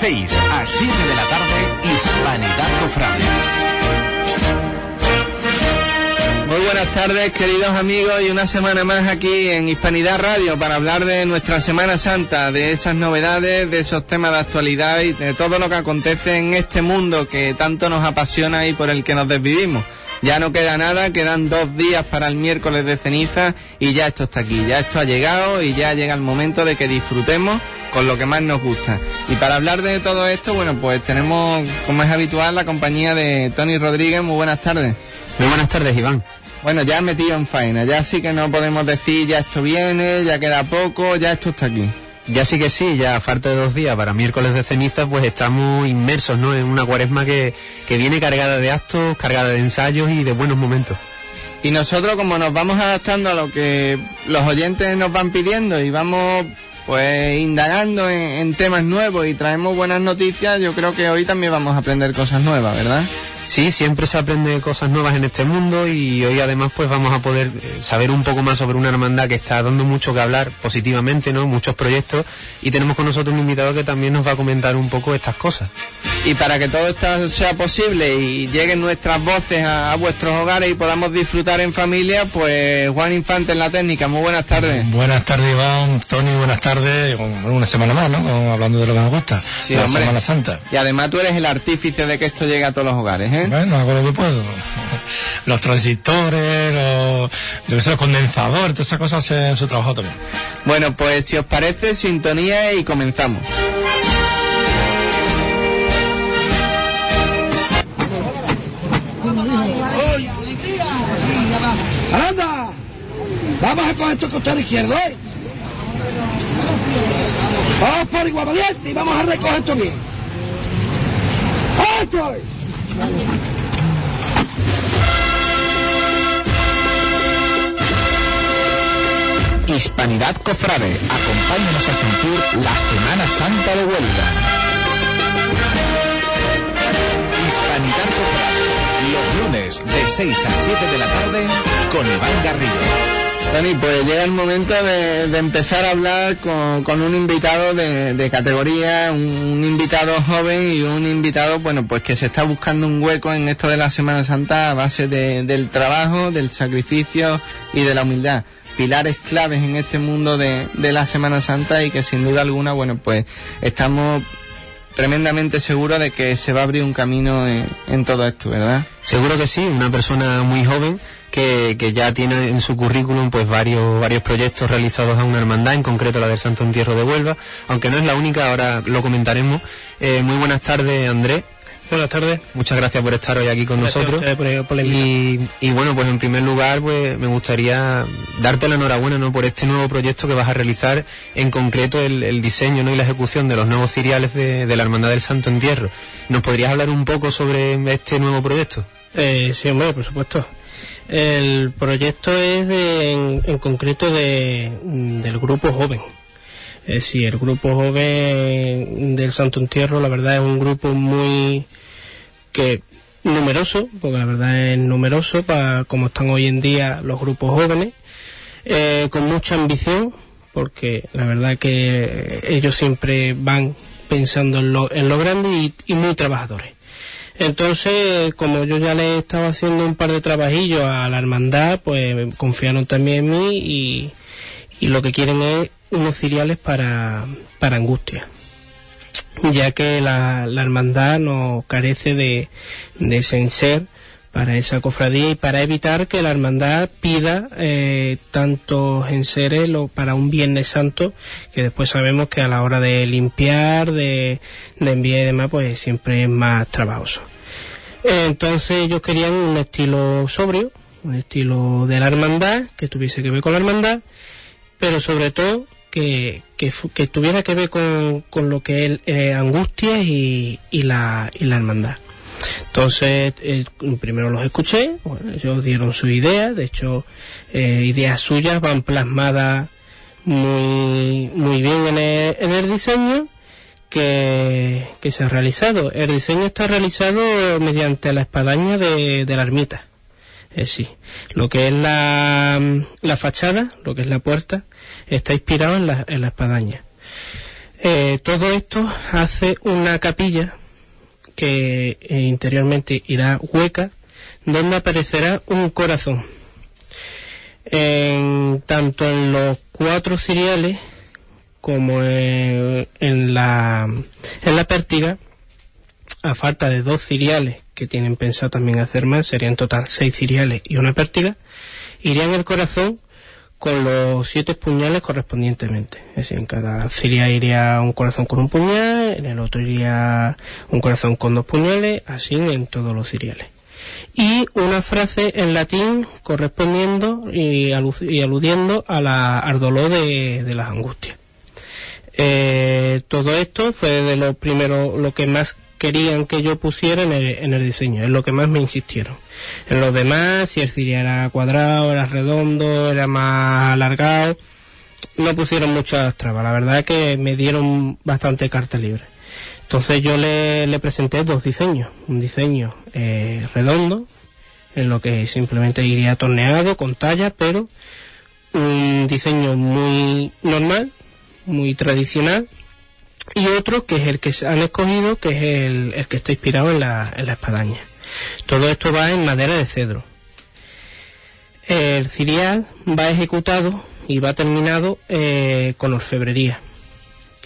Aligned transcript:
6 0.00 0.30
a 0.52 0.64
7 0.64 0.92
de 1.08 1.14
la 1.16 1.24
tarde, 1.24 1.92
Hispanidad 1.92 2.80
Cofrade. 2.80 3.24
Muy 6.46 6.60
buenas 6.60 6.94
tardes, 6.94 7.32
queridos 7.32 7.70
amigos, 7.70 8.22
y 8.22 8.30
una 8.30 8.46
semana 8.46 8.84
más 8.84 9.08
aquí 9.08 9.48
en 9.48 9.68
Hispanidad 9.68 10.20
Radio 10.20 10.56
para 10.56 10.76
hablar 10.76 11.04
de 11.04 11.26
nuestra 11.26 11.60
Semana 11.60 11.98
Santa, 11.98 12.52
de 12.52 12.70
esas 12.70 12.94
novedades, 12.94 13.72
de 13.72 13.80
esos 13.80 14.06
temas 14.06 14.30
de 14.30 14.38
actualidad 14.38 15.00
y 15.00 15.14
de 15.14 15.34
todo 15.34 15.58
lo 15.58 15.68
que 15.68 15.74
acontece 15.74 16.38
en 16.38 16.54
este 16.54 16.80
mundo 16.80 17.28
que 17.28 17.54
tanto 17.54 17.88
nos 17.88 18.06
apasiona 18.06 18.68
y 18.68 18.74
por 18.74 18.90
el 18.90 19.02
que 19.02 19.16
nos 19.16 19.26
desvivimos. 19.26 19.84
Ya 20.22 20.38
no 20.38 20.52
queda 20.52 20.78
nada, 20.78 21.12
quedan 21.12 21.48
dos 21.48 21.76
días 21.76 22.04
para 22.06 22.28
el 22.28 22.36
miércoles 22.36 22.84
de 22.84 22.96
ceniza 22.96 23.56
y 23.80 23.94
ya 23.94 24.06
esto 24.06 24.24
está 24.24 24.40
aquí, 24.40 24.64
ya 24.68 24.78
esto 24.78 25.00
ha 25.00 25.04
llegado 25.04 25.60
y 25.60 25.74
ya 25.74 25.94
llega 25.94 26.14
el 26.14 26.20
momento 26.20 26.64
de 26.64 26.76
que 26.76 26.86
disfrutemos 26.86 27.60
con 27.92 28.06
lo 28.06 28.18
que 28.18 28.26
más 28.26 28.42
nos 28.42 28.62
gusta. 28.62 28.98
Y 29.28 29.34
para 29.36 29.56
hablar 29.56 29.82
de 29.82 30.00
todo 30.00 30.26
esto, 30.28 30.54
bueno, 30.54 30.74
pues 30.74 31.02
tenemos, 31.02 31.66
como 31.86 32.02
es 32.02 32.10
habitual, 32.10 32.54
la 32.54 32.64
compañía 32.64 33.14
de 33.14 33.52
Tony 33.54 33.78
Rodríguez. 33.78 34.22
Muy 34.22 34.36
buenas 34.36 34.60
tardes. 34.60 34.94
Muy 35.38 35.48
buenas 35.48 35.68
tardes, 35.68 35.96
Iván. 35.96 36.22
Bueno, 36.62 36.82
ya 36.82 37.00
metido 37.00 37.36
en 37.36 37.46
faena, 37.46 37.84
ya 37.84 38.02
sí 38.02 38.20
que 38.20 38.32
no 38.32 38.50
podemos 38.50 38.84
decir 38.84 39.28
ya 39.28 39.38
esto 39.38 39.62
viene, 39.62 40.24
ya 40.24 40.40
queda 40.40 40.64
poco, 40.64 41.16
ya 41.16 41.32
esto 41.32 41.50
está 41.50 41.66
aquí. 41.66 41.88
Ya 42.26 42.44
sí 42.44 42.58
que 42.58 42.68
sí, 42.68 42.96
ya 42.98 43.20
falta 43.20 43.48
de 43.48 43.56
dos 43.56 43.74
días 43.74 43.96
para 43.96 44.12
miércoles 44.12 44.52
de 44.52 44.62
ceniza, 44.62 45.06
pues 45.06 45.24
estamos 45.24 45.88
inmersos 45.88 46.36
¿no? 46.36 46.54
en 46.54 46.64
una 46.64 46.84
cuaresma 46.84 47.24
que, 47.24 47.54
que 47.86 47.96
viene 47.96 48.20
cargada 48.20 48.58
de 48.58 48.70
actos, 48.70 49.16
cargada 49.16 49.48
de 49.48 49.60
ensayos 49.60 50.10
y 50.10 50.24
de 50.24 50.32
buenos 50.32 50.58
momentos. 50.58 50.98
Y 51.62 51.70
nosotros 51.70 52.16
como 52.16 52.36
nos 52.38 52.52
vamos 52.52 52.78
adaptando 52.78 53.30
a 53.30 53.34
lo 53.34 53.50
que 53.50 53.98
los 54.26 54.42
oyentes 54.42 54.96
nos 54.96 55.10
van 55.10 55.30
pidiendo 55.30 55.80
y 55.80 55.90
vamos 55.90 56.44
pues 56.88 57.38
indagando 57.38 58.08
en, 58.08 58.54
temas 58.54 58.82
nuevos 58.82 59.26
y 59.26 59.34
traemos 59.34 59.76
buenas 59.76 60.00
noticias, 60.00 60.58
yo 60.58 60.72
creo 60.72 60.94
que 60.94 61.10
hoy 61.10 61.26
también 61.26 61.52
vamos 61.52 61.74
a 61.74 61.80
aprender 61.80 62.14
cosas 62.14 62.40
nuevas, 62.40 62.74
¿verdad? 62.78 63.02
Sí, 63.48 63.72
siempre 63.72 64.06
se 64.06 64.18
aprende 64.18 64.60
cosas 64.60 64.90
nuevas 64.90 65.16
en 65.16 65.24
este 65.24 65.44
mundo 65.46 65.88
y 65.88 66.22
hoy 66.22 66.38
además 66.38 66.70
pues 66.76 66.88
vamos 66.88 67.14
a 67.14 67.20
poder 67.20 67.46
eh, 67.46 67.78
saber 67.80 68.10
un 68.10 68.22
poco 68.22 68.42
más 68.42 68.58
sobre 68.58 68.76
una 68.76 68.90
hermandad 68.90 69.26
que 69.26 69.36
está 69.36 69.62
dando 69.62 69.84
mucho 69.84 70.12
que 70.12 70.20
hablar 70.20 70.50
positivamente, 70.62 71.32
¿no? 71.32 71.46
Muchos 71.46 71.74
proyectos 71.74 72.26
y 72.60 72.70
tenemos 72.70 72.94
con 72.94 73.06
nosotros 73.06 73.32
un 73.32 73.40
invitado 73.40 73.72
que 73.72 73.84
también 73.84 74.12
nos 74.12 74.26
va 74.26 74.32
a 74.32 74.36
comentar 74.36 74.76
un 74.76 74.90
poco 74.90 75.14
estas 75.14 75.34
cosas. 75.34 75.70
Y 76.26 76.34
para 76.34 76.58
que 76.58 76.68
todo 76.68 76.88
esto 76.88 77.28
sea 77.30 77.54
posible 77.54 78.16
y 78.16 78.48
lleguen 78.48 78.82
nuestras 78.82 79.24
voces 79.24 79.64
a, 79.64 79.92
a 79.92 79.96
vuestros 79.96 80.34
hogares 80.36 80.70
y 80.70 80.74
podamos 80.74 81.10
disfrutar 81.10 81.60
en 81.60 81.72
familia, 81.72 82.26
pues 82.26 82.90
Juan 82.90 83.14
Infante 83.14 83.52
en 83.52 83.60
la 83.60 83.70
técnica, 83.70 84.08
muy 84.08 84.20
buenas 84.20 84.44
tardes. 84.44 84.88
Buenas 84.90 85.24
tardes, 85.24 85.50
Iván, 85.54 86.00
Tony, 86.06 86.34
buenas 86.36 86.60
tardes. 86.60 87.16
Bueno, 87.16 87.56
Una 87.56 87.66
semana 87.66 87.94
más, 87.94 88.10
¿no? 88.10 88.52
Hablando 88.52 88.78
de 88.78 88.86
lo 88.88 88.92
que 88.92 89.00
nos 89.00 89.10
gusta. 89.10 89.40
Sí, 89.62 89.74
la 89.74 89.86
hombre. 89.86 90.02
Semana 90.02 90.20
Santa. 90.20 90.60
Y 90.70 90.76
además 90.76 91.08
tú 91.08 91.18
eres 91.18 91.34
el 91.34 91.46
artífice 91.46 92.04
de 92.04 92.18
que 92.18 92.26
esto 92.26 92.44
llegue 92.44 92.64
a 92.66 92.72
todos 92.72 92.84
los 92.84 92.94
hogares, 92.94 93.32
¿eh? 93.32 93.37
Bueno, 93.46 93.76
hago 93.76 93.94
lo 93.94 94.04
que 94.04 94.12
puedo. 94.12 94.42
Los 95.46 95.60
transistores, 95.60 96.74
los, 96.74 97.30
yo 97.68 97.76
qué 97.76 97.82
sé, 97.82 97.90
los 97.90 97.98
condensadores, 97.98 98.74
todas 98.74 98.86
esas 98.86 98.98
cosas 98.98 99.24
hacen 99.24 99.56
su 99.56 99.66
trabajo 99.66 99.94
también. 99.94 100.14
Bueno, 100.64 100.94
pues 100.96 101.26
si 101.26 101.36
os 101.36 101.46
parece, 101.46 101.94
sintonía 101.94 102.72
y 102.74 102.84
comenzamos. 102.84 103.42
¡Anda! 112.12 112.70
Vamos 113.60 113.88
a 113.88 113.94
coger 113.94 114.12
esto 114.14 114.28
costado 114.30 114.60
izquierdo, 114.60 114.94
¿eh? 114.94 115.16
Vamos 117.80 118.08
por 118.08 118.28
igual 118.28 118.46
valiente 118.46 118.90
y 118.90 118.92
vamos 118.92 119.16
a 119.16 119.22
recoger 119.22 119.58
esto 119.58 119.74
bien. 119.74 119.94
¡Esto! 122.02 122.57
Hispanidad 129.68 130.34
Cofrade, 130.42 130.96
acompáñanos 131.06 131.88
a 131.88 131.94
sentir 131.94 132.38
la 132.64 132.74
Semana 132.74 133.28
Santa 133.28 133.76
de 133.76 133.84
Huelva. 133.84 134.26
Hispanidad 137.46 138.08
Cofrade, 138.18 138.62
los 139.12 139.26
lunes 139.44 139.84
de 139.84 140.08
6 140.08 140.46
a 140.46 140.52
7 140.64 140.86
de 140.86 140.98
la 140.98 141.06
tarde 141.06 141.46
con 141.92 142.04
Iván 142.04 142.42
Garrido. 142.42 143.07
Tony, 143.52 143.74
pues 143.74 144.06
llega 144.06 144.24
el 144.24 144.30
momento 144.30 144.72
de, 144.84 145.36
empezar 145.38 145.84
a 145.84 145.90
hablar 145.90 146.36
con, 146.36 146.84
con 146.84 147.00
un 147.00 147.14
invitado 147.14 147.74
de, 147.74 148.28
categoría, 148.30 149.10
un, 149.12 149.64
invitado 149.64 150.12
joven 150.22 150.72
y 150.72 150.82
un 150.82 151.04
invitado, 151.06 151.58
bueno, 151.58 151.86
pues 151.86 152.02
que 152.02 152.14
se 152.14 152.26
está 152.26 152.44
buscando 152.44 152.86
un 152.86 153.02
hueco 153.02 153.32
en 153.32 153.48
esto 153.48 153.68
de 153.68 153.76
la 153.76 153.90
Semana 153.90 154.22
Santa 154.22 154.70
a 154.70 154.74
base 154.74 155.08
de- 155.08 155.42
del 155.44 155.68
trabajo, 155.70 156.30
del 156.30 156.50
sacrificio 156.52 157.40
y 157.72 157.82
de 157.82 157.94
la 157.94 158.02
humildad. 158.02 158.44
Pilares 158.76 159.16
claves 159.28 159.62
en 159.62 159.74
este 159.76 159.98
mundo 159.98 160.38
de, 160.38 160.68
de 160.74 160.92
la 160.92 161.04
Semana 161.06 161.40
Santa 161.40 161.82
y 161.82 161.90
que 161.90 162.02
sin 162.04 162.22
duda 162.22 162.42
alguna, 162.42 162.72
bueno, 162.74 162.98
pues 163.02 163.24
estamos 163.60 164.22
tremendamente 164.94 165.58
seguros 165.58 165.98
de 165.98 166.10
que 166.12 166.36
se 166.36 166.52
va 166.52 166.60
a 166.60 166.64
abrir 166.64 166.82
un 166.84 166.92
camino 166.92 167.46
en, 167.48 167.66
en 167.88 168.04
todo 168.04 168.26
esto, 168.28 168.50
¿verdad? 168.50 168.84
Seguro 169.02 169.36
que 169.36 169.46
sí, 169.46 169.64
una 169.64 169.90
persona 169.90 170.42
muy 170.42 170.64
joven 170.64 171.00
que, 171.38 171.76
que 171.78 171.92
ya 171.92 172.12
tiene 172.12 172.48
en 172.48 172.60
su 172.60 172.74
currículum 172.76 173.30
pues 173.30 173.46
varios, 173.46 174.00
varios 174.00 174.22
proyectos 174.22 174.68
realizados 174.68 175.16
a 175.18 175.24
una 175.24 175.38
hermandad, 175.38 175.74
en 175.74 175.82
concreto 175.84 176.18
la 176.18 176.26
del 176.28 176.38
Santo 176.38 176.64
Entierro 176.64 176.94
de 176.96 177.04
Huelva, 177.04 177.36
aunque 177.68 177.90
no 177.90 177.96
es 177.98 178.04
la 178.04 178.14
única, 178.16 178.50
ahora 178.50 178.82
lo 178.84 179.02
comentaremos. 179.02 179.62
Eh, 180.00 180.22
muy 180.24 180.36
buenas 180.36 180.60
tardes, 180.62 181.08
Andrés. 181.08 181.44
Buenas 181.90 182.10
tardes. 182.10 182.40
Muchas 182.52 182.76
gracias 182.76 183.02
por 183.02 183.14
estar 183.14 183.38
hoy 183.38 183.48
aquí 183.48 183.64
con 183.64 183.80
Gracias 183.80 184.04
nosotros. 184.04 184.34
por- 184.36 184.66
por 184.66 184.80
y, 184.84 185.40
y 185.60 185.70
bueno, 185.70 185.94
pues 185.94 186.06
en 186.08 186.18
primer 186.18 186.42
lugar, 186.42 186.80
pues 186.80 187.18
me 187.18 187.28
gustaría 187.28 188.04
darte 188.40 188.68
la 188.68 188.74
enhorabuena 188.74 189.16
¿no? 189.16 189.32
por 189.32 189.46
este 189.46 189.64
nuevo 189.64 189.88
proyecto 189.88 190.28
que 190.28 190.34
vas 190.34 190.48
a 190.48 190.52
realizar, 190.54 191.04
en 191.34 191.50
concreto 191.50 191.98
el, 191.98 192.22
el 192.24 192.42
diseño 192.42 192.82
¿no? 192.82 192.90
y 192.92 192.96
la 192.96 193.04
ejecución 193.04 193.48
de 193.48 193.56
los 193.56 193.66
nuevos 193.68 193.90
ciriales 193.92 194.34
de, 194.34 194.66
de 194.66 194.76
la 194.76 194.82
Hermandad 194.82 195.08
del 195.08 195.22
Santo 195.22 195.48
Entierro. 195.48 195.88
¿Nos 196.28 196.42
podrías 196.42 196.72
hablar 196.72 196.90
un 196.90 197.06
poco 197.06 197.30
sobre 197.30 197.74
este 197.90 198.18
nuevo 198.20 198.42
proyecto? 198.42 198.84
Eh, 199.14 199.52
sí, 199.54 199.68
hombre, 199.70 199.94
por 199.94 200.04
supuesto. 200.04 200.46
El 201.08 201.70
proyecto 201.72 202.30
es 202.36 202.68
de- 202.68 203.12
en, 203.46 203.58
concreto 203.58 204.10
de, 204.10 204.70
del 204.82 205.38
grupo 205.38 205.72
joven. 205.72 206.00
Es 206.86 206.94
decir, 206.94 207.24
el 207.26 207.38
grupo 207.38 207.74
joven 207.74 209.16
del 209.16 209.32
Santo 209.32 209.60
Entierro, 209.60 210.00
la 210.00 210.08
verdad 210.08 210.34
es 210.36 210.40
un 210.40 210.58
grupo 210.58 210.88
muy 210.94 211.64
que 212.52 212.82
numeroso, 213.24 213.88
porque 214.00 214.16
la 214.18 214.24
verdad 214.24 214.72
es 214.72 214.78
numeroso 214.78 215.42
para 215.42 215.84
como 215.84 216.06
están 216.06 216.30
hoy 216.30 216.46
en 216.46 216.60
día 216.60 217.00
los 217.02 217.20
grupos 217.20 217.50
jóvenes, 217.50 217.92
eh, 218.64 219.08
con 219.10 219.26
mucha 219.28 219.54
ambición, 219.54 220.14
porque 220.52 221.04
la 221.12 221.24
verdad 221.26 221.58
que 221.58 222.40
ellos 222.48 222.74
siempre 222.74 223.34
van 223.34 223.74
pensando 224.08 224.58
en 224.60 224.72
lo, 224.72 224.90
en 224.90 225.08
lo 225.10 225.18
grande 225.18 225.72
y 225.86 225.94
muy 225.94 226.14
trabajadores. 226.14 226.72
Entonces, 227.38 228.34
como 228.34 228.64
yo 228.64 228.78
ya 228.78 228.94
le 228.94 229.18
estaba 229.18 229.48
haciendo 229.48 229.86
un 229.86 229.94
par 229.94 230.10
de 230.10 230.20
trabajillos 230.20 230.82
a 230.82 231.08
la 231.08 231.18
hermandad, 231.18 231.80
pues 231.82 232.34
confiaron 232.36 232.84
también 232.86 233.26
en 233.26 233.30
mí 233.30 233.58
y, 234.80 234.86
lo 234.88 235.02
que 235.02 235.12
quieren 235.12 235.40
es 235.42 235.70
unos 235.90 236.16
cereales 236.16 236.56
para, 236.58 237.24
para 237.58 237.76
angustia. 237.76 238.26
Ya 239.52 239.70
que 239.70 240.00
la, 240.00 240.46
hermandad 240.60 241.18
no 241.20 241.64
carece 241.68 242.14
de, 242.14 242.48
de 242.98 243.22
ser 243.22 243.84
para 244.32 244.56
esa 244.56 244.80
cofradía 244.80 245.30
y 245.30 245.34
para 245.34 245.62
evitar 245.62 246.06
que 246.06 246.22
la 246.22 246.30
hermandad 246.30 246.88
pida 247.00 247.48
eh, 247.56 248.18
tantos 248.30 249.08
enseres 249.10 249.68
lo- 249.68 249.88
para 249.88 250.14
un 250.14 250.30
Viernes 250.30 250.68
Santo, 250.68 251.12
que 251.54 251.62
después 251.62 251.88
sabemos 251.90 252.28
que 252.28 252.40
a 252.42 252.48
la 252.48 252.62
hora 252.62 252.78
de 252.78 253.06
limpiar, 253.06 253.90
de, 253.92 254.40
de 254.78 254.92
enviar 254.92 255.22
y 255.22 255.26
demás, 255.26 255.50
pues 255.50 255.78
siempre 255.78 256.22
es 256.24 256.28
más 256.28 256.68
trabajoso. 256.68 257.22
Entonces 258.04 258.82
ellos 258.82 259.02
querían 259.02 259.32
un 259.32 259.56
estilo 259.56 260.26
sobrio, 260.28 260.72
un 261.04 261.14
estilo 261.14 261.86
de 261.86 262.00
la 262.00 262.08
hermandad, 262.08 262.62
que 262.76 262.88
tuviese 262.88 263.22
que 263.22 263.30
ver 263.30 263.40
con 263.40 263.52
la 263.52 263.58
hermandad, 263.58 264.00
pero 264.78 265.00
sobre 265.00 265.30
todo 265.30 265.66
que, 265.90 266.42
que 266.56 267.06
tuviera 267.06 267.42
que 267.42 267.54
ver 267.54 267.70
con, 267.70 268.24
con 268.30 268.50
lo 268.50 268.62
que 268.62 268.86
es 268.86 269.00
eh, 269.06 269.34
Angustias 269.34 270.04
y, 270.04 270.58
y, 270.70 270.82
la, 270.82 271.30
y 271.34 271.44
la 271.44 271.56
hermandad. 271.56 271.96
Entonces, 272.66 273.34
eh, 273.42 273.64
primero 274.00 274.30
los 274.30 274.44
escuché, 274.44 274.92
bueno, 275.02 275.32
ellos 275.32 275.64
dieron 275.64 275.92
su 275.92 276.06
idea, 276.08 276.52
de 276.52 276.64
hecho, 276.64 277.04
eh, 277.52 277.82
ideas 277.84 278.20
suyas 278.20 278.60
van 278.60 278.82
plasmadas 278.82 279.68
muy, 280.24 281.30
muy 281.34 281.62
bien 281.62 281.86
en 281.88 281.98
el, 281.98 282.36
en 282.38 282.50
el 282.52 282.70
diseño 282.70 283.28
que, 283.88 284.86
se 285.10 285.24
ha 285.24 285.28
realizado. 285.28 285.92
El 285.92 286.08
diseño 286.08 286.46
está 286.46 286.66
realizado 286.66 287.22
mediante 287.60 288.12
la 288.12 288.22
espadaña 288.22 288.78
de, 288.78 289.24
la 289.26 289.42
ermita. 289.42 289.86
Es 290.50 290.56
decir, 290.56 290.88
lo 291.34 291.48
que 291.48 291.68
es 291.68 291.72
la, 291.72 292.60
la 293.02 293.16
fachada, 293.16 293.68
lo 293.84 293.94
que 293.94 294.02
es 294.02 294.08
la 294.08 294.18
puerta, 294.18 294.64
está 295.06 295.32
inspirado 295.32 295.76
en 295.76 295.86
la, 295.86 296.04
en 296.08 296.20
la 296.20 296.28
espadaña. 296.28 296.84
Eh, 297.80 298.18
todo 298.22 298.50
esto 298.50 298.92
hace 299.12 299.56
una 299.62 299.98
capilla 299.98 300.54
que 301.36 301.98
eh, 302.00 302.20
interiormente 302.22 303.00
irá 303.06 303.38
hueca, 303.40 303.90
donde 304.44 304.76
aparecerá 304.76 305.42
un 305.46 305.70
corazón. 305.70 306.24
En, 307.64 308.62
tanto 308.66 309.08
en 309.08 309.30
los 309.30 309.58
cuatro 309.72 310.18
ciriales 310.18 310.78
como 311.60 312.02
en, 312.02 312.88
en 313.00 313.34
la, 313.34 313.88
en 314.42 314.56
la 314.56 314.64
pértiga, 314.64 315.18
a 316.22 316.34
falta 316.34 316.68
de 316.68 316.82
dos 316.82 317.04
ciriales 317.04 317.62
que 317.74 317.86
tienen 317.86 318.16
pensado 318.16 318.50
también 318.50 318.80
hacer 318.80 319.06
más, 319.06 319.26
serían 319.26 319.52
en 319.52 319.56
total 319.56 319.86
seis 319.86 320.16
ciriales 320.16 320.62
y 320.64 320.76
una 320.76 320.92
pértiga, 320.92 321.36
irían 322.02 322.30
el 322.34 322.44
corazón 322.44 322.98
con 323.58 323.84
los 323.84 324.28
siete 324.28 324.54
puñales 324.54 325.02
correspondientemente. 325.02 325.98
Es 326.10 326.16
decir, 326.16 326.38
en 326.38 326.46
cada 326.46 326.88
ciria 326.88 327.28
iría 327.28 327.80
un 327.80 327.92
corazón 327.92 328.24
con 328.26 328.38
un 328.38 328.48
puñal, 328.48 329.16
en 329.16 329.26
el 329.26 329.38
otro 329.40 329.60
iría 329.60 330.36
un 330.70 330.80
corazón 330.80 331.16
con 331.16 331.34
dos 331.34 331.44
puñales, 331.44 332.02
así 332.06 332.36
en 332.36 332.66
todos 332.66 332.94
los 332.94 333.08
ciriales. 333.08 333.48
Y 334.14 334.46
una 334.54 334.82
frase 334.82 335.32
en 335.36 335.54
latín 335.54 336.06
correspondiendo 336.22 337.28
y, 337.32 337.72
aludiendo 337.72 338.84
a 338.86 339.00
la, 339.00 339.38
al 339.38 339.60
dolor 339.60 339.90
de 339.90 340.54
las 340.54 340.68
angustias. 340.68 341.17
Eh, 342.18 343.00
todo 343.08 343.34
esto 343.34 343.72
fue 343.72 344.02
de 344.02 344.16
lo 344.16 344.34
primero, 344.34 344.98
lo 344.98 345.14
que 345.14 345.26
más 345.26 345.56
querían 345.78 346.26
que 346.26 346.42
yo 346.42 346.58
pusiera 346.58 347.02
en 347.02 347.12
el, 347.12 347.38
en 347.38 347.54
el 347.54 347.64
diseño, 347.64 348.02
es 348.02 348.10
lo 348.10 348.24
que 348.24 348.32
más 348.32 348.48
me 348.48 348.60
insistieron. 348.60 349.14
En 349.70 349.80
los 349.80 349.94
demás, 349.94 350.50
si 350.50 350.60
el 350.60 350.68
cirio 350.68 350.98
era 350.98 351.30
cuadrado, 351.30 351.92
era 351.92 352.06
redondo, 352.06 352.90
era 352.90 353.06
más 353.06 353.74
alargado, 353.74 354.36
no 355.16 355.34
pusieron 355.34 355.72
muchas 355.72 356.14
trabas. 356.16 356.42
La 356.42 356.52
verdad 356.52 356.80
es 356.80 356.84
que 356.84 357.16
me 357.16 357.36
dieron 357.36 357.98
bastante 358.04 358.50
carta 358.50 358.78
libre. 358.78 359.04
Entonces 359.62 360.00
yo 360.02 360.16
le, 360.16 360.78
presenté 360.80 361.24
dos 361.24 361.44
diseños. 361.44 361.90
Un 362.08 362.20
diseño 362.20 362.74
eh, 362.94 363.46
redondo, 363.54 364.06
en 364.74 364.88
lo 364.88 365.00
que 365.00 365.26
simplemente 365.26 365.84
iría 365.84 366.16
torneado 366.16 366.76
con 366.76 366.94
talla, 366.94 367.30
pero 367.30 367.68
un 368.54 369.06
diseño 369.08 369.56
muy 369.56 370.32
normal, 370.42 370.90
muy 371.48 371.74
tradicional, 371.74 372.48
y 373.34 373.46
otro 373.48 373.84
que 373.84 373.96
es 373.96 374.06
el 374.06 374.20
que 374.20 374.32
se 374.32 374.46
han 374.46 374.58
escogido, 374.58 375.16
que 375.16 375.30
es 375.30 375.42
el, 375.42 375.92
el 375.94 376.06
que 376.06 376.16
está 376.16 376.32
inspirado 376.32 376.70
en 376.70 376.80
la, 376.80 377.12
en 377.16 377.26
la 377.26 377.32
espadaña. 377.32 377.78
Todo 378.46 378.68
esto 378.68 378.92
va 378.92 379.10
en 379.10 379.24
madera 379.24 379.54
de 379.56 379.66
cedro. 379.66 380.04
El 381.66 382.08
cirial 382.08 382.66
va 382.88 383.10
ejecutado 383.10 383.82
y 384.06 384.20
va 384.20 384.32
terminado 384.32 384.98
eh, 385.08 385.74
con 385.76 385.92
orfebrería. 385.92 386.60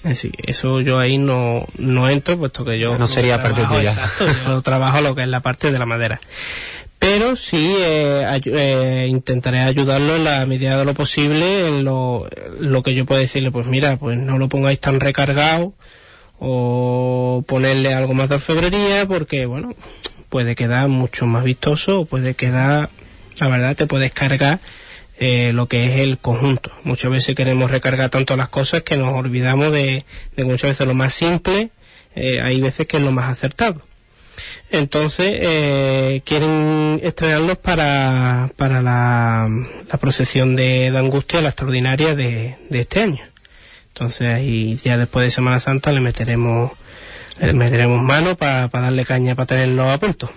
Decir, 0.05 0.33
eso 0.45 0.81
yo 0.81 0.99
ahí 0.99 1.19
no, 1.19 1.65
no 1.79 2.09
entro, 2.09 2.37
puesto 2.37 2.65
que 2.65 2.79
yo... 2.79 2.99
No 2.99 3.07
sería 3.07 3.41
parte 3.41 3.65
tuya. 3.65 3.91
Exacto, 3.91 4.27
yo 4.47 4.63
trabajo 4.63 5.01
lo 5.01 5.15
que 5.15 5.23
es 5.23 5.29
la 5.29 5.41
parte 5.41 5.71
de 5.71 5.79
la 5.79 5.87
madera. 5.87 6.21
Pero 7.03 7.35
sí 7.35 7.75
eh, 7.81 8.25
ay- 8.29 8.43
eh, 8.47 9.07
intentaré 9.11 9.59
ayudarlo 9.63 10.15
en 10.15 10.23
la 10.23 10.47
medida 10.47 10.79
de 10.79 10.85
lo 10.85 10.95
posible 10.95 11.67
en 11.67 11.83
lo, 11.85 12.29
que 12.85 12.95
yo 12.95 13.05
pueda 13.07 13.21
decirle, 13.21 13.51
pues 13.51 13.67
mira, 13.67 13.97
pues 13.97 14.17
no 14.17 14.39
lo 14.39 14.49
pongáis 14.49 14.79
tan 14.79 15.01
recargado 15.01 15.75
o 16.39 17.43
ponerle 17.49 17.93
algo 17.93 18.15
más 18.15 18.29
de 18.29 18.37
orfebrería 18.37 19.05
porque, 19.07 19.47
bueno, 19.47 19.75
puede 20.29 20.55
quedar 20.55 20.87
mucho 20.87 21.27
más 21.27 21.43
vistoso 21.43 22.05
puede 22.05 22.35
quedar, 22.35 22.89
la 23.41 23.49
verdad, 23.49 23.75
te 23.75 23.87
puedes 23.89 24.13
cargar 24.13 24.61
eh, 25.19 25.53
lo 25.53 25.67
que 25.67 25.87
es 25.87 26.01
el 26.03 26.19
conjunto. 26.19 26.71
Muchas 26.85 27.11
veces 27.11 27.35
queremos 27.35 27.69
recargar 27.73 28.11
tanto 28.11 28.37
las 28.37 28.49
cosas 28.49 28.83
que 28.83 28.97
nos 28.97 29.13
olvidamos 29.13 29.73
de, 29.73 30.05
de 30.37 30.45
muchas 30.45 30.71
veces 30.71 30.87
lo 30.87 30.95
más 30.95 31.13
simple, 31.15 31.71
eh, 32.15 32.41
hay 32.41 32.61
veces 32.61 32.87
que 32.87 32.99
es 32.99 33.03
lo 33.03 33.11
más 33.11 33.29
acertado. 33.29 33.81
Entonces, 34.71 35.31
eh, 35.33 36.23
quieren 36.25 37.01
estrenarlos 37.03 37.59
para, 37.59 38.51
para 38.57 38.81
la, 38.83 39.49
procesión 40.01 40.57
de, 40.57 40.89
Angustia, 40.97 41.43
la 41.43 41.49
extraordinaria 41.49 42.15
de, 42.15 42.57
de 42.69 42.79
este 42.79 43.03
año. 43.03 43.25
Entonces, 43.89 44.29
ahí 44.29 44.77
ya 44.77 44.97
después 44.97 45.25
de 45.27 45.31
Semana 45.31 45.61
Santa 45.61 45.93
le 45.93 46.01
meteremos, 46.01 46.73
le 47.41 47.53
meteremos 47.53 48.03
mano 48.03 48.37
para 48.37 48.69
darle 48.69 49.05
caña 49.05 49.35
para 49.35 49.47
tenerlo 49.47 49.91
a 49.91 49.99
punto. 49.99 50.31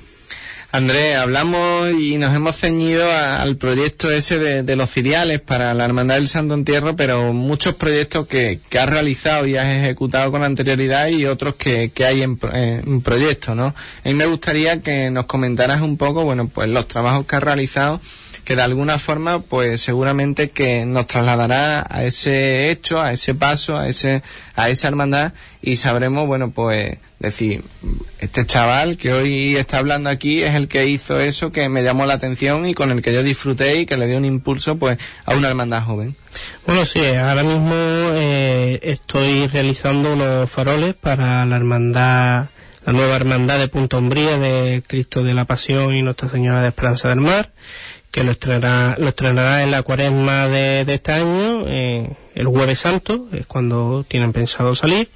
Andrés, 0.76 1.16
hablamos 1.16 1.90
y 1.98 2.18
nos 2.18 2.36
hemos 2.36 2.58
ceñido 2.58 3.10
al 3.10 3.56
proyecto 3.56 4.12
ese 4.12 4.40
de, 4.62 4.76
los 4.76 4.90
ciriales 4.90 5.40
para 5.40 5.74
la 5.74 5.86
Hermandad 5.86 6.16
del 6.16 6.28
Santo 6.28 6.54
Entierro, 6.54 6.98
pero 6.98 7.32
muchos 7.32 7.76
proyectos 7.76 8.28
que, 8.28 8.60
que 8.70 8.78
has 8.78 8.90
realizado 8.90 9.48
y 9.48 9.56
has 9.56 9.68
ejecutado 9.68 10.34
con 10.34 10.44
anterioridad 10.44 11.08
y 11.08 11.28
otros 11.28 11.56
que, 11.56 11.92
que 11.92 12.06
hay 12.06 12.24
en, 12.24 12.38
en 12.52 13.02
proyecto, 13.02 13.56
¿no? 13.56 13.68
A 13.68 13.74
mí 14.10 14.14
me 14.16 14.26
gustaría 14.26 14.82
que 14.82 15.10
nos 15.12 15.28
comentaras 15.28 15.80
un 15.82 15.96
poco, 15.96 16.26
bueno, 16.26 16.50
pues 16.50 16.68
los 16.68 16.90
trabajos 16.90 17.26
que 17.26 17.38
has 17.38 17.44
realizado 17.44 18.02
que 18.46 18.56
de 18.56 18.62
alguna 18.62 18.98
forma 18.98 19.40
pues 19.42 19.82
seguramente 19.82 20.52
que 20.52 20.86
nos 20.86 21.08
trasladará 21.08 21.86
a 21.90 22.06
ese 22.06 22.70
hecho, 22.72 23.02
a 23.02 23.12
ese 23.12 23.36
paso, 23.36 23.78
a 23.78 23.90
ese 23.90 24.24
a 24.56 24.70
esa 24.70 24.88
hermandad 24.88 25.34
y 25.62 25.78
sabremos, 25.78 26.28
bueno, 26.28 26.52
pues 26.52 26.98
decir, 27.20 27.64
este 28.20 28.46
chaval 28.46 28.98
que 28.98 29.14
hoy 29.14 29.56
está 29.56 29.80
hablando 29.80 30.10
aquí 30.10 30.44
es 30.44 30.54
el 30.54 30.68
que 30.68 30.88
hizo 30.88 31.20
eso 31.20 31.52
que 31.52 31.70
me 31.70 31.84
llamó 31.84 32.06
la 32.06 32.14
atención 32.14 32.68
y 32.68 32.76
con 32.76 32.92
el 32.92 33.02
que 33.02 33.14
yo 33.14 33.24
disfruté 33.24 33.80
y 33.80 33.86
que 33.86 33.98
le 33.98 34.08
dio 34.08 34.18
un 34.18 34.26
impulso 34.26 34.78
pues 34.78 34.98
a 35.26 35.36
una 35.36 35.50
hermandad 35.50 35.84
joven. 35.84 36.16
Bueno, 36.68 36.86
sí, 36.86 37.04
ahora 37.16 37.44
mismo 37.44 37.74
eh, 37.74 38.80
estoy 38.84 39.48
realizando 39.48 40.14
unos 40.14 40.50
faroles 40.50 40.94
para 40.94 41.46
la 41.46 41.56
hermandad, 41.56 42.50
la 42.86 42.94
nueva 42.94 43.16
hermandad 43.16 43.58
de 43.58 43.68
Punta 43.68 43.98
Umbría 43.98 44.38
de 44.38 44.84
Cristo 44.86 45.24
de 45.24 45.34
la 45.34 45.46
Pasión 45.46 45.96
y 45.96 46.02
Nuestra 46.04 46.30
Señora 46.30 46.62
de 46.62 46.68
Esperanza 46.68 47.10
del 47.10 47.22
Mar, 47.22 47.52
que 48.16 48.24
lo 48.24 48.32
estrenará, 48.32 48.96
lo 48.98 49.10
estrenará 49.10 49.62
en 49.62 49.72
la 49.72 49.84
cuaresma 49.84 50.48
de, 50.48 50.86
este 50.88 51.12
año, 51.12 51.68
el 51.68 52.48
jueves 52.48 52.80
santo, 52.80 53.28
es 53.34 53.46
cuando 53.46 54.06
tienen 54.08 54.32
pensado 54.32 54.74
salir. 54.74 55.10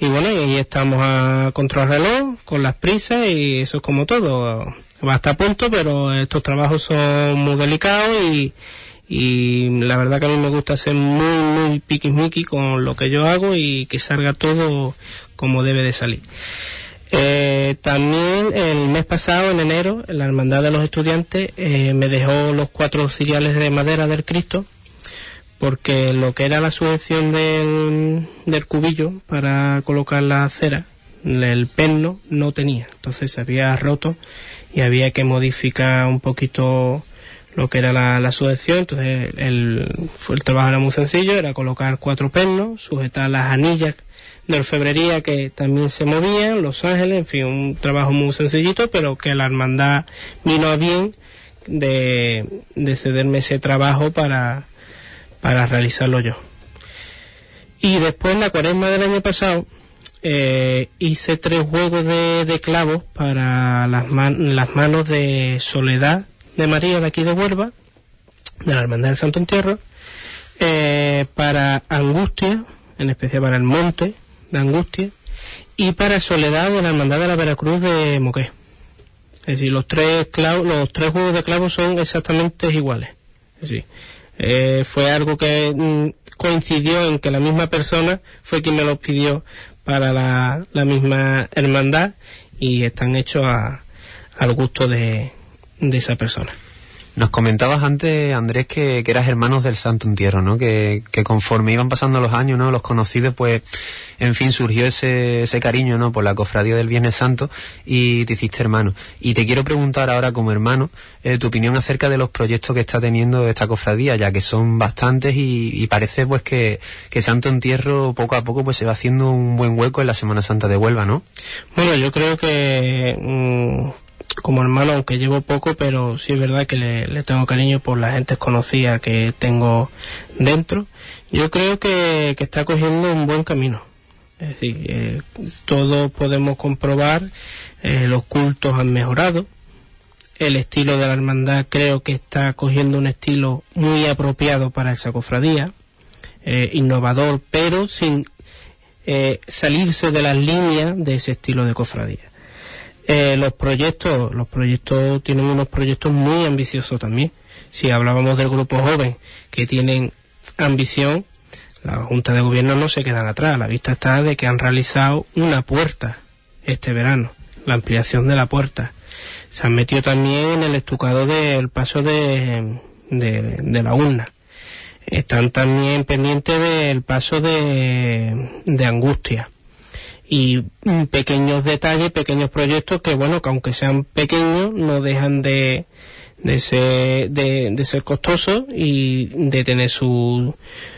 Y 0.00 0.06
bueno, 0.06 0.30
y 0.30 0.54
estamos 0.54 1.00
a 1.02 1.50
contrarreloj, 1.52 2.36
con 2.44 2.62
las 2.62 2.76
prisas 2.76 3.26
y 3.26 3.58
eso 3.58 3.78
es 3.78 3.82
como 3.82 4.06
todo. 4.06 4.72
Va 5.04 5.14
hasta 5.14 5.36
punto, 5.36 5.68
pero 5.68 6.14
estos 6.14 6.44
trabajos 6.44 6.84
son 6.84 7.40
muy 7.40 7.56
delicados 7.56 8.16
y, 8.32 8.52
y 9.08 9.70
la 9.80 9.96
verdad 9.96 10.20
que 10.20 10.26
a 10.26 10.28
mí 10.28 10.36
me 10.36 10.50
gusta 10.50 10.76
ser 10.76 10.94
muy, 10.94 11.42
muy 11.42 11.80
piquismiqui 11.80 12.44
con 12.44 12.84
lo 12.84 12.94
que 12.94 13.10
yo 13.10 13.26
hago 13.26 13.56
y 13.56 13.86
que 13.86 13.98
salga 13.98 14.32
todo 14.32 14.94
como 15.34 15.64
debe 15.64 15.82
de 15.82 15.92
salir. 15.92 16.20
Eh, 17.10 17.76
también 17.80 18.54
el 18.54 18.88
mes 18.88 19.04
pasado, 19.04 19.50
en 19.50 19.60
enero, 19.60 20.04
la 20.08 20.24
Hermandad 20.26 20.62
de 20.62 20.70
los 20.70 20.84
Estudiantes 20.84 21.52
eh, 21.56 21.94
me 21.94 22.08
dejó 22.08 22.52
los 22.52 22.68
cuatro 22.68 23.08
ciriales 23.08 23.56
de 23.56 23.70
madera 23.70 24.06
del 24.06 24.24
Cristo 24.24 24.66
porque 25.58 26.12
lo 26.12 26.32
que 26.34 26.44
era 26.44 26.60
la 26.60 26.70
sujeción 26.70 27.32
del, 27.32 28.28
del 28.46 28.66
cubillo 28.66 29.14
para 29.26 29.82
colocar 29.84 30.22
la 30.22 30.48
cera, 30.48 30.84
el 31.24 31.66
perno 31.66 32.20
no 32.30 32.52
tenía, 32.52 32.86
entonces 32.92 33.32
se 33.32 33.40
había 33.40 33.74
roto 33.76 34.16
y 34.72 34.82
había 34.82 35.10
que 35.10 35.24
modificar 35.24 36.06
un 36.06 36.20
poquito 36.20 37.02
lo 37.56 37.68
que 37.68 37.78
era 37.78 37.92
la, 37.92 38.20
la 38.20 38.30
sujeción, 38.30 38.78
entonces 38.78 39.32
el, 39.36 40.08
el 40.28 40.42
trabajo 40.44 40.68
era 40.68 40.78
muy 40.78 40.92
sencillo, 40.92 41.32
era 41.32 41.52
colocar 41.54 41.98
cuatro 41.98 42.28
pernos, 42.28 42.82
sujetar 42.82 43.28
las 43.28 43.50
anillas 43.50 43.96
de 44.48 44.58
orfebrería 44.58 45.20
que 45.20 45.50
también 45.50 45.90
se 45.90 46.06
movían, 46.06 46.62
los 46.62 46.84
ángeles, 46.84 47.18
en 47.18 47.26
fin, 47.26 47.44
un 47.44 47.76
trabajo 47.76 48.12
muy 48.12 48.32
sencillito, 48.32 48.90
pero 48.90 49.16
que 49.16 49.34
la 49.34 49.44
hermandad 49.44 50.06
vino 50.42 50.68
a 50.68 50.76
bien 50.76 51.14
de, 51.66 52.62
de 52.74 52.96
cederme 52.96 53.38
ese 53.38 53.58
trabajo 53.58 54.10
para, 54.10 54.64
para 55.42 55.66
realizarlo 55.66 56.20
yo. 56.20 56.36
Y 57.80 57.98
después 57.98 58.34
en 58.34 58.40
la 58.40 58.50
cuaresma 58.50 58.88
del 58.88 59.02
año 59.02 59.20
pasado 59.20 59.66
eh, 60.22 60.88
hice 60.98 61.36
tres 61.36 61.60
juegos 61.60 62.04
de, 62.04 62.46
de 62.46 62.60
clavos 62.60 63.02
para 63.12 63.86
las 63.86 64.08
manos 64.08 65.08
de 65.08 65.58
Soledad 65.60 66.24
de 66.56 66.66
María 66.66 67.00
de 67.00 67.06
aquí 67.06 67.22
de 67.22 67.32
Huelva, 67.32 67.70
de 68.64 68.74
la 68.74 68.80
Hermandad 68.80 69.10
del 69.10 69.18
Santo 69.18 69.38
Entierro, 69.38 69.78
eh, 70.58 71.26
para 71.34 71.82
Angustia, 71.90 72.64
en 72.98 73.10
especial 73.10 73.42
para 73.42 73.56
el 73.56 73.62
Monte 73.62 74.14
de 74.50 74.58
Angustia, 74.58 75.10
y 75.76 75.92
para 75.92 76.20
Soledad 76.20 76.70
de 76.70 76.82
la 76.82 76.88
Hermandad 76.90 77.20
de 77.20 77.28
la 77.28 77.36
Veracruz 77.36 77.80
de 77.80 78.18
Moqué. 78.20 78.50
Es 79.46 79.58
decir, 79.58 79.72
los 79.72 79.86
tres 79.86 80.26
clavos, 80.26 80.66
los 80.66 80.92
tres 80.92 81.10
juegos 81.10 81.32
de 81.32 81.42
clavos 81.42 81.72
son 81.74 81.98
exactamente 81.98 82.70
iguales. 82.72 83.10
Es 83.60 83.72
eh, 84.38 84.84
fue 84.88 85.10
algo 85.10 85.36
que 85.36 85.72
mm, 85.74 86.34
coincidió 86.36 87.04
en 87.06 87.18
que 87.18 87.30
la 87.30 87.40
misma 87.40 87.66
persona 87.68 88.20
fue 88.42 88.62
quien 88.62 88.76
me 88.76 88.84
los 88.84 88.98
pidió 88.98 89.44
para 89.84 90.12
la, 90.12 90.64
la 90.72 90.84
misma 90.84 91.48
hermandad 91.54 92.12
y 92.60 92.84
están 92.84 93.16
hechos 93.16 93.44
a- 93.46 93.82
al 94.36 94.52
gusto 94.52 94.86
de, 94.86 95.32
de 95.80 95.96
esa 95.96 96.14
persona. 96.16 96.52
Nos 97.18 97.30
comentabas 97.30 97.82
antes, 97.82 98.32
Andrés, 98.32 98.68
que, 98.68 99.02
eras 99.04 99.26
hermanos 99.26 99.64
del 99.64 99.74
Santo 99.74 100.06
Entierro, 100.06 100.40
¿no? 100.40 100.56
Que, 100.56 101.02
que 101.10 101.24
conforme 101.24 101.72
iban 101.72 101.88
pasando 101.88 102.20
los 102.20 102.32
años, 102.32 102.60
¿no? 102.60 102.70
Los 102.70 102.80
conocidos, 102.80 103.34
pues, 103.34 103.62
en 104.20 104.36
fin, 104.36 104.52
surgió 104.52 104.86
ese, 104.86 105.42
ese 105.42 105.58
cariño, 105.58 105.98
¿no? 105.98 106.12
Por 106.12 106.22
la 106.22 106.36
cofradía 106.36 106.76
del 106.76 106.86
Viernes 106.86 107.16
Santo 107.16 107.50
y 107.84 108.24
te 108.24 108.34
hiciste 108.34 108.62
hermano. 108.62 108.94
Y 109.18 109.34
te 109.34 109.46
quiero 109.46 109.64
preguntar 109.64 110.10
ahora 110.10 110.30
como 110.30 110.52
hermano, 110.52 110.90
eh, 111.24 111.38
tu 111.38 111.48
opinión 111.48 111.76
acerca 111.76 112.08
de 112.08 112.18
los 112.18 112.30
proyectos 112.30 112.72
que 112.72 112.80
está 112.82 113.00
teniendo 113.00 113.48
esta 113.48 113.66
cofradía, 113.66 114.14
ya 114.14 114.30
que 114.30 114.40
son 114.40 114.78
bastantes 114.78 115.34
y, 115.34 115.72
y 115.74 115.88
parece, 115.88 116.24
pues, 116.24 116.42
que, 116.42 116.78
que 117.10 117.20
Santo 117.20 117.48
Entierro 117.48 118.14
poco 118.14 118.36
a 118.36 118.44
poco, 118.44 118.62
pues, 118.62 118.76
se 118.76 118.84
va 118.84 118.92
haciendo 118.92 119.32
un 119.32 119.56
buen 119.56 119.76
hueco 119.76 120.02
en 120.02 120.06
la 120.06 120.14
Semana 120.14 120.40
Santa 120.40 120.68
de 120.68 120.76
Huelva, 120.76 121.04
¿no? 121.04 121.24
Bueno, 121.74 121.96
yo 121.96 122.12
creo 122.12 122.36
que 122.36 123.18
mm, 123.20 124.07
como 124.42 124.62
hermano, 124.62 124.92
aunque 124.92 125.18
llevo 125.18 125.40
poco, 125.40 125.74
pero 125.74 126.18
sí 126.18 126.32
es 126.32 126.38
verdad 126.38 126.66
que 126.66 126.76
le, 126.76 127.22
tengo 127.22 127.46
cariño 127.46 127.80
por 127.80 127.98
la 127.98 128.12
gente 128.12 128.36
conocida 128.36 128.98
que 128.98 129.32
tengo 129.38 129.90
dentro. 130.38 130.86
Yo 131.30 131.50
creo 131.50 131.78
que, 131.78 132.34
que 132.36 132.44
está 132.44 132.64
cogiendo 132.64 133.12
un 133.12 133.26
buen 133.26 133.44
camino. 133.44 133.82
Es 134.38 134.48
decir, 134.48 134.86
eh, 134.88 135.22
todos 135.64 136.10
podemos 136.12 136.56
comprobar, 136.56 137.22
eh, 137.82 138.06
los 138.06 138.24
cultos 138.24 138.78
han 138.78 138.92
mejorado, 138.92 139.46
el 140.38 140.56
estilo 140.56 140.96
de 140.96 141.06
la 141.06 141.12
hermandad 141.12 141.66
creo 141.68 142.02
que 142.02 142.12
está 142.12 142.52
cogiendo 142.52 142.98
un 142.98 143.08
estilo 143.08 143.64
muy 143.74 144.06
apropiado 144.06 144.70
para 144.70 144.92
esa 144.92 145.10
cofradía, 145.10 145.72
eh, 146.44 146.70
innovador, 146.72 147.40
pero 147.50 147.88
sin 147.88 148.24
eh, 149.06 149.40
salirse 149.48 150.10
de 150.12 150.22
las 150.22 150.36
líneas 150.36 150.94
de 150.96 151.14
ese 151.16 151.32
estilo 151.32 151.64
de 151.64 151.74
cofradía. 151.74 152.27
Eh, 153.10 153.38
los 153.38 153.54
proyectos, 153.54 154.34
los 154.34 154.46
proyectos 154.46 155.22
tienen 155.24 155.46
unos 155.46 155.66
proyectos 155.66 156.12
muy 156.12 156.44
ambiciosos 156.44 157.00
también. 157.00 157.32
Si 157.70 157.90
hablábamos 157.90 158.36
del 158.36 158.50
grupo 158.50 158.76
joven 158.76 159.16
que 159.50 159.66
tienen 159.66 160.12
ambición, 160.58 161.24
la 161.82 162.02
Junta 162.02 162.34
de 162.34 162.42
Gobierno 162.42 162.76
no 162.76 162.90
se 162.90 163.04
quedan 163.04 163.26
atrás. 163.26 163.58
La 163.58 163.66
vista 163.66 163.92
está 163.92 164.22
de 164.22 164.36
que 164.36 164.46
han 164.46 164.58
realizado 164.58 165.24
una 165.34 165.62
puerta 165.62 166.18
este 166.64 166.92
verano, 166.92 167.32
la 167.64 167.74
ampliación 167.74 168.28
de 168.28 168.36
la 168.36 168.44
puerta. 168.44 168.92
Se 169.48 169.66
han 169.66 169.74
metido 169.74 170.02
también 170.02 170.50
en 170.50 170.62
el 170.64 170.74
estucado 170.74 171.26
del 171.26 171.70
paso 171.70 172.02
de, 172.02 172.78
de, 173.08 173.56
de 173.62 173.82
la 173.82 173.94
urna. 173.94 174.32
Están 175.06 175.50
también 175.50 176.04
pendientes 176.04 176.60
del 176.60 177.00
paso 177.00 177.40
de, 177.40 178.62
de 178.66 178.84
angustia 178.84 179.48
y 180.28 180.64
pequeños 181.10 181.64
detalles, 181.64 182.12
pequeños 182.12 182.50
proyectos 182.50 183.00
que, 183.00 183.14
bueno, 183.14 183.40
que 183.40 183.48
aunque 183.48 183.72
sean 183.72 184.04
pequeños, 184.04 184.72
no 184.74 185.00
dejan 185.00 185.40
de, 185.40 185.86
de, 186.42 186.58
ser, 186.60 187.30
de, 187.30 187.70
de 187.70 187.84
ser 187.84 188.04
costosos 188.04 188.64
y 188.74 189.26
de 189.26 189.64
tener 189.64 189.88
su, 189.88 190.54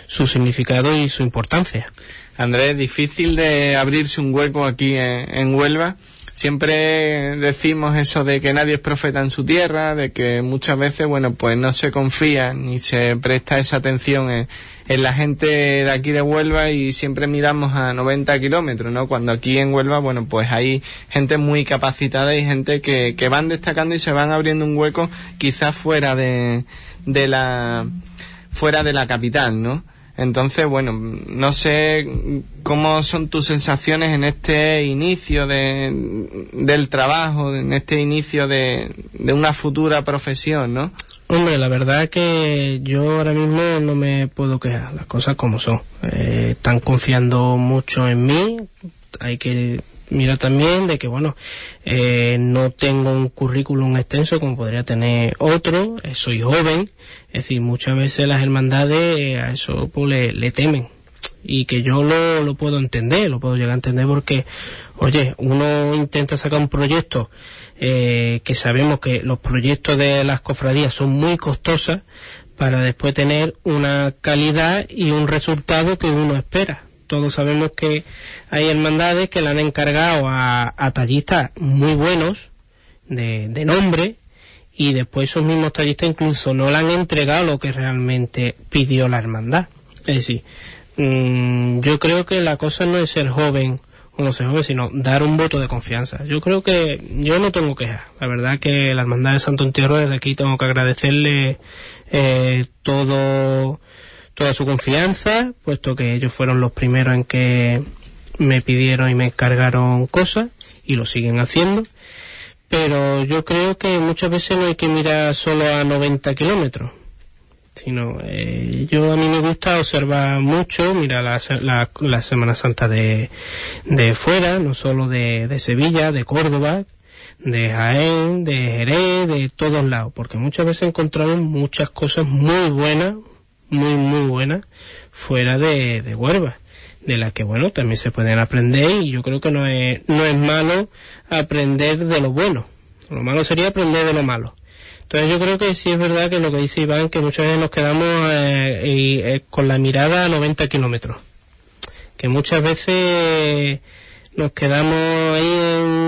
su 0.07 0.27
significado 0.27 0.97
y 0.97 1.09
su 1.09 1.23
importancia. 1.23 1.93
Andrés, 2.37 2.77
difícil 2.77 3.37
de 3.37 3.77
abrirse 3.77 4.21
un 4.21 4.35
hueco 4.35 4.65
aquí 4.65 4.97
en, 4.97 5.33
en 5.33 5.55
Huelva. 5.55 5.97
Siempre 6.35 7.37
decimos 7.37 7.97
eso 7.99 8.25
de 8.25 8.41
que 8.41 8.55
nadie 8.55 8.75
es 8.75 8.81
profeta 8.81 9.21
en 9.21 9.31
su 9.31 9.45
tierra, 9.45 9.95
de 9.95 10.11
que 10.11 10.41
muchas 10.41 10.79
veces, 10.79 11.07
bueno, 11.07 11.35
pues 11.35 11.59
no 11.59 11.75
se 11.75 11.91
confía 11.91 12.55
ni 12.55 12.79
se 12.79 13.15
presta 13.17 13.59
esa 13.59 13.77
atención 13.77 14.31
en, 14.31 14.49
en 14.91 15.05
la 15.05 15.13
gente 15.13 15.47
de 15.47 15.91
aquí 15.93 16.11
de 16.11 16.21
Huelva 16.21 16.73
y 16.73 16.93
siempre 16.93 17.29
miramos 17.29 17.75
a 17.75 17.95
90 17.95 18.41
kilómetros, 18.41 18.91
¿no? 18.91 19.07
Cuando 19.07 19.31
aquí 19.31 19.57
en 19.57 19.73
Huelva, 19.73 20.01
bueno, 20.01 20.27
pues 20.27 20.51
hay 20.51 20.83
gente 21.09 21.39
muy 21.39 21.65
capacitada 21.65 22.35
y 22.35 22.45
gente 22.45 22.81
que, 22.81 23.15
que 23.17 23.29
van 23.29 23.47
destacando 23.47 23.95
y 23.95 24.01
se 24.01 24.11
van 24.11 24.33
abriendo 24.33 24.65
un 24.65 24.77
hueco 24.77 25.09
quizás 25.39 25.77
fuera 25.77 26.17
de, 26.17 26.65
de 27.07 27.29
la, 27.29 27.87
fuera 28.51 28.83
de 28.83 28.93
la 28.93 29.07
capital, 29.07 29.63
¿no? 29.63 29.85
Entonces, 30.17 30.67
bueno, 30.67 30.91
no 30.93 31.53
sé 31.53 32.43
cómo 32.65 33.05
son 33.05 33.29
tus 33.29 33.47
sensaciones 33.47 34.11
en 34.11 34.25
este 34.25 34.83
inicio 34.87 35.47
de, 35.47 36.49
del 36.53 36.89
trabajo, 36.89 37.55
en 37.55 37.73
este 37.75 38.01
inicio 38.01 38.49
de, 38.49 38.91
de 39.13 39.33
una 39.33 39.53
futura 39.53 40.03
profesión, 40.03 40.75
¿no? 40.75 40.91
Hombre, 41.33 41.59
la 41.59 41.69
verdad 41.69 42.09
que 42.09 42.81
yo 42.83 43.19
ahora 43.19 43.33
mismo 43.33 43.63
no 43.81 43.95
me 43.95 44.27
puedo 44.27 44.59
quejar, 44.59 44.93
las 44.95 45.07
cosas 45.07 45.37
como 45.37 45.61
son. 45.61 45.81
Eh, 46.03 46.49
están 46.51 46.81
confiando 46.81 47.57
mucho 47.57 48.09
en 48.09 48.27
mí, 48.27 48.57
hay 49.21 49.39
que 49.39 49.81
mirar 50.09 50.39
también 50.39 50.89
de 50.89 50.99
que, 50.99 51.07
bueno, 51.07 51.37
eh, 51.85 52.37
no 52.41 52.73
tengo 52.73 53.13
un 53.13 53.29
currículum 53.29 53.97
extenso 53.97 54.41
como 54.41 54.57
podría 54.57 54.83
tener 54.83 55.37
otro, 55.39 55.99
eh, 56.03 56.17
soy 56.17 56.41
joven, 56.41 56.91
es 57.29 57.45
decir, 57.45 57.61
muchas 57.61 57.95
veces 57.95 58.27
las 58.27 58.43
hermandades 58.43 59.21
eh, 59.21 59.39
a 59.39 59.53
eso 59.53 59.87
pues, 59.87 60.09
le, 60.09 60.33
le 60.33 60.51
temen 60.51 60.89
y 61.43 61.65
que 61.65 61.83
yo 61.83 62.03
lo, 62.03 62.43
lo 62.43 62.55
puedo 62.55 62.79
entender, 62.79 63.31
lo 63.31 63.41
puedo 63.41 63.57
llegar 63.57 63.73
a 63.73 63.75
entender 63.75 64.07
porque, 64.07 64.45
oye, 64.97 65.35
uno 65.39 65.95
intenta 65.95 66.37
sacar 66.37 66.61
un 66.61 66.69
proyecto 66.69 67.31
eh, 67.79 68.41
que 68.45 68.55
sabemos 68.55 69.01
que 69.01 69.23
los 69.23 69.39
proyectos 69.39 69.97
de 69.97 70.23
las 70.25 70.41
cofradías 70.41 70.93
son 70.95 71.11
muy 71.11 71.37
costosas 71.37 72.03
para 72.57 72.81
después 72.81 73.15
tener 73.15 73.57
una 73.63 74.15
calidad 74.21 74.87
y 74.91 75.13
un 75.13 75.29
resultado 75.29 75.97
que 75.97 76.09
uno 76.09 76.37
espera. 76.37 76.85
Todos 77.07 77.35
sabemos 77.35 77.73
que 77.75 78.05
hay 78.51 78.69
hermandades 78.69 79.31
que 79.31 79.41
le 79.41 79.49
han 79.49 79.59
encargado 79.59 80.29
a, 80.29 80.75
a 80.77 80.91
tallistas 80.93 81.51
muy 81.57 81.95
buenos, 81.95 82.51
de, 83.09 83.49
de 83.49 83.65
nombre, 83.65 84.17
y 84.73 84.93
después 84.93 85.31
esos 85.31 85.43
mismos 85.43 85.73
tallistas 85.73 86.09
incluso 86.09 86.55
no 86.55 86.71
le 86.71 86.77
han 86.77 86.91
entregado 86.91 87.45
lo 87.47 87.59
que 87.59 87.73
realmente 87.73 88.55
pidió 88.69 89.09
la 89.09 89.19
hermandad. 89.19 89.69
Es 90.07 90.17
decir, 90.17 90.43
mmm, 90.97 91.81
yo 91.81 91.99
creo 91.99 92.27
que 92.27 92.41
la 92.41 92.57
cosa 92.57 92.87
no 92.87 92.99
es 92.99 93.11
ser 93.11 93.29
joven 93.29 93.81
o 94.17 94.23
no 94.23 94.33
ser 94.33 94.47
joven, 94.47 94.65
sino 94.65 94.91
dar 94.93 95.23
un 95.23 95.37
voto 95.37 95.59
de 95.59 95.69
confianza. 95.69 96.25
Yo 96.25 96.41
creo 96.41 96.63
que 96.63 97.03
yo 97.19 97.39
no 97.39 97.53
tengo 97.53 97.75
quejas. 97.75 98.03
La 98.21 98.27
verdad 98.27 98.59
que 98.59 98.95
la 98.95 99.03
hermandad 99.03 99.33
de 99.33 99.41
Santo 99.41 99.65
Entierro 99.65 99.97
desde 99.97 100.15
aquí 100.15 100.35
tengo 100.35 100.57
que 100.59 100.65
agradecerle 100.65 101.59
eh, 102.11 102.67
todo 102.83 103.81
toda 104.35 104.55
su 104.55 104.65
confianza, 104.65 105.53
puesto 105.65 105.95
que 105.95 106.15
ellos 106.15 106.33
fueron 106.33 106.61
los 106.61 106.73
primeros 106.73 107.15
en 107.15 107.25
que 107.25 107.83
me 108.39 108.63
pidieron 108.63 109.11
y 109.11 109.15
me 109.15 109.27
encargaron 109.27 110.07
cosas 110.07 110.49
y 110.85 110.95
lo 110.95 111.05
siguen 111.05 111.41
haciendo. 111.41 111.83
Pero 112.69 113.25
yo 113.25 113.45
creo 113.45 113.77
que 113.77 113.99
muchas 113.99 114.31
veces 114.31 114.57
no 114.57 114.67
hay 114.67 114.77
que 114.77 114.89
mirar 114.89 115.35
solo 115.35 115.65
a 115.75 115.85
90 115.85 116.35
kilómetros 116.35 116.91
sino 117.83 118.19
eh, 118.23 118.87
yo 118.91 119.13
a 119.13 119.17
mí 119.17 119.29
me 119.29 119.41
gusta 119.41 119.79
observar 119.79 120.41
mucho, 120.41 120.95
mira 120.95 121.23
la, 121.23 121.41
la, 121.61 121.91
la 122.01 122.23
Semana 122.23 122.55
Santa 122.55 122.89
de, 122.89 123.31
de 123.85 124.15
fuera, 124.15 124.59
no 124.59 124.75
solo 124.75 125.09
de, 125.09 125.49
de 125.49 125.59
Sevilla, 125.59 126.13
de 126.13 126.25
Córdoba, 126.25 126.85
de 127.39 127.71
Jaén, 127.71 128.45
de 128.45 128.55
Jerez, 128.55 129.29
de 129.29 129.51
todos 129.55 129.83
lados, 129.85 130.13
porque 130.15 130.37
muchas 130.37 130.67
veces 130.67 130.89
encontramos 130.89 131.41
muchas 131.41 131.89
cosas 131.89 132.27
muy 132.27 132.71
buenas, 132.71 133.15
muy 133.71 133.95
muy 133.95 134.29
buenas, 134.29 134.67
fuera 135.11 135.57
de, 135.57 136.03
de 136.03 136.15
Huelva, 136.15 136.59
de 137.07 137.17
las 137.17 137.33
que 137.33 137.45
bueno 137.45 137.71
también 137.71 137.97
se 137.97 138.11
pueden 138.11 138.39
aprender 138.39 138.91
y 138.91 139.11
yo 139.11 139.23
creo 139.23 139.41
que 139.41 139.51
no 139.51 139.67
es, 139.67 140.03
no 140.07 140.23
es 140.25 140.37
malo 140.37 140.91
aprender 141.31 141.97
de 141.97 142.21
lo 142.21 142.31
bueno, 142.31 142.67
lo 143.09 143.23
malo 143.23 143.43
sería 143.45 143.69
aprender 143.69 144.05
de 144.05 144.13
lo 144.13 144.23
malo. 144.23 144.55
Entonces 145.13 145.29
yo 145.29 145.41
creo 145.41 145.59
que 145.59 145.75
sí 145.75 145.91
es 145.91 145.99
verdad 145.99 146.31
que 146.31 146.39
lo 146.39 146.53
que 146.53 146.59
dice 146.59 146.83
Iván, 146.83 147.09
que 147.09 147.19
muchas 147.19 147.45
veces 147.45 147.59
nos 147.59 147.71
quedamos 147.73 148.07
eh, 148.31 148.81
eh, 148.85 149.43
con 149.51 149.67
la 149.67 149.77
mirada 149.77 150.25
a 150.25 150.29
90 150.29 150.69
kilómetros. 150.69 151.17
Que 152.17 152.29
muchas 152.29 152.63
veces 152.63 153.81
nos 154.37 154.53
quedamos 154.53 154.95
ahí 154.95 155.53
en, 155.53 156.00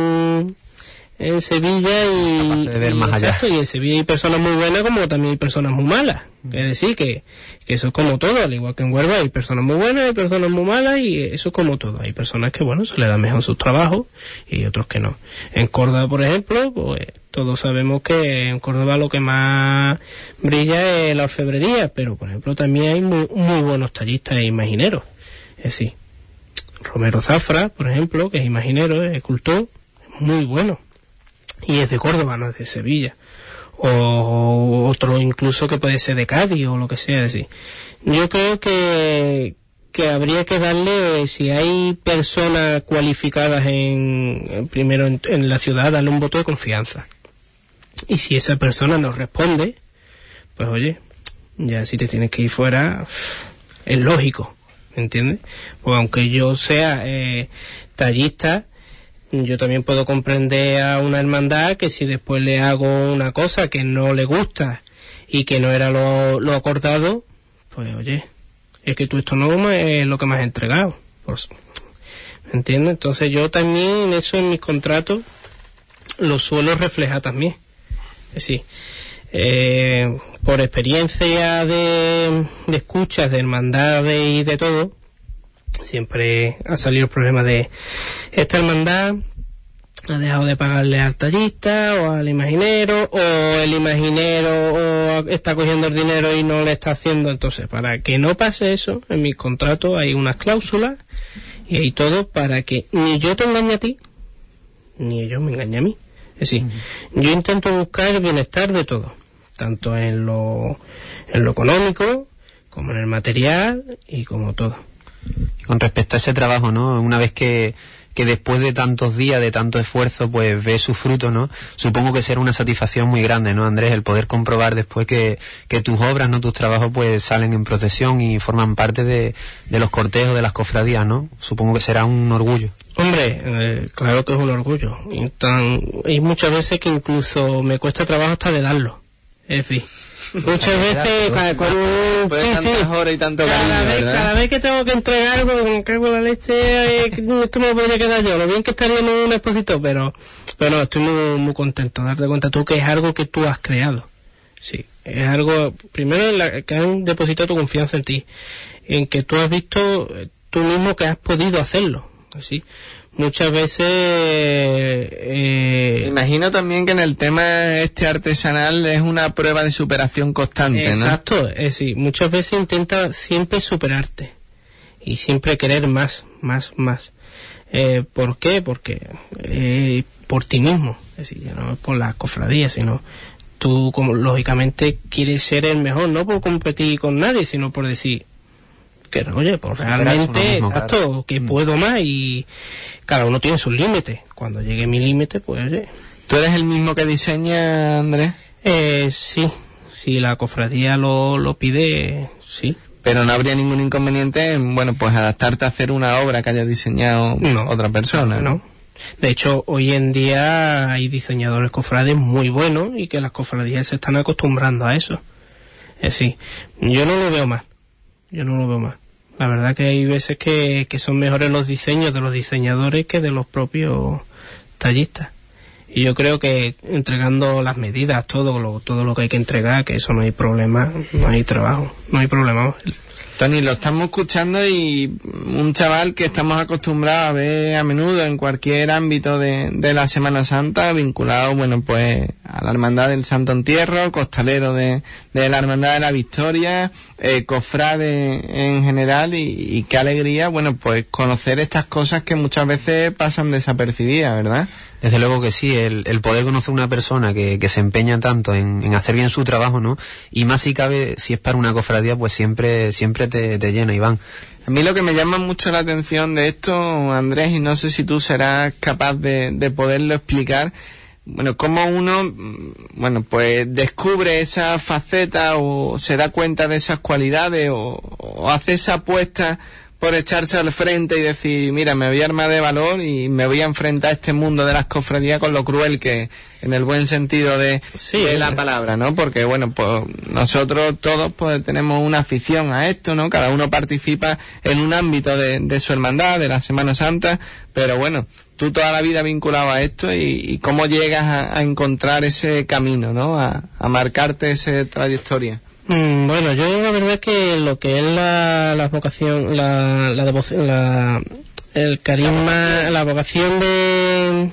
en 1.23 1.41
Sevilla 1.41 2.05
y, 2.05 2.67
de 2.67 2.79
ver 2.79 2.93
y, 2.93 2.95
más 2.95 3.13
allá. 3.13 3.29
exacto, 3.29 3.49
y 3.49 3.59
en 3.59 3.67
Sevilla 3.67 3.97
hay 3.99 4.05
personas 4.05 4.41
muy 4.41 4.53
buenas 4.53 4.83
como 4.83 5.07
también 5.09 5.33
hay 5.33 5.37
personas 5.37 5.73
muy 5.73 5.85
malas. 5.85 6.23
Es 6.45 6.69
decir, 6.69 6.97
que, 6.97 7.23
que 7.67 7.75
eso 7.75 7.89
es 7.89 7.93
como 7.93 8.19
todo, 8.19 8.43
al 8.43 8.53
igual 8.53 8.75
que 8.75 8.83
en 8.83 8.93
Huelva 8.93 9.15
hay 9.15 9.29
personas 9.29 9.65
muy 9.65 9.77
buenas, 9.77 10.07
hay 10.07 10.13
personas 10.13 10.51
muy 10.51 10.65
malas 10.65 10.99
y 10.99 11.23
eso 11.23 11.51
es 11.51 11.53
como 11.53 11.79
todo. 11.79 12.01
Hay 12.01 12.13
personas 12.13 12.51
que, 12.51 12.65
bueno, 12.65 12.85
se 12.85 12.99
les 12.99 13.09
da 13.09 13.17
mejor 13.17 13.43
sus 13.43 13.57
trabajos 13.57 14.07
y 14.49 14.65
otros 14.65 14.89
que 14.89 14.99
no. 14.99 15.17
En 15.53 15.69
Córdoba, 15.69 16.09
por 16.09 16.25
ejemplo, 16.25 16.73
pues 16.73 17.07
todos 17.31 17.61
sabemos 17.61 18.03
que 18.03 18.49
en 18.49 18.59
Córdoba 18.59 18.97
lo 18.97 19.09
que 19.09 19.21
más 19.21 20.01
brilla 20.43 21.07
es 21.07 21.17
la 21.17 21.25
orfebrería, 21.25 21.89
pero 21.95 22.17
por 22.17 22.29
ejemplo 22.29 22.57
también 22.57 22.93
hay 22.93 23.01
muy, 23.01 23.29
muy 23.33 23.63
buenos 23.63 23.93
tallistas 23.93 24.39
e 24.39 24.45
imagineros. 24.45 25.05
Es 25.59 25.65
decir, 25.65 25.93
Romero 26.83 27.21
Zafra, 27.21 27.69
por 27.69 27.89
ejemplo, 27.89 28.31
que 28.31 28.39
es 28.39 28.45
imaginero, 28.45 29.05
es 29.05 29.17
escultor, 29.17 29.69
muy 30.19 30.45
bueno. 30.45 30.81
Y 31.67 31.79
es 31.79 31.91
de 31.91 31.99
Córdoba, 31.99 32.37
no 32.37 32.49
es 32.49 32.59
de 32.59 32.67
Sevilla 32.67 33.17
o 33.85 34.87
otro 34.89 35.21
incluso 35.21 35.67
que 35.67 35.79
puede 35.79 35.99
ser 35.99 36.15
de 36.15 36.27
Cádiz 36.27 36.67
o 36.69 36.77
lo 36.77 36.87
que 36.87 36.97
sea. 36.97 37.23
Decir, 37.23 37.49
yo 38.05 38.29
creo 38.29 38.61
que, 38.61 39.57
que 39.91 40.09
habría 40.09 40.45
que 40.45 40.61
darle, 40.61 41.27
si 41.27 41.51
hay 41.51 41.99
personas 42.03 42.83
cualificadas 42.83 43.67
en, 43.67 44.69
primero 44.71 45.07
en, 45.07 45.49
la 45.49 45.59
ciudad, 45.59 45.91
darle 45.91 46.11
un 46.11 46.21
voto 46.21 46.39
de 46.39 46.45
confianza. 46.45 47.07
Y 48.07 48.19
si 48.19 48.37
esa 48.37 48.57
persona 48.57 48.99
nos 48.99 49.17
responde, 49.17 49.75
pues 50.57 50.69
oye, 50.69 50.99
ya 51.57 51.85
si 51.85 51.97
te 51.97 52.07
tienes 52.07 52.31
que 52.31 52.43
ir 52.43 52.51
fuera, 52.51 53.05
es 53.85 53.99
lógico, 53.99 54.55
¿me 54.95 55.03
entiendes? 55.03 55.41
Pues 55.83 55.97
aunque 55.97 56.31
yo 56.31 56.57
sea 56.57 57.03
eh, 57.05 57.49
tallista, 57.97 58.67
yo 59.33 59.57
también 59.57 59.83
puedo 59.83 60.05
comprender 60.05 60.83
a 60.83 60.99
una 60.99 61.19
hermandad 61.19 61.77
que 61.77 61.89
si 61.89 62.05
después 62.05 62.43
le 62.43 62.61
hago 62.61 63.13
una 63.13 63.33
cosa 63.33 63.69
que 63.69 63.83
no 63.83 64.13
le 64.13 64.25
gusta 64.25 64.83
y 65.27 65.45
que 65.45 65.59
no 65.59 65.73
era 65.73 65.91
lo, 65.91 66.53
acordado, 66.53 67.25
pues 67.71 67.95
oye, 67.95 68.25
es 68.85 68.95
que 68.95 69.07
tú 69.07 69.17
esto 69.17 69.35
no 69.35 69.71
es 69.71 70.05
lo 70.05 70.19
que 70.19 70.27
me 70.27 70.37
has 70.37 70.43
entregado. 70.43 70.97
¿Me 71.27 72.59
entiendes? 72.59 72.93
Entonces 72.93 73.31
yo 73.31 73.51
también 73.51 74.13
eso 74.13 74.37
en 74.37 74.51
mis 74.51 74.61
contratos 74.61 75.23
lo 76.19 76.39
suelo 76.39 76.75
reflejar 76.75 77.23
también. 77.23 77.57
Es 78.29 78.35
decir, 78.35 78.63
eh, 79.33 80.19
por 80.45 80.61
experiencia 80.61 81.65
de, 81.65 82.45
de 82.67 82.77
escuchas, 82.77 83.31
de 83.31 83.39
hermandades 83.39 84.29
y 84.29 84.45
de 84.45 84.59
todo, 84.59 84.93
siempre 85.83 86.59
ha 86.65 86.77
salido 86.77 87.05
el 87.05 87.11
problema 87.11 87.43
de 87.43 87.71
esta 88.33 88.59
hermandad. 88.59 89.17
Ha 90.09 90.19
dejado 90.19 90.47
de 90.47 90.57
pagarle 90.57 90.99
al 91.01 91.17
tallista 91.17 91.95
o 92.01 92.11
al 92.11 92.29
imaginero 92.29 93.09
o 93.13 93.21
el 93.63 93.73
imaginero 93.73 94.75
o 94.75 95.29
está 95.29 95.55
cogiendo 95.55 95.87
el 95.87 95.95
dinero 95.95 96.37
y 96.37 96.43
no 96.43 96.65
le 96.65 96.73
está 96.73 96.91
haciendo. 96.91 97.31
Entonces 97.31 97.69
para 97.69 98.01
que 98.01 98.19
no 98.19 98.35
pase 98.35 98.73
eso 98.73 99.01
en 99.09 99.23
mi 99.23 99.33
contrato 99.33 99.97
hay 99.97 100.15
unas 100.15 100.37
cláusulas 100.37 100.99
y 101.69 101.77
hay 101.77 101.93
todo 101.93 102.29
para 102.29 102.63
que 102.63 102.87
ni 102.91 103.19
yo 103.19 103.37
te 103.37 103.45
engañe 103.45 103.75
a 103.75 103.79
ti 103.79 103.99
ni 104.99 105.23
ellos 105.23 105.41
me 105.41 105.53
engañen 105.53 105.79
a 105.79 105.83
mí. 105.83 105.97
Es 106.35 106.51
decir 106.51 106.65
yo 107.15 107.31
intento 107.31 107.73
buscar 107.73 108.09
el 108.09 108.21
bienestar 108.21 108.73
de 108.73 108.85
todo 108.85 109.15
tanto 109.57 109.97
en 109.97 110.27
lo 110.27 110.79
en 111.29 111.45
lo 111.45 111.53
económico 111.53 112.27
como 112.71 112.91
en 112.91 112.99
el 112.99 113.07
material 113.07 113.99
y 114.09 114.25
como 114.25 114.55
todo 114.55 114.77
con 115.73 115.81
respecto 115.81 116.17
a 116.17 116.19
ese 116.19 116.35
trabajo, 116.35 116.71
¿no? 116.71 117.01
Una 117.01 117.17
vez 117.17 117.33
que, 117.33 117.75
que 118.13 118.27
después 118.27 118.61
de 118.61 118.75
tantos 118.75 119.17
días, 119.17 119.41
de 119.41 119.51
tanto 119.51 119.79
esfuerzo, 119.79 120.31
pues 120.31 120.63
ve 120.63 120.79
su 120.79 120.93
fruto, 120.93 121.31
¿no? 121.31 121.49
Supongo 121.77 122.13
que 122.13 122.23
será 122.23 122.41
una 122.41 122.53
satisfacción 122.53 123.09
muy 123.09 123.23
grande, 123.23 123.55
¿no, 123.55 123.65
Andrés? 123.65 123.95
El 123.95 124.03
poder 124.03 124.27
comprobar 124.27 124.75
después 124.75 125.07
que, 125.07 125.39
que 125.69 125.81
tus 125.81 125.99
obras, 125.99 126.29
¿no? 126.29 126.43
Tus 126.43 126.53
trabajos, 126.53 126.91
pues 126.93 127.25
salen 127.25 127.55
en 127.55 127.65
procesión 127.65 128.21
y 128.21 128.39
forman 128.39 128.75
parte 128.75 129.03
de, 129.03 129.35
de 129.71 129.79
los 129.79 129.89
cortejos, 129.89 130.35
de 130.35 130.43
las 130.43 130.53
cofradías, 130.53 131.07
¿no? 131.07 131.31
Supongo 131.41 131.73
que 131.73 131.81
será 131.81 132.05
un 132.05 132.31
orgullo. 132.33 132.69
Hombre, 132.97 133.41
eh, 133.43 133.89
claro 133.95 134.27
que 134.27 134.35
es 134.35 134.39
un 134.39 134.51
orgullo. 134.51 134.99
Y 135.11 135.31
tan, 135.31 135.81
hay 136.05 136.21
muchas 136.21 136.51
veces 136.51 136.81
que 136.81 136.91
incluso 136.91 137.63
me 137.63 137.79
cuesta 137.79 138.05
trabajo 138.05 138.33
hasta 138.33 138.53
de 138.53 138.61
darlo. 138.61 139.02
Es 139.53 139.69
decir, 139.69 139.83
muchas 140.33 140.81
veces 140.81 141.31
con 141.57 141.77
un... 141.77 142.29
Pues 142.29 142.41
sí, 142.41 142.55
tantas 142.55 142.79
sí. 142.79 142.87
horas 142.89 143.15
y 143.15 143.19
tanto 143.19 143.45
cada, 143.47 143.69
cariño, 143.69 144.07
vez, 144.07 144.15
cada 144.15 144.35
vez 144.35 144.49
que 144.49 144.61
tengo 144.61 144.85
que 144.87 144.93
entregar 144.93 145.39
algo, 145.41 145.65
me 145.65 145.85
cago 145.85 146.07
en 146.07 146.13
la 146.15 146.21
leche, 146.23 147.05
eh, 147.05 147.11
que 147.11 147.21
esto 147.21 147.61
me 147.61 147.69
lo 147.69 147.75
podría 147.75 147.99
quedar 147.99 148.25
yo. 148.25 148.39
Lo 148.39 148.47
bien 148.47 148.63
que 148.63 148.71
estaría 148.71 148.99
en 148.99 149.09
un 149.09 149.33
expositor, 149.33 149.83
pero, 149.83 150.15
pero 150.57 150.77
no, 150.77 150.83
estoy 150.83 151.03
muy, 151.03 151.39
muy 151.39 151.53
contento. 151.53 152.03
Darte 152.03 152.27
cuenta 152.27 152.49
tú 152.49 152.65
que 152.65 152.77
es 152.77 152.85
algo 152.85 153.13
que 153.13 153.27
tú 153.27 153.45
has 153.47 153.59
creado. 153.59 154.09
Sí, 154.59 154.87
es 155.05 155.27
algo, 155.27 155.75
primero, 155.93 156.31
en 156.31 156.39
la, 156.39 156.63
que 156.63 156.77
han 156.77 157.05
depositado 157.05 157.49
tu 157.49 157.57
confianza 157.57 157.99
en 157.99 158.05
ti, 158.05 158.25
en 158.87 159.07
que 159.07 159.23
tú 159.25 159.37
has 159.37 159.51
visto 159.51 160.09
eh, 160.17 160.29
tú 160.49 160.61
mismo 160.61 160.97
que 160.97 161.05
has 161.05 161.19
podido 161.19 161.61
hacerlo. 161.61 162.09
Así, 162.35 162.65
muchas 163.17 163.53
veces, 163.53 163.87
eh, 163.87 166.07
Imagino 166.09 166.51
también 166.51 166.87
que 166.87 166.93
en 166.93 167.01
el 167.01 167.17
tema 167.17 167.79
este 167.81 168.07
artesanal 168.07 168.87
es 168.87 169.03
una 169.03 169.35
prueba 169.35 169.65
de 169.65 169.71
superación 169.71 170.33
constante, 170.33 170.85
¿no? 170.85 171.05
Exacto, 171.05 171.49
es 171.49 171.57
decir, 171.57 171.97
muchas 171.97 172.31
veces 172.31 172.59
intenta 172.59 173.13
siempre 173.13 173.61
superarte 173.61 174.33
y 175.05 175.17
siempre 175.17 175.59
querer 175.59 175.89
más, 175.89 176.25
más, 176.41 176.73
más. 176.77 177.13
Eh, 177.71 178.05
¿Por 178.11 178.39
qué? 178.39 178.63
Porque 178.63 179.09
eh, 179.39 180.05
por 180.27 180.45
ti 180.45 180.61
mismo, 180.61 180.97
es 181.13 181.29
decir, 181.29 181.43
ya 181.43 181.55
no 181.55 181.73
es 181.73 181.79
por 181.79 181.97
la 181.97 182.13
cofradía, 182.15 182.69
sino 182.69 183.03
tú 183.59 183.93
como 183.93 184.15
lógicamente 184.15 184.99
quieres 185.09 185.43
ser 185.43 185.67
el 185.67 185.79
mejor, 185.79 186.09
no 186.09 186.27
por 186.27 186.41
competir 186.41 186.99
con 186.99 187.19
nadie, 187.19 187.47
sino 187.47 187.73
por 187.73 187.87
decir 187.87 188.27
que 189.13 189.21
oye, 189.31 189.59
pues 189.59 189.79
realmente, 189.79 190.57
exacto, 190.59 191.25
que 191.29 191.39
Mm. 191.39 191.47
puedo 191.47 191.77
más 191.77 192.01
y 192.01 192.45
cada 193.07 193.25
uno 193.27 193.39
tiene 193.39 193.59
sus 193.59 193.73
límites. 193.73 194.21
Cuando 194.35 194.61
llegue 194.63 194.89
mi 194.89 194.99
límite, 194.99 195.39
pues 195.39 195.65
oye, 195.67 195.87
¿Tú 196.27 196.37
eres 196.37 196.51
el 196.55 196.65
mismo 196.65 196.95
que 196.97 197.05
diseña, 197.07 197.99
Andrés? 198.01 198.33
eh, 198.65 199.09
sí, 199.13 199.49
si 199.93 200.19
la 200.19 200.37
cofradía 200.37 200.97
lo, 200.97 201.37
lo 201.39 201.55
pide, 201.59 202.31
sí. 202.45 202.77
Pero 203.03 203.25
no 203.25 203.33
habría 203.33 203.55
ningún 203.55 203.81
inconveniente 203.81 204.53
en, 204.55 204.75
bueno, 204.75 204.95
pues 204.95 205.13
adaptarte 205.15 205.65
a 205.65 205.69
hacer 205.69 205.91
una 205.91 206.19
obra 206.21 206.41
que 206.43 206.51
haya 206.51 206.65
diseñado 206.65 207.37
No, 207.39 207.69
otra 207.69 207.89
persona, 207.91 208.37
¿no? 208.41 208.51
No. 208.51 208.63
De 209.21 209.29
hecho, 209.31 209.65
hoy 209.67 209.93
en 209.93 210.13
día 210.13 210.91
hay 210.93 211.09
diseñadores 211.09 211.73
cofrades 211.73 212.15
muy 212.17 212.49
buenos 212.49 212.91
y 212.97 213.09
que 213.09 213.21
las 213.21 213.33
cofradías 213.33 213.89
se 213.89 213.97
están 213.97 214.15
acostumbrando 214.17 214.87
a 214.87 214.95
eso. 214.95 215.15
Es 215.97 216.13
decir, 216.19 216.37
yo 216.81 217.05
no 217.05 217.17
lo 217.17 217.31
veo 217.31 217.47
mal. 217.49 217.65
Yo 218.31 218.45
no 218.45 218.57
lo 218.57 218.69
veo 218.69 218.79
mal. 218.79 218.97
La 219.43 219.49
verdad 219.49 219.75
que 219.75 219.87
hay 219.87 220.05
veces 220.05 220.39
que, 220.39 220.87
que 220.89 221.01
son 221.01 221.19
mejores 221.19 221.51
los 221.51 221.67
diseños 221.67 222.15
de 222.15 222.21
los 222.21 222.33
diseñadores 222.33 223.07
que 223.07 223.21
de 223.21 223.33
los 223.33 223.45
propios 223.45 224.21
tallistas. 224.79 225.31
Y 225.89 226.05
yo 226.05 226.15
creo 226.15 226.39
que 226.39 226.77
entregando 226.85 227.61
las 227.61 227.77
medidas, 227.77 228.25
todo 228.29 228.61
lo, 228.61 228.79
todo 228.79 229.03
lo 229.03 229.17
que 229.17 229.23
hay 229.23 229.29
que 229.29 229.37
entregar, 229.37 229.85
que 229.85 229.97
eso 229.97 230.13
no 230.13 230.21
hay 230.21 230.31
problema, 230.31 230.93
no 231.13 231.27
hay 231.27 231.43
trabajo, 231.43 231.93
no 232.13 232.21
hay 232.21 232.29
problema. 232.29 232.77
Tony, 233.39 233.61
lo 233.61 233.73
estamos 233.73 234.05
escuchando 234.05 234.65
y 234.67 235.19
un 235.47 235.73
chaval 235.73 236.15
que 236.15 236.27
estamos 236.27 236.61
acostumbrados 236.61 237.31
a 237.31 237.33
ver 237.33 237.77
a 237.77 237.83
menudo 237.83 238.25
en 238.25 238.37
cualquier 238.37 238.91
ámbito 238.91 239.39
de, 239.39 239.71
de 239.73 239.95
la 239.95 240.07
Semana 240.07 240.45
Santa, 240.45 240.93
vinculado, 240.93 241.57
bueno, 241.57 241.81
pues 241.83 242.29
a 242.45 242.65
la 242.65 242.71
Hermandad 242.71 243.09
del 243.09 243.25
Santo 243.25 243.53
Entierro, 243.53 244.13
costalero 244.13 244.75
de, 244.75 245.03
de 245.33 245.49
la 245.49 245.59
Hermandad 245.59 245.95
de 245.95 246.01
la 246.01 246.13
Victoria, 246.13 246.93
eh, 247.19 247.45
cofrade 247.45 248.67
en 248.67 248.85
general 248.85 249.35
y, 249.35 249.43
y 249.77 249.83
qué 249.85 249.99
alegría, 249.99 250.49
bueno, 250.49 250.77
pues 250.77 251.07
conocer 251.11 251.59
estas 251.59 251.87
cosas 251.87 252.23
que 252.23 252.37
muchas 252.37 252.67
veces 252.67 253.13
pasan 253.13 253.51
desapercibidas, 253.51 254.37
¿verdad? 254.37 254.69
Desde 255.03 255.19
luego 255.19 255.41
que 255.41 255.51
sí, 255.51 255.75
el, 255.75 256.05
el 256.07 256.21
poder 256.21 256.45
conocer 256.45 256.73
una 256.73 256.89
persona 256.89 257.35
que, 257.35 257.59
que 257.59 257.69
se 257.69 257.81
empeña 257.81 258.21
tanto 258.21 258.55
en, 258.55 258.85
en 258.85 258.95
hacer 258.95 259.17
bien 259.17 259.31
su 259.31 259.43
trabajo, 259.43 259.81
¿no? 259.81 259.99
Y 260.31 260.45
más 260.45 260.61
si 260.61 260.75
cabe, 260.75 261.17
si 261.19 261.35
es 261.35 261.41
para 261.41 261.59
una 261.59 261.73
cofradía, 261.73 262.15
pues 262.15 262.33
siempre, 262.33 262.93
siempre 262.93 263.12
te, 263.13 263.59
te 263.59 263.73
llena, 263.73 263.95
Iván. 263.95 264.19
A 264.67 264.71
mí 264.71 264.83
lo 264.83 264.95
que 264.95 265.03
me 265.03 265.15
llama 265.15 265.39
mucho 265.39 265.71
la 265.73 265.81
atención 265.81 266.35
de 266.35 266.49
esto, 266.49 267.13
Andrés, 267.13 267.53
y 267.53 267.59
no 267.59 267.75
sé 267.75 267.91
si 267.91 268.05
tú 268.05 268.21
serás 268.21 268.73
capaz 268.79 269.15
de, 269.15 269.51
de 269.53 269.71
poderlo 269.71 270.15
explicar, 270.15 270.73
bueno, 271.25 271.57
cómo 271.57 271.85
uno, 271.87 272.25
mm, 272.25 272.75
bueno, 272.95 273.23
pues 273.23 273.67
descubre 273.69 274.41
esa 274.41 274.79
faceta 274.79 275.57
o 275.57 275.99
se 275.99 276.17
da 276.17 276.31
cuenta 276.31 276.69
de 276.69 276.77
esas 276.77 277.01
cualidades 277.01 277.71
o, 277.71 278.01
o 278.19 278.51
hace 278.51 278.75
esa 278.75 278.95
apuesta 278.95 279.59
por 279.99 280.15
echarse 280.15 280.59
al 280.59 280.73
frente 280.73 281.19
y 281.19 281.23
decir, 281.23 281.73
mira, 281.73 281.95
me 281.95 282.09
voy 282.09 282.23
a 282.23 282.25
armar 282.25 282.51
de 282.51 282.61
valor 282.61 283.01
y 283.01 283.29
me 283.29 283.47
voy 283.47 283.61
a 283.61 283.67
enfrentar 283.67 284.11
a 284.11 284.15
este 284.15 284.33
mundo 284.33 284.67
de 284.67 284.73
las 284.73 284.87
cofradías 284.87 285.39
con 285.39 285.53
lo 285.53 285.65
cruel 285.65 286.01
que, 286.01 286.29
en 286.63 286.73
el 286.73 286.85
buen 286.85 287.07
sentido 287.07 287.59
de, 287.59 287.83
Sí, 287.95 288.23
de 288.23 288.39
la 288.39 288.55
palabra, 288.55 288.97
¿no? 288.97 289.15
Porque, 289.15 289.45
bueno, 289.45 289.73
pues 289.73 290.03
nosotros 290.29 290.95
todos 291.01 291.33
pues 291.37 291.63
tenemos 291.65 292.01
una 292.03 292.19
afición 292.21 292.73
a 292.73 292.89
esto, 292.89 293.15
¿no? 293.15 293.29
Cada 293.31 293.51
uno 293.51 293.69
participa 293.71 294.39
en 294.65 294.79
un 294.81 294.95
ámbito 294.95 295.37
de, 295.37 295.59
de 295.61 295.81
su 295.81 295.93
hermandad, 295.93 296.39
de 296.39 296.49
la 296.49 296.61
Semana 296.61 296.95
Santa, 296.95 297.39
pero 297.73 297.97
bueno, 297.99 298.27
tú 298.57 298.71
toda 298.73 298.93
la 298.93 299.03
vida 299.03 299.23
vinculado 299.23 299.71
a 299.71 299.83
esto 299.83 300.13
y, 300.13 300.41
y 300.45 300.59
cómo 300.59 300.87
llegas 300.87 301.25
a, 301.25 301.59
a 301.59 301.63
encontrar 301.63 302.25
ese 302.25 302.65
camino, 302.67 303.13
¿no? 303.13 303.39
A, 303.41 303.65
a 303.79 303.89
marcarte 303.89 304.51
esa 304.53 304.85
trayectoria. 304.85 305.61
Mm, 305.89 306.29
Bueno, 306.29 306.53
yo 306.53 306.81
la 306.83 306.93
verdad 306.93 307.15
es 307.15 307.21
que 307.21 307.59
lo 307.59 307.79
que 307.81 307.99
es 307.99 308.05
la, 308.05 308.75
la 308.77 308.87
vocación, 308.89 309.57
la, 309.57 310.11
la 310.11 310.25
devoción, 310.25 310.67
la, 310.69 311.21
el 311.75 311.99
carisma, 312.01 312.89
la 312.91 313.03
vocación 313.03 313.59
de, 313.59 314.51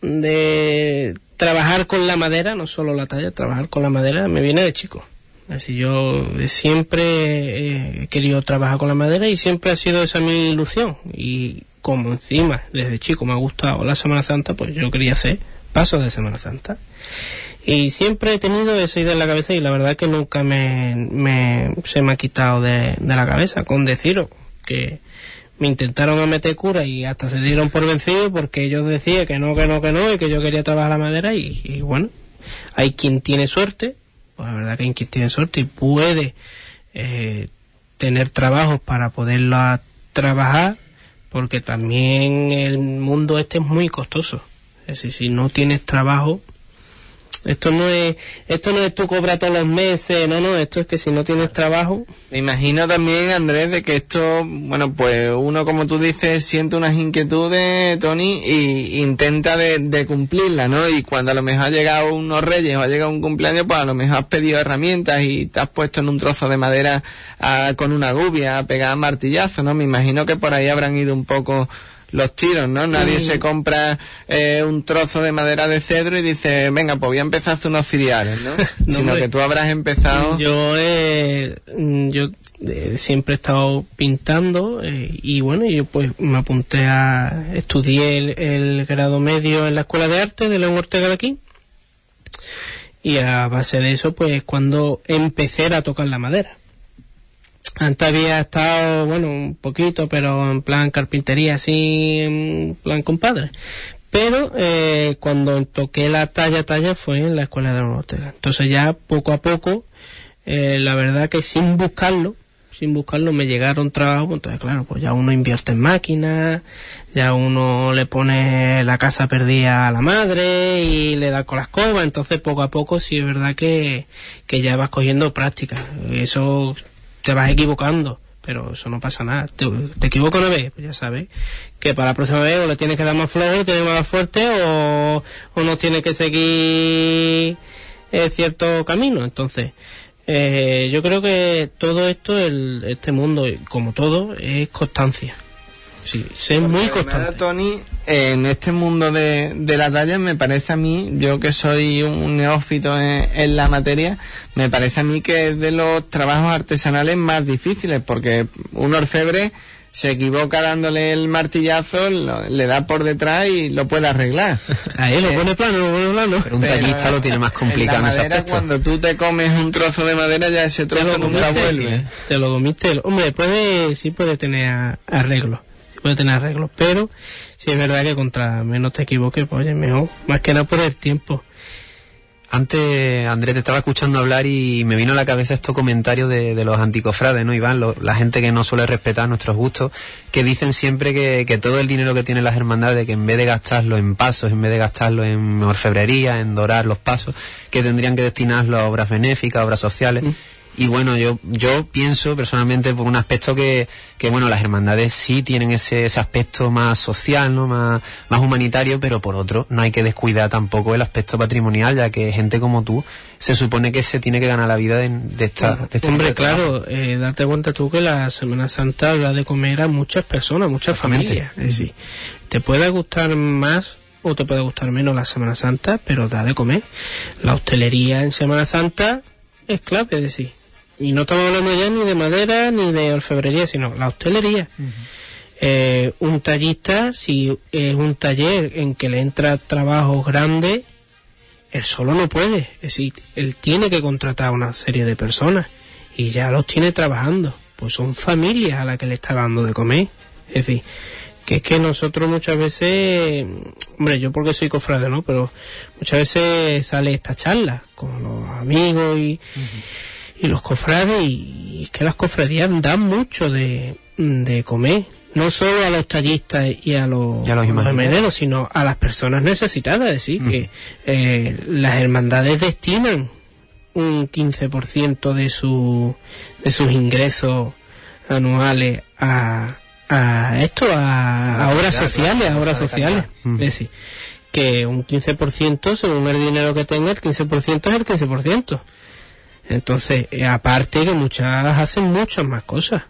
de 0.00 1.14
trabajar 1.40 1.86
con 1.86 2.06
la 2.06 2.16
madera, 2.16 2.54
no 2.54 2.66
solo 2.66 2.92
la 2.94 3.06
talla, 3.06 3.30
trabajar 3.30 3.68
con 3.70 3.82
la 3.82 3.88
madera, 3.88 4.28
me 4.28 4.42
viene 4.42 4.62
de 4.62 4.72
chico. 4.74 5.04
Así 5.48 5.74
yo 5.74 6.22
de 6.22 6.48
siempre 6.48 8.02
he 8.02 8.06
querido 8.08 8.42
trabajar 8.42 8.76
con 8.78 8.88
la 8.88 8.94
madera 8.94 9.26
y 9.26 9.36
siempre 9.38 9.70
ha 9.70 9.76
sido 9.76 10.02
esa 10.02 10.20
mi 10.20 10.50
ilusión. 10.50 10.98
Y 11.12 11.62
como 11.80 12.12
encima, 12.12 12.62
desde 12.74 12.98
chico 12.98 13.24
me 13.24 13.32
ha 13.32 13.36
gustado 13.36 13.82
la 13.84 13.94
Semana 13.94 14.22
Santa, 14.22 14.52
pues 14.54 14.74
yo 14.74 14.90
quería 14.90 15.12
hacer 15.12 15.38
pasos 15.72 16.04
de 16.04 16.10
Semana 16.10 16.36
Santa. 16.38 16.76
Y 17.64 17.90
siempre 17.90 18.34
he 18.34 18.38
tenido 18.38 18.74
esa 18.78 19.00
idea 19.00 19.14
en 19.14 19.18
la 19.18 19.26
cabeza 19.26 19.54
y 19.54 19.60
la 19.60 19.70
verdad 19.70 19.96
que 19.96 20.06
nunca 20.06 20.44
me, 20.44 20.94
me- 20.94 21.74
se 21.84 22.02
me 22.02 22.12
ha 22.12 22.16
quitado 22.16 22.60
de, 22.60 22.94
de 22.98 23.16
la 23.16 23.26
cabeza 23.26 23.64
con 23.64 23.84
deciros 23.86 24.28
que 24.66 24.98
me 25.60 25.68
intentaron 25.68 26.28
meter 26.28 26.56
cura 26.56 26.84
y 26.84 27.04
hasta 27.04 27.30
se 27.30 27.40
dieron 27.40 27.70
por 27.70 27.86
vencidos 27.86 28.32
porque 28.32 28.64
ellos 28.64 28.86
decían 28.88 29.26
que 29.26 29.38
no, 29.38 29.54
que 29.54 29.68
no, 29.68 29.80
que 29.80 29.92
no 29.92 30.12
y 30.12 30.18
que 30.18 30.28
yo 30.28 30.42
quería 30.42 30.64
trabajar 30.64 30.90
la 30.90 30.98
madera 30.98 31.34
y, 31.34 31.80
bueno, 31.82 32.08
hay 32.74 32.94
quien 32.94 33.20
tiene 33.20 33.46
suerte 33.46 33.94
pues 34.34 34.48
la 34.48 34.54
verdad 34.54 34.76
que 34.78 34.84
hay 34.84 34.94
quien 34.94 35.08
tiene 35.08 35.28
suerte 35.28 35.60
y 35.60 35.64
puede 35.64 36.34
eh, 36.94 37.46
tener 37.98 38.30
trabajos 38.30 38.80
para 38.80 39.10
poderlo 39.10 39.78
trabajar, 40.14 40.78
porque 41.28 41.60
también 41.60 42.50
el 42.50 42.78
mundo 42.78 43.38
este 43.38 43.58
es 43.58 43.64
muy 43.64 43.88
costoso. 43.88 44.42
Es 44.82 45.02
decir, 45.02 45.12
si 45.12 45.28
no 45.28 45.50
tienes 45.50 45.84
trabajo, 45.84 46.40
esto 47.44 47.70
no 47.70 47.88
es, 47.88 48.16
esto 48.48 48.72
no 48.72 48.78
es 48.78 48.94
tú 48.94 49.06
cobras 49.06 49.38
todos 49.38 49.54
los 49.54 49.66
meses, 49.66 50.28
no, 50.28 50.40
no, 50.40 50.56
esto 50.56 50.80
es 50.80 50.86
que 50.86 50.98
si 50.98 51.10
no 51.10 51.24
tienes 51.24 51.52
trabajo. 51.52 52.04
Me 52.30 52.38
imagino 52.38 52.86
también, 52.86 53.30
Andrés, 53.30 53.70
de 53.70 53.82
que 53.82 53.96
esto, 53.96 54.44
bueno, 54.44 54.92
pues 54.92 55.30
uno, 55.34 55.64
como 55.64 55.86
tú 55.86 55.98
dices, 55.98 56.44
siente 56.44 56.76
unas 56.76 56.94
inquietudes, 56.94 57.98
Tony, 57.98 58.42
y 58.44 59.00
intenta 59.00 59.56
de, 59.56 59.78
de 59.78 60.04
cumplirlas, 60.04 60.68
¿no? 60.68 60.88
Y 60.88 61.02
cuando 61.02 61.30
a 61.30 61.34
lo 61.34 61.42
mejor 61.42 61.66
ha 61.66 61.70
llegado 61.70 62.14
unos 62.14 62.44
reyes 62.44 62.76
o 62.76 62.82
ha 62.82 62.88
llegado 62.88 63.10
un 63.10 63.22
cumpleaños, 63.22 63.64
pues 63.66 63.80
a 63.80 63.86
lo 63.86 63.94
mejor 63.94 64.18
has 64.18 64.24
pedido 64.26 64.58
herramientas 64.58 65.22
y 65.22 65.46
te 65.46 65.60
has 65.60 65.68
puesto 65.70 66.00
en 66.00 66.08
un 66.10 66.18
trozo 66.18 66.48
de 66.48 66.58
madera 66.58 67.02
a, 67.38 67.72
con 67.74 67.92
una 67.92 68.12
gubia 68.12 68.58
a 68.58 68.64
pegar 68.64 68.94
martillazo, 68.96 69.62
¿no? 69.62 69.72
Me 69.72 69.84
imagino 69.84 70.26
que 70.26 70.36
por 70.36 70.52
ahí 70.52 70.68
habrán 70.68 70.96
ido 70.96 71.14
un 71.14 71.24
poco 71.24 71.68
los 72.12 72.34
tiros, 72.34 72.68
¿no? 72.68 72.86
Nadie 72.86 73.20
se 73.20 73.38
compra 73.38 73.98
eh, 74.28 74.62
un 74.66 74.84
trozo 74.84 75.22
de 75.22 75.32
madera 75.32 75.68
de 75.68 75.80
cedro 75.80 76.18
y 76.18 76.22
dice, 76.22 76.70
venga, 76.70 76.96
pues 76.96 77.08
voy 77.08 77.18
a 77.18 77.22
empezar 77.22 77.52
a 77.52 77.56
hacer 77.56 77.70
unos 77.70 77.86
cereales, 77.86 78.40
¿no? 78.42 78.50
No, 78.86 78.94
Sino 78.94 79.14
que 79.16 79.28
tú 79.28 79.40
habrás 79.40 79.68
empezado... 79.68 80.38
Yo, 80.38 80.74
eh, 80.76 81.56
mm, 81.76 82.10
yo 82.10 82.30
eh, 82.66 82.96
siempre 82.98 83.34
he 83.34 83.36
estado 83.36 83.86
pintando 83.96 84.82
eh, 84.82 85.10
y 85.22 85.40
bueno, 85.40 85.64
yo 85.64 85.86
pues 85.86 86.12
me 86.18 86.38
apunté 86.38 86.84
a 86.86 87.46
estudié 87.54 88.18
el, 88.18 88.38
el 88.38 88.86
grado 88.86 89.18
medio 89.18 89.66
en 89.66 89.74
la 89.74 89.82
Escuela 89.82 90.08
de 90.08 90.20
Arte 90.20 90.48
de 90.50 90.58
León 90.58 90.76
Ortega 90.76 91.08
de 91.08 91.14
aquí 91.14 91.38
y 93.02 93.16
a 93.16 93.48
base 93.48 93.80
de 93.80 93.92
eso 93.92 94.12
pues 94.12 94.42
cuando 94.42 95.00
empecé 95.06 95.74
a 95.74 95.82
tocar 95.82 96.06
la 96.08 96.18
madera. 96.18 96.58
Antes 97.76 98.08
había 98.08 98.40
estado, 98.40 99.06
bueno, 99.06 99.28
un 99.28 99.54
poquito, 99.54 100.08
pero 100.08 100.50
en 100.50 100.62
plan 100.62 100.90
carpintería, 100.90 101.54
así, 101.54 102.18
en 102.18 102.76
plan 102.82 103.02
compadre. 103.02 103.50
Pero 104.10 104.52
eh, 104.56 105.16
cuando 105.20 105.64
toqué 105.64 106.08
la 106.08 106.26
talla 106.26 106.64
talla 106.64 106.94
fue 106.94 107.18
en 107.18 107.36
la 107.36 107.44
escuela 107.44 107.72
de 107.72 107.80
León 107.80 107.92
Ortega. 107.92 108.32
Entonces 108.34 108.68
ya 108.68 108.92
poco 108.92 109.32
a 109.32 109.40
poco, 109.40 109.84
eh, 110.46 110.78
la 110.80 110.96
verdad 110.96 111.28
que 111.28 111.42
sin 111.42 111.76
buscarlo, 111.76 112.34
sin 112.72 112.92
buscarlo 112.92 113.32
me 113.32 113.46
llegaron 113.46 113.92
trabajos, 113.92 114.32
entonces 114.32 114.60
claro, 114.60 114.84
pues 114.84 115.00
ya 115.00 115.12
uno 115.12 115.30
invierte 115.30 115.72
en 115.72 115.80
máquinas, 115.80 116.62
ya 117.14 117.34
uno 117.34 117.92
le 117.92 118.06
pone 118.06 118.82
la 118.82 118.98
casa 118.98 119.28
perdida 119.28 119.86
a 119.86 119.92
la 119.92 120.00
madre 120.00 120.82
y 120.82 121.14
le 121.14 121.30
da 121.30 121.44
con 121.44 121.58
la 121.58 121.64
escoba, 121.64 122.02
entonces 122.02 122.40
poco 122.40 122.62
a 122.62 122.70
poco 122.70 122.98
sí 122.98 123.18
es 123.18 123.24
verdad 123.24 123.54
que, 123.54 124.06
que 124.46 124.60
ya 124.60 124.76
vas 124.76 124.90
cogiendo 124.90 125.32
práctica. 125.32 125.76
Eso 126.10 126.74
te 127.22 127.34
vas 127.34 127.50
equivocando, 127.50 128.20
pero 128.42 128.72
eso 128.72 128.88
no 128.90 129.00
pasa 129.00 129.24
nada. 129.24 129.46
Te, 129.46 129.66
te 129.98 130.06
equivocas 130.06 130.40
una 130.40 130.50
vez, 130.50 130.72
pues 130.72 130.86
ya 130.86 130.94
sabes 130.94 131.28
que 131.78 131.94
para 131.94 132.08
la 132.08 132.14
próxima 132.14 132.40
vez 132.40 132.58
o 132.58 132.66
le 132.66 132.76
tienes 132.76 132.96
que 132.96 133.04
dar 133.04 133.14
más 133.14 133.30
flojo, 133.30 133.52
le 133.52 133.64
tienes 133.64 133.84
más 133.84 134.06
fuerte 134.06 134.48
o, 134.62 135.22
o 135.54 135.62
no 135.62 135.76
tienes 135.76 136.02
que 136.02 136.14
seguir 136.14 137.56
eh, 138.12 138.30
cierto 138.30 138.84
camino. 138.84 139.24
Entonces, 139.24 139.72
eh, 140.26 140.88
yo 140.92 141.02
creo 141.02 141.22
que 141.22 141.70
todo 141.78 142.08
esto, 142.08 142.38
el, 142.38 142.84
este 142.86 143.12
mundo, 143.12 143.46
como 143.68 143.92
todo, 143.92 144.34
es 144.38 144.68
constancia. 144.68 145.34
Sí, 146.02 146.24
ser 146.34 146.62
muy 146.62 146.86
constante. 146.88 147.32
Tony, 147.36 147.80
en 148.06 148.46
este 148.46 148.72
mundo 148.72 149.12
de, 149.12 149.52
de 149.54 149.76
la 149.76 149.90
talla 149.90 150.18
me 150.18 150.34
parece 150.34 150.72
a 150.72 150.76
mí, 150.76 151.10
yo 151.18 151.38
que 151.38 151.52
soy 151.52 152.02
un 152.02 152.36
neófito 152.36 152.98
en, 152.98 153.28
en 153.34 153.56
la 153.56 153.68
materia, 153.68 154.18
me 154.54 154.68
parece 154.70 155.00
a 155.00 155.04
mí 155.04 155.20
que 155.20 155.48
es 155.50 155.58
de 155.60 155.70
los 155.70 156.08
trabajos 156.08 156.52
artesanales 156.52 157.16
más 157.16 157.46
difíciles, 157.46 158.00
porque 158.04 158.46
un 158.72 158.94
orfebre 158.94 159.52
se 159.92 160.10
equivoca 160.10 160.62
dándole 160.62 161.12
el 161.12 161.26
martillazo, 161.26 162.10
lo- 162.10 162.48
le 162.48 162.66
da 162.66 162.86
por 162.86 163.02
detrás 163.02 163.48
y 163.48 163.68
lo 163.70 163.88
puede 163.88 164.06
arreglar. 164.08 164.56
Ahí 164.96 165.20
lo 165.20 165.30
pone 165.32 165.54
plano, 165.56 165.78
lo 165.78 165.90
pone 165.92 166.10
plano. 166.12 166.40
Pero 166.44 166.56
un 166.56 166.62
tallista 166.62 167.10
lo 167.10 167.20
tiene 167.20 167.38
más 167.40 167.50
complicado 167.52 167.98
en 167.98 168.04
en 168.04 168.04
la 168.04 168.10
ese 168.10 168.18
madera, 168.18 168.34
aspecto. 168.36 168.52
cuando 168.52 168.78
tú 168.80 168.98
te 168.98 169.16
comes 169.16 169.50
un 169.60 169.70
trozo 169.72 170.04
de 170.06 170.14
madera, 170.14 170.48
ya 170.48 170.64
ese 170.64 170.86
trozo 170.86 171.18
nunca 171.18 171.50
vuelve. 171.50 172.04
te 172.28 172.38
lo 172.38 172.50
comiste. 172.50 173.00
Hombre, 173.04 173.32
puede, 173.32 173.94
sí 173.96 174.12
puede 174.12 174.36
tener 174.36 174.68
a- 174.70 174.98
arreglos. 175.08 175.58
Sí 175.60 175.69
puede 176.00 176.16
tener 176.16 176.34
arreglos. 176.34 176.70
Pero, 176.76 177.08
sí 177.56 177.70
es 177.70 177.78
verdad 177.78 178.02
que 178.02 178.14
contra 178.14 178.64
menos 178.64 178.92
te 178.92 179.02
equivoques, 179.02 179.46
pues 179.48 179.64
oye, 179.64 179.74
mejor. 179.74 180.08
Más 180.26 180.40
que 180.40 180.52
nada 180.54 180.64
por 180.64 180.80
el 180.80 180.96
tiempo. 180.96 181.42
Antes, 182.52 183.28
Andrés, 183.28 183.52
te 183.54 183.60
estaba 183.60 183.78
escuchando 183.78 184.18
hablar 184.18 184.44
y 184.44 184.82
me 184.84 184.96
vino 184.96 185.12
a 185.12 185.14
la 185.14 185.24
cabeza 185.24 185.54
estos 185.54 185.72
comentarios 185.72 186.28
de, 186.28 186.56
de 186.56 186.64
los 186.64 186.80
anticofrades, 186.80 187.46
¿no, 187.46 187.54
Iván? 187.54 187.78
Lo- 187.78 187.94
la 188.02 188.16
gente 188.16 188.40
que 188.40 188.50
no 188.50 188.64
suele 188.64 188.86
respetar 188.86 189.28
nuestros 189.28 189.54
gustos, 189.56 189.92
que 190.32 190.42
dicen 190.42 190.72
siempre 190.72 191.14
que, 191.14 191.44
que 191.46 191.58
todo 191.58 191.78
el 191.78 191.86
dinero 191.86 192.12
que 192.12 192.24
tienen 192.24 192.42
las 192.42 192.56
hermandades, 192.56 193.06
que 193.06 193.12
en 193.12 193.24
vez 193.24 193.36
de 193.36 193.44
gastarlo 193.44 193.98
en 193.98 194.16
pasos, 194.16 194.50
en 194.50 194.60
vez 194.62 194.72
de 194.72 194.78
gastarlo 194.78 195.22
en 195.22 195.62
orfebrería, 195.62 196.40
en 196.40 196.56
dorar 196.56 196.86
los 196.86 196.98
pasos, 196.98 197.36
que 197.70 197.84
tendrían 197.84 198.16
que 198.16 198.22
destinarlo 198.22 198.78
a 198.80 198.88
obras 198.88 199.08
benéficas, 199.08 199.62
a 199.62 199.64
obras 199.64 199.78
sociales. 199.78 200.24
Y 200.76 200.86
bueno, 200.86 201.16
yo, 201.16 201.38
yo 201.42 201.84
pienso 201.84 202.36
personalmente 202.36 202.94
por 202.94 203.06
un 203.06 203.16
aspecto 203.16 203.54
que, 203.54 203.88
que 204.18 204.30
bueno, 204.30 204.48
las 204.48 204.60
hermandades 204.60 205.12
sí 205.12 205.42
tienen 205.42 205.72
ese, 205.72 206.06
ese 206.06 206.20
aspecto 206.20 206.70
más 206.70 206.98
social, 206.98 207.54
¿no? 207.54 207.66
Más, 207.66 208.00
más 208.28 208.40
humanitario, 208.40 209.00
pero 209.00 209.20
por 209.20 209.34
otro, 209.34 209.66
no 209.68 209.82
hay 209.82 209.90
que 209.90 210.02
descuidar 210.02 210.48
tampoco 210.48 210.94
el 210.94 211.02
aspecto 211.02 211.36
patrimonial, 211.36 211.96
ya 211.96 212.10
que 212.10 212.32
gente 212.32 212.60
como 212.60 212.82
tú 212.82 213.04
se 213.38 213.56
supone 213.56 213.90
que 213.90 214.02
se 214.02 214.20
tiene 214.20 214.38
que 214.38 214.46
ganar 214.46 214.68
la 214.68 214.76
vida 214.76 214.96
de, 214.96 215.08
de 215.08 215.44
esta, 215.46 215.74
de 215.74 215.88
este 215.92 216.08
Hombre, 216.08 216.34
claro, 216.34 216.86
eh, 216.88 217.16
date 217.18 217.46
cuenta 217.46 217.72
tú 217.72 217.90
que 217.90 218.00
la 218.00 218.30
Semana 218.30 218.68
Santa 218.68 219.16
da 219.16 219.32
de 219.32 219.44
comer 219.44 219.82
a 219.82 219.88
muchas 219.88 220.24
personas, 220.24 220.70
muchas 220.70 220.96
familias. 220.96 221.50
Es 221.56 221.64
decir, 221.64 221.92
te 222.48 222.60
puede 222.60 222.88
gustar 222.90 223.34
más 223.36 223.96
o 224.22 224.34
te 224.34 224.44
puede 224.44 224.60
gustar 224.60 224.90
menos 224.90 225.14
la 225.14 225.24
Semana 225.24 225.54
Santa, 225.54 225.98
pero 226.04 226.28
da 226.28 226.44
de 226.44 226.54
comer. 226.54 226.82
La 227.42 227.54
hostelería 227.54 228.22
en 228.22 228.32
Semana 228.32 228.66
Santa 228.66 229.22
es 229.66 229.80
clave, 229.80 230.16
es 230.16 230.22
decir. 230.22 230.59
Y 231.00 231.12
no 231.12 231.22
estamos 231.22 231.46
hablando 231.46 231.74
ya 231.74 231.88
ni 231.88 232.04
de 232.04 232.14
madera 232.14 232.70
ni 232.70 232.92
de 232.92 233.14
orfebrería, 233.14 233.66
sino 233.66 233.94
la 233.94 234.08
hostelería. 234.08 234.68
Eh, 235.62 236.12
un 236.20 236.40
tallista, 236.40 237.12
si 237.14 237.58
es 237.72 237.94
un 237.94 238.14
taller 238.14 238.78
en 238.78 238.94
que 238.94 239.08
le 239.08 239.20
entra 239.20 239.56
trabajo 239.56 240.22
grande, 240.22 240.84
él 241.72 241.82
solo 241.82 242.14
no 242.14 242.28
puede. 242.28 242.68
Es 242.76 242.94
decir, 242.94 243.14
él 243.34 243.56
tiene 243.56 243.88
que 243.88 244.02
contratar 244.02 244.48
a 244.48 244.52
una 244.52 244.74
serie 244.74 245.06
de 245.06 245.16
personas 245.16 245.66
y 246.16 246.30
ya 246.30 246.50
los 246.50 246.66
tiene 246.66 246.92
trabajando. 246.92 247.54
Pues 247.76 247.94
son 247.94 248.14
familias 248.14 248.78
a 248.78 248.84
las 248.84 248.98
que 248.98 249.06
le 249.06 249.14
está 249.14 249.32
dando 249.32 249.64
de 249.64 249.72
comer. 249.72 250.08
Es 250.48 250.66
decir, 250.66 250.82
que 251.46 251.56
es 251.56 251.62
que 251.62 251.78
nosotros 251.78 252.28
muchas 252.28 252.58
veces, 252.58 253.46
hombre, 253.98 254.20
yo 254.20 254.32
porque 254.32 254.52
soy 254.52 254.68
cofrade, 254.68 255.08
¿no? 255.08 255.22
Pero 255.22 255.50
muchas 255.98 256.18
veces 256.18 256.86
sale 256.86 257.14
esta 257.14 257.34
charla 257.34 257.82
con 257.94 258.22
los 258.22 258.48
amigos 258.50 259.18
y, 259.18 259.40
y 260.40 260.46
los 260.48 260.62
cofrades 260.62 261.20
y 261.22 261.82
es 261.84 261.90
que 261.90 262.04
las 262.04 262.14
cofradías 262.14 262.70
dan 262.82 263.00
mucho 263.00 263.50
de, 263.50 263.94
de 264.16 264.64
comer. 264.64 265.04
No 265.34 265.50
solo 265.50 265.84
a 265.86 265.90
los 265.90 266.08
tallistas 266.08 266.66
y 266.82 266.94
a 266.96 267.06
los, 267.06 267.46
Y 267.46 267.50
a 267.52 267.54
los 267.54 267.66
imagineros. 267.66 267.92
imagineros, 267.94 268.34
sino 268.34 268.68
a 268.72 268.82
las 268.82 268.96
personas 268.96 269.42
necesitadas. 269.42 270.08
Es 270.08 270.14
decir, 270.14 270.42
que 270.48 270.70
eh, 271.06 271.56
las 271.68 272.00
hermandades 272.00 272.60
destinan 272.60 273.30
un 273.94 274.28
15% 274.28 275.32
de, 275.34 275.48
su, 275.48 276.16
de 276.64 276.70
sus 276.72 276.90
ingresos 276.90 277.74
anuales 278.28 279.02
a, 279.18 279.76
a 280.08 280.62
esto, 280.64 280.86
a, 280.92 281.64
a 281.66 281.74
obras 281.76 281.94
sociales, 281.94 282.50
a 282.50 282.58
obras 282.58 282.78
sociales. 282.78 283.24
Mm. 283.44 283.54
Es 283.54 283.60
decir, 283.60 283.88
que 284.50 284.84
un 284.86 285.06
15% 285.06 285.94
según 285.96 286.26
el 286.26 286.40
dinero 286.40 286.74
que 286.74 286.84
tenga, 286.84 287.10
el 287.12 287.20
15% 287.20 287.86
es 287.88 287.94
el 287.94 288.04
15%. 288.04 288.80
Entonces, 289.70 290.26
eh, 290.30 290.46
aparte 290.46 291.04
que 291.04 291.12
muchas 291.12 291.66
hacen 291.78 292.12
muchas 292.12 292.44
más 292.44 292.62
cosas. 292.62 293.02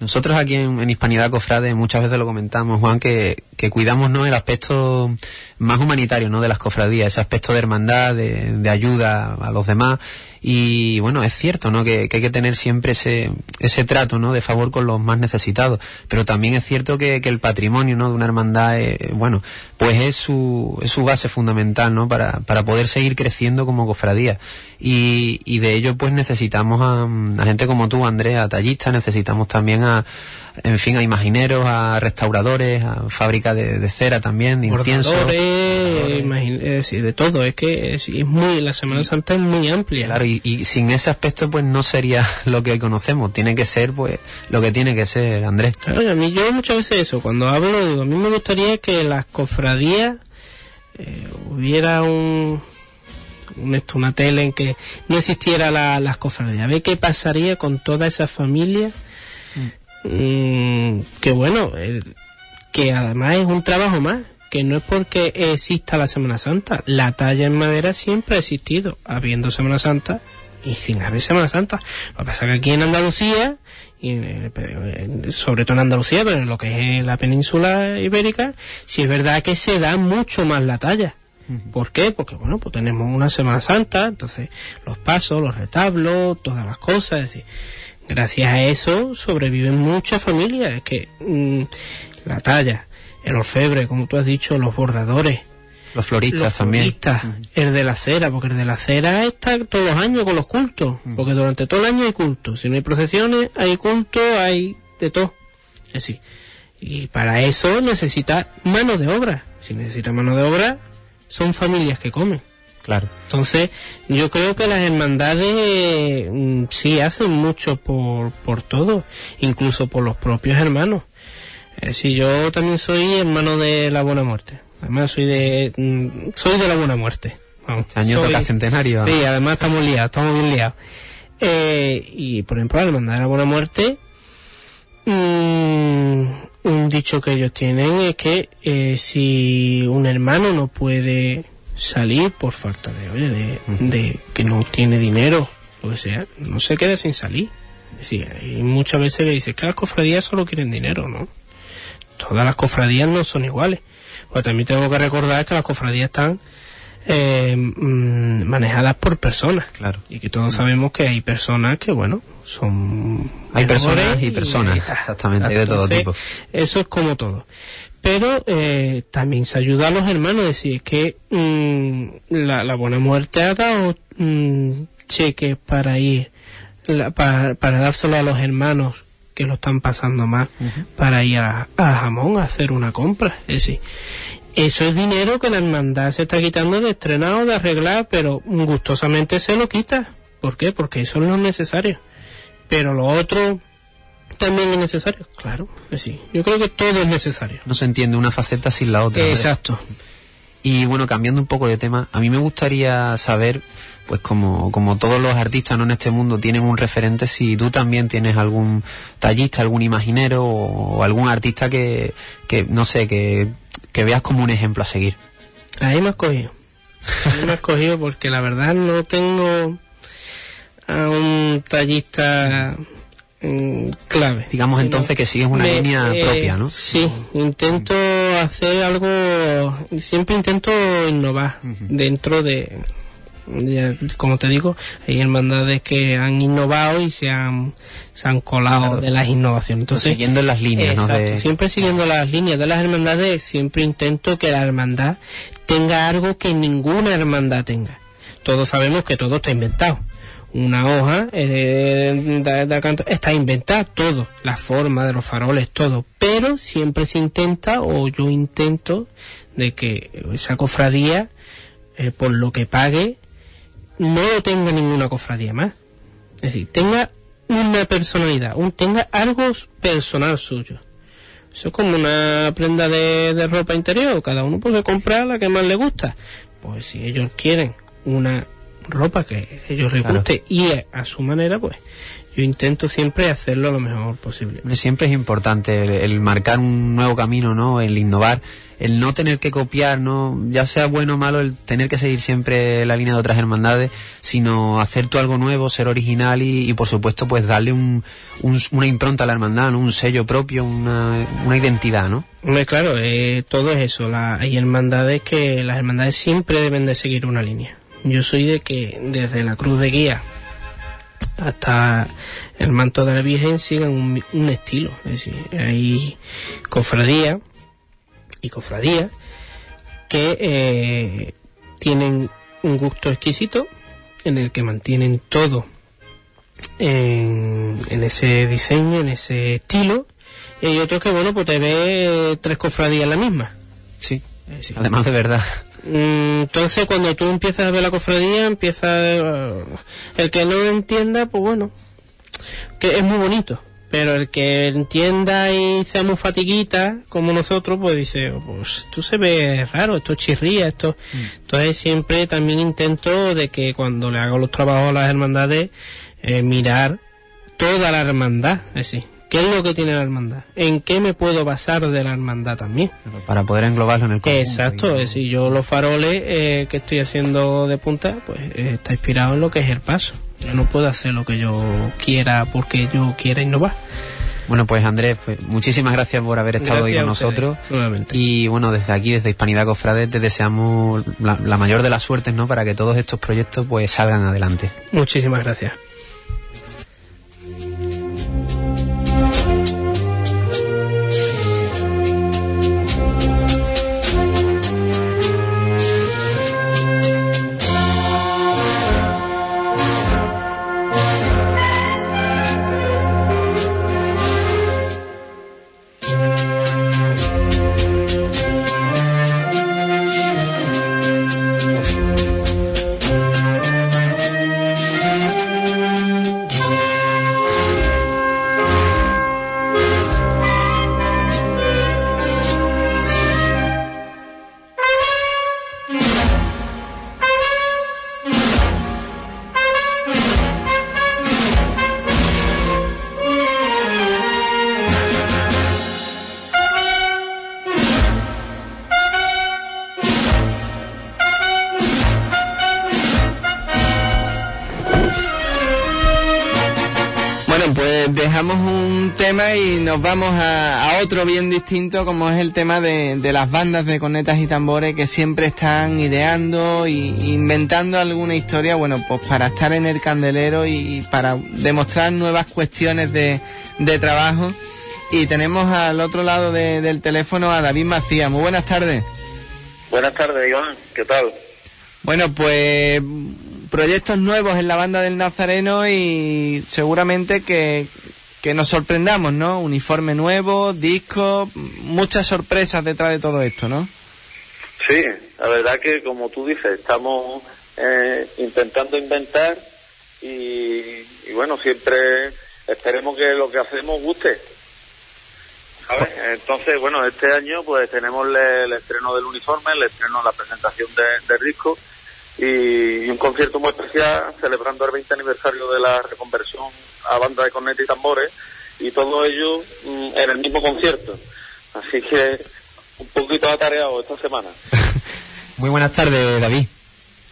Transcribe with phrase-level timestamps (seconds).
[0.00, 4.26] Nosotros aquí en, Hispanidad Cofrade muchas veces lo comentamos, Juan, que, que cuidamos ¿no?
[4.26, 5.14] el aspecto
[5.58, 6.40] más humanitario ¿no?
[6.40, 10.00] de las cofradías, ese aspecto de hermandad, de, de ayuda a los demás.
[10.46, 11.84] Y bueno, es cierto ¿no?
[11.84, 13.30] que, que hay que tener siempre ese,
[13.60, 14.34] ese trato ¿no?
[14.34, 15.80] de favor con los más necesitados.
[16.06, 18.10] Pero también es cierto que, que el patrimonio ¿no?
[18.10, 19.42] de una hermandad, eh, bueno,
[19.78, 22.08] pues es su, es su base fundamental ¿no?
[22.08, 24.38] para, para poder seguir creciendo como cofradía.
[24.78, 27.04] Y, y de ello pues necesitamos a,
[27.40, 30.04] a gente como tú, Andrea, a tallistas, necesitamos también a,
[30.62, 35.10] en fin, a imagineros, a restauradores, a fábrica de, cera también, de incienso.
[35.10, 37.44] Bordadores, de todo.
[37.44, 40.06] Es que es, muy, la Semana Santa es muy amplia.
[40.06, 43.32] Claro, y, sin ese aspecto pues no sería lo que conocemos.
[43.32, 45.76] Tiene que ser pues lo que tiene que ser, Andrés.
[45.76, 49.02] Claro, a mí yo muchas veces eso, cuando hablo, digo, a mí me gustaría que
[49.02, 50.16] las cofradías
[50.98, 52.62] eh, hubiera un
[53.72, 54.76] esto, una tele en que
[55.08, 56.64] no existiera la, las cofradías.
[56.64, 58.90] A ver qué pasaría con toda esa familia.
[60.04, 62.00] Mm, que bueno, eh,
[62.72, 66.82] que además es un trabajo más, que no es porque exista la Semana Santa.
[66.86, 70.20] La talla en madera siempre ha existido, habiendo Semana Santa
[70.64, 71.80] y sin haber Semana Santa.
[72.12, 73.56] Lo que pasa es que aquí en Andalucía,
[74.00, 74.20] y
[75.30, 78.54] sobre todo en Andalucía, pero en lo que es la península ibérica,
[78.86, 81.16] sí es verdad que se da mucho más la talla.
[81.72, 82.10] ¿Por qué?
[82.10, 84.48] Porque bueno, pues tenemos una Semana Santa, entonces
[84.86, 87.44] los pasos, los retablos, todas las cosas, es decir,
[88.08, 91.62] gracias a eso sobreviven muchas familias, es que mm,
[92.26, 92.86] la talla,
[93.24, 95.40] el orfebre, como tú has dicho, los bordadores,
[95.94, 96.84] los floristas también.
[97.54, 100.46] El de la cera, porque el de la cera está todos los años con los
[100.46, 100.96] cultos.
[101.14, 102.60] Porque durante todo el año hay cultos.
[102.60, 105.34] Si no hay procesiones, hay cultos, hay de todo.
[105.86, 106.20] Es decir,
[106.80, 109.44] y para eso necesita mano de obra.
[109.60, 110.78] Si necesita mano de obra,
[111.28, 112.40] son familias que comen.
[112.84, 113.08] Claro.
[113.24, 113.70] Entonces,
[114.08, 119.04] yo creo que las hermandades mm, sí hacen mucho por, por todo,
[119.40, 121.02] incluso por los propios hermanos.
[121.76, 124.60] Es decir, yo también soy hermano de la Buena Muerte.
[124.82, 127.38] Además, soy de, mm, soy de la Buena Muerte.
[127.66, 129.06] Vamos, este año toca centenario.
[129.06, 130.74] Sí, además estamos liados, estamos bien liados.
[131.40, 133.96] Eh, y por ejemplo, la hermandad de la Buena Muerte,
[135.06, 136.24] mmm,
[136.64, 141.44] un dicho que ellos tienen es que eh, si un hermano no puede
[141.76, 145.48] salir por falta de, oye, de, que no tiene dinero,
[145.82, 147.50] lo que sea, no se quede sin salir.
[148.10, 151.28] y muchas veces le dices que las cofradías solo quieren dinero, ¿no?
[152.16, 153.80] Todas las cofradías no son iguales.
[154.30, 156.40] Pues también tengo que recordar que las cofradías están
[157.06, 159.66] eh, mm, manejadas por personas.
[159.72, 160.00] Claro.
[160.08, 163.30] Y que todos sabemos que hay personas que, bueno, son...
[163.52, 166.14] Hay personas y personas, exactamente, de todo tipo.
[166.52, 167.46] Eso es como todo.
[168.00, 173.42] Pero eh, también se ayuda a los hermanos, es decir, que mm, la, Buena Muerte
[173.42, 174.72] ha dado mm,
[175.06, 176.30] cheques para ir,
[177.14, 180.48] para, para dárselo a los hermanos que lo están pasando mal,
[180.96, 183.38] para ir a, a jamón a hacer una compra.
[183.48, 183.80] Es decir,
[184.56, 189.40] eso es dinero que la hermandad se está quitando de estrenado, de arreglar, pero gustosamente
[189.40, 190.14] se lo quita.
[190.40, 190.72] ¿Por qué?
[190.72, 191.98] Porque eso no es necesario.
[192.68, 193.60] Pero lo otro
[194.38, 195.28] también es necesario.
[195.36, 196.20] Claro, que sí.
[196.32, 197.60] Yo creo que todo es necesario.
[197.66, 199.26] No se entiende una faceta sin la otra.
[199.26, 199.78] Exacto.
[200.62, 203.60] Y bueno, cambiando un poco de tema, a mí me gustaría saber,
[204.06, 205.84] pues como, como todos los artistas ¿no?
[205.84, 208.82] en este mundo tienen un referente, si tú también tienes algún
[209.18, 212.14] tallista, algún imaginero o, algún artista que,
[212.46, 213.48] que, no sé, que
[213.94, 215.14] que veas como un ejemplo a seguir.
[215.80, 216.50] Ahí me has cogido.
[217.26, 219.78] Ahí me has cogido porque la verdad no tengo
[220.88, 222.76] a un tallista
[223.40, 224.48] mm, clave.
[224.50, 226.68] Digamos entonces que sigues una línea eh, propia, ¿no?
[226.68, 227.94] Sí, intento
[228.42, 230.72] hacer algo, siempre intento
[231.08, 232.80] innovar dentro de,
[234.16, 234.76] como te digo,
[235.06, 237.74] hay hermandades que han innovado y se han,
[238.12, 239.82] se han colado de las innovaciones.
[239.82, 244.50] Entonces, siguiendo las líneas, exacto, Siempre siguiendo las líneas de las hermandades, siempre intento que
[244.50, 245.16] la hermandad
[245.66, 247.98] tenga algo que ninguna hermandad tenga.
[248.42, 250.00] Todos sabemos que todo está inventado.
[250.52, 252.42] Una hoja eh,
[253.06, 256.04] está inventada, todo, la forma de los faroles, todo.
[256.18, 259.08] Pero siempre se intenta, o yo intento,
[259.56, 261.28] de que esa cofradía,
[261.96, 263.18] eh, por lo que pague,
[263.98, 265.72] no lo tenga ninguna cofradía más.
[266.36, 267.10] Es decir, tenga
[267.48, 269.44] una personalidad, un, tenga algo
[269.80, 270.80] personal suyo.
[271.54, 275.64] Eso es como una prenda de, ropa interior, cada uno puede comprar la que más
[275.64, 276.16] le gusta.
[276.60, 278.44] Pues si ellos quieren una
[278.88, 281.76] ropa que ellos les guste y a, su manera, pues
[282.36, 284.60] yo intento siempre hacerlo lo mejor posible.
[284.74, 287.80] Siempre es importante el, marcar un nuevo camino, ¿no?
[287.80, 288.40] El innovar,
[288.80, 290.42] el no tener que copiar, ¿no?
[290.48, 293.92] Ya sea bueno o malo, el tener que seguir siempre la línea de otras hermandades,
[294.20, 298.02] sino hacer tú algo nuevo, ser original y, por supuesto, pues darle un,
[298.42, 302.24] una impronta a la hermandad, Un sello propio, una, una identidad, ¿no?
[302.66, 304.10] Claro, eh, todo es eso.
[304.10, 307.78] La, hay hermandades que las hermandades siempre deben de seguir una línea.
[308.02, 310.20] Yo soy de que desde la cruz de guía
[311.36, 312.06] hasta
[312.58, 314.90] el manto de la Virgen sigan un, estilo.
[315.04, 316.16] Es decir, hay
[316.68, 317.38] cofradías
[318.40, 319.10] y cofradías
[320.08, 321.34] que eh,
[321.78, 322.30] tienen
[322.62, 323.66] un gusto exquisito
[324.24, 325.66] en el que mantienen todo
[326.78, 330.06] en, ese diseño, en ese estilo
[330.62, 333.54] Y hay otros que, bueno, pues te ve tres cofradías la misma.
[334.00, 334.22] Sí.
[334.60, 334.74] Sí.
[334.76, 335.42] Además de verdad.
[335.86, 339.64] Mm, Entonces, cuando tú empiezas a ver la cofradía, empieza eh,
[340.16, 341.70] el que no entienda, pues bueno,
[342.80, 343.60] que es muy bonito.
[343.90, 349.18] Pero el que entienda y sea muy fatiguita, como nosotros, pues dice, pues tú se
[349.18, 350.96] ve raro, esto chirría, esto.
[351.42, 355.70] Entonces siempre también intento de que cuando le hago los trabajos a las hermandades,
[356.22, 356.98] eh, mirar
[357.56, 360.44] toda la hermandad, es decir, ¿qué es lo que tiene la hermandad?
[360.54, 362.92] ¿En qué me puedo basar de la hermandad también?
[363.26, 364.48] Para poder englobarlo en el conjunto.
[364.48, 368.92] Exacto, es decir, yo los faroles eh, que estoy haciendo de punta, pues eh, está
[368.92, 370.14] inspirado en lo que es el paso.
[370.38, 371.60] Yo no puedo hacer lo que yo
[372.02, 373.72] quiera porque yo quiera innovar.
[374.46, 377.56] Bueno, pues Andrés, pues, muchísimas gracias por haber estado hoy con nosotros.
[377.70, 378.16] nuevamente.
[378.16, 382.34] Y bueno, desde aquí, desde Hispanidad Cofrades, te deseamos la, la mayor de las suertes,
[382.34, 382.46] ¿no?
[382.46, 384.70] Para que todos estos proyectos pues salgan adelante.
[384.92, 385.72] Muchísimas gracias.
[450.04, 453.98] Vamos a, a otro bien distinto, como es el tema de, de las bandas de
[453.98, 459.72] cornetas y tambores que siempre están ideando y inventando alguna historia, bueno, pues para estar
[459.72, 463.40] en el candelero y para demostrar nuevas cuestiones de,
[463.78, 464.52] de trabajo.
[465.10, 468.30] Y tenemos al otro lado de- del teléfono a David Macías.
[468.30, 469.02] Muy buenas tardes.
[469.90, 470.76] Buenas tardes, Iván.
[470.94, 471.32] ¿Qué tal?
[472.02, 473.00] Bueno, pues
[473.70, 477.86] proyectos nuevos en la banda del Nazareno y seguramente que,
[478.44, 479.58] que nos sorprendamos, ¿no?
[479.62, 483.88] Uniforme nuevo, disco, muchas sorpresas detrás de todo esto, ¿no?
[484.86, 485.02] Sí,
[485.38, 487.42] la verdad que como tú dices, estamos
[487.78, 489.56] eh, intentando inventar
[490.20, 492.34] y, y bueno, siempre
[492.66, 494.38] esperemos que lo que hacemos guste.
[495.88, 496.10] ¿Sabes?
[496.34, 500.90] Entonces, bueno, este año pues tenemos le- el, estreno del uniforme, el estreno, la presentación
[500.94, 501.78] de- del disco
[502.36, 506.64] y, y un concierto muy especial celebrando el 20 aniversario de la reconversión
[507.10, 508.30] a banda de corneta y tambores
[508.80, 511.18] y todo ello mm, en el mismo concierto.
[511.74, 512.44] Así que
[512.98, 514.48] un poquito atareado esta semana.
[515.56, 516.66] Muy buenas tardes, David.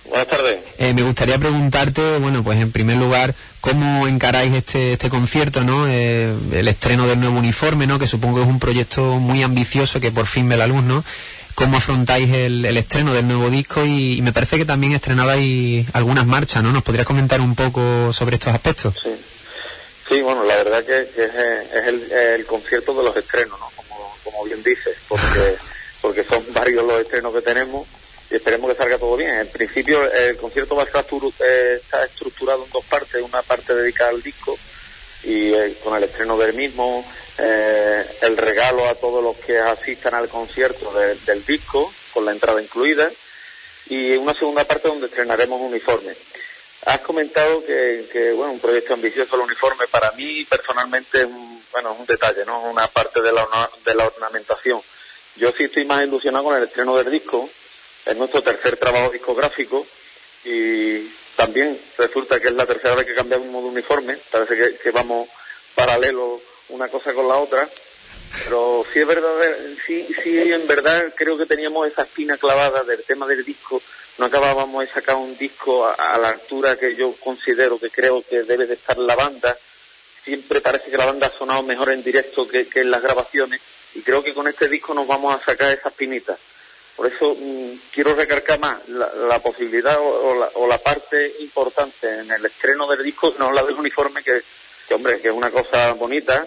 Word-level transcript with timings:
Buenas 0.09 0.29
tardes. 0.29 0.59
Eh, 0.79 0.95
me 0.95 1.03
gustaría 1.03 1.39
preguntarte, 1.39 2.19
bueno, 2.19 2.43
pues 2.43 2.61
en 2.61 2.73
primer 2.73 2.97
lugar, 2.97 3.35
¿cómo 3.61 4.09
encaráis 4.09 4.53
este, 4.53 4.95
este 4.95 5.09
concierto, 5.09 5.63
no? 5.63 5.87
Eh, 5.89 6.35
el 6.53 6.69
estreno 6.69 7.07
del 7.07 7.21
nuevo 7.21 7.39
uniforme, 7.39 7.87
¿no? 7.87 7.99
Que 7.99 8.07
supongo 8.07 8.37
que 8.37 8.43
es 8.43 8.49
un 8.49 8.59
proyecto 8.59 9.19
muy 9.19 9.43
ambicioso 9.43 10.01
que 10.01 10.11
por 10.11 10.27
fin 10.27 10.49
ve 10.49 10.57
la 10.57 10.67
luz, 10.67 10.83
¿no? 10.83 11.05
¿Cómo 11.55 11.77
afrontáis 11.77 12.33
el, 12.33 12.65
el 12.65 12.77
estreno 12.77 13.13
del 13.13 13.29
nuevo 13.29 13.49
disco? 13.49 13.85
Y, 13.87 14.15
y 14.19 14.23
me 14.23 14.33
parece 14.33 14.59
que 14.59 14.65
también 14.65 14.93
estrenabais 14.93 15.87
algunas 15.93 16.27
marchas, 16.27 16.63
¿no? 16.63 16.73
¿Nos 16.73 16.83
podrías 16.83 17.07
comentar 17.07 17.41
un 17.41 17.55
poco 17.55 18.13
sobre 18.13 18.37
estos 18.37 18.53
aspectos? 18.53 18.95
Sí. 19.03 19.11
Sí, 20.09 20.21
bueno, 20.21 20.45
la 20.45 20.57
verdad 20.57 20.85
que, 20.85 21.09
que 21.15 21.25
es, 21.25 21.31
eh, 21.35 21.69
es 21.75 21.87
el, 21.87 22.13
el 22.13 22.47
concierto 22.47 22.93
de 22.95 23.05
los 23.05 23.17
estrenos, 23.17 23.59
¿no? 23.59 23.71
Como, 23.77 24.17
como 24.25 24.45
bien 24.45 24.63
dices, 24.63 24.97
porque, 25.09 25.57
porque 26.01 26.25
son 26.25 26.45
varios 26.53 26.85
los 26.85 27.01
estrenos 27.01 27.33
que 27.33 27.43
tenemos 27.43 27.87
y 28.31 28.37
esperemos 28.37 28.71
que 28.73 28.77
salga 28.77 28.99
todo 28.99 29.17
bien. 29.17 29.37
En 29.37 29.49
principio, 29.49 30.11
el 30.13 30.37
concierto 30.37 30.75
va 30.77 30.83
a 30.83 30.87
estar 30.87 31.05
eh, 31.41 31.81
está 31.83 32.05
estructurado 32.05 32.65
en 32.65 32.71
dos 32.71 32.85
partes, 32.87 33.23
una 33.23 33.43
parte 33.43 33.75
dedicada 33.75 34.11
al 34.11 34.23
disco 34.23 34.59
y 35.23 35.55
eh, 35.55 35.77
con 35.85 35.95
el 35.97 36.03
estreno 36.05 36.37
del 36.37 36.53
mismo, 36.55 37.09
eh, 37.39 38.05
el 38.23 38.37
regalo 38.37 38.89
a 38.89 38.95
todos 38.97 39.23
los 39.23 39.37
que 39.37 39.57
asistan 39.59 40.15
al 40.15 40.29
concierto 40.29 40.93
de- 40.95 41.15
del 41.27 41.45
disco, 41.47 41.93
con 42.13 42.25
la 42.25 42.33
entrada 42.33 42.61
incluida, 42.61 43.09
y 43.87 44.13
una 44.17 44.35
segunda 44.35 44.65
parte 44.65 44.89
donde 44.89 45.07
estrenaremos 45.07 45.61
un 45.61 45.69
uniforme. 45.69 46.13
Has 46.85 47.01
comentado 47.01 47.65
que, 47.65 48.33
bueno, 48.35 48.53
un 48.53 48.61
proyecto 48.61 48.95
ambicioso 48.95 49.37
el 49.37 49.43
uniforme 49.43 49.87
para 49.87 50.11
mí 50.13 50.45
personalmente 50.45 51.19
es 51.19 51.25
un, 51.27 51.65
bueno, 51.71 51.93
es 51.93 52.01
un 52.01 52.07
detalle, 52.07 52.45
¿no? 52.45 52.61
Una 52.71 52.89
parte 52.89 53.23
de 53.23 53.33
la, 53.33 53.47
de 53.85 53.95
la 53.95 54.07
ornamentación. 54.07 54.81
Yo 55.37 55.53
sí 55.53 55.65
estoy 55.65 55.85
más 55.85 56.03
ilusionado 56.03 56.45
con 56.45 56.57
el 56.57 56.65
estreno 56.65 56.97
del 56.97 57.11
disco, 57.11 57.49
es 58.05 58.17
nuestro 58.17 58.43
tercer 58.43 58.77
trabajo 58.79 59.11
discográfico 59.11 59.87
y 60.45 61.09
también 61.37 61.81
resulta 61.97 62.41
que 62.41 62.49
es 62.49 62.55
la 62.55 62.67
tercera 62.67 62.97
vez 62.97 63.07
que 63.07 63.15
cambiamos 63.15 63.47
de 63.47 63.69
uniforme, 63.69 64.19
parece 64.31 64.57
que, 64.57 64.77
que 64.77 64.91
vamos 64.91 65.29
paralelo 65.77 66.41
una 66.71 66.89
cosa 66.89 67.15
con 67.15 67.29
la 67.29 67.37
otra, 67.37 67.69
pero 68.45 68.85
sí 68.93 68.99
es 68.99 69.07
verdad, 69.07 69.31
sí, 69.87 70.07
sí 70.23 70.53
en 70.53 70.67
verdad 70.67 71.13
creo 71.15 71.39
que 71.39 71.47
teníamos 71.47 71.87
esa 71.87 72.03
espina 72.03 72.37
clavada 72.37 72.83
del 72.83 73.05
tema 73.05 73.27
del 73.27 73.45
disco, 73.45 73.81
no 74.19 74.27
acabábamos 74.27 74.87
de 74.87 74.93
sacar 74.93 75.17
un 75.17 75.37
disco 75.37 75.87
a, 75.87 76.19
la 76.19 76.29
altura 76.29 76.77
que 76.77 76.95
yo 76.95 77.15
considero 77.15 77.79
que 77.79 77.91
creo 77.91 78.23
que 78.23 78.43
debe 78.43 78.67
de 78.67 78.75
estar 78.75 78.99
la 78.99 79.17
banda, 79.17 79.57
siempre 80.25 80.61
parece 80.61 80.91
que 80.91 80.97
la 80.97 81.07
banda 81.07 81.29
ha 81.29 81.39
sonado 81.39 81.63
mejor 81.63 81.91
en 81.91 82.03
directo 82.03 82.47
que, 82.47 82.69
en 82.75 82.91
las 82.91 83.03
grabaciones 83.03 83.61
y 83.95 84.03
creo 84.03 84.23
que 84.23 84.35
con 84.35 84.49
este 84.49 84.69
disco 84.69 84.95
nos 84.95 85.07
vamos 85.07 85.35
a 85.35 85.45
sacar 85.45 85.73
esa 85.73 85.89
espinita. 85.89 86.37
Por 86.97 87.07
eso 87.07 87.35
mm, 87.39 87.73
quiero 87.91 88.15
recargar 88.15 88.59
más 88.61 88.87
la, 88.89 89.39
posibilidad 89.41 89.99
o, 89.99 90.35
la, 90.35 90.51
o 90.55 90.67
la 90.67 90.79
parte 90.79 91.35
importante 91.41 92.21
en 92.21 92.31
el 92.31 92.45
estreno 92.45 92.87
del 92.87 93.03
disco, 93.03 93.35
no 93.39 93.51
la 93.51 93.63
del 93.63 93.75
uniforme, 93.75 94.23
que, 94.23 94.43
que 94.87 94.95
hombre, 94.95 95.21
que 95.21 95.29
es 95.29 95.35
una 95.35 95.51
cosa 95.51 95.93
bonita, 95.95 96.47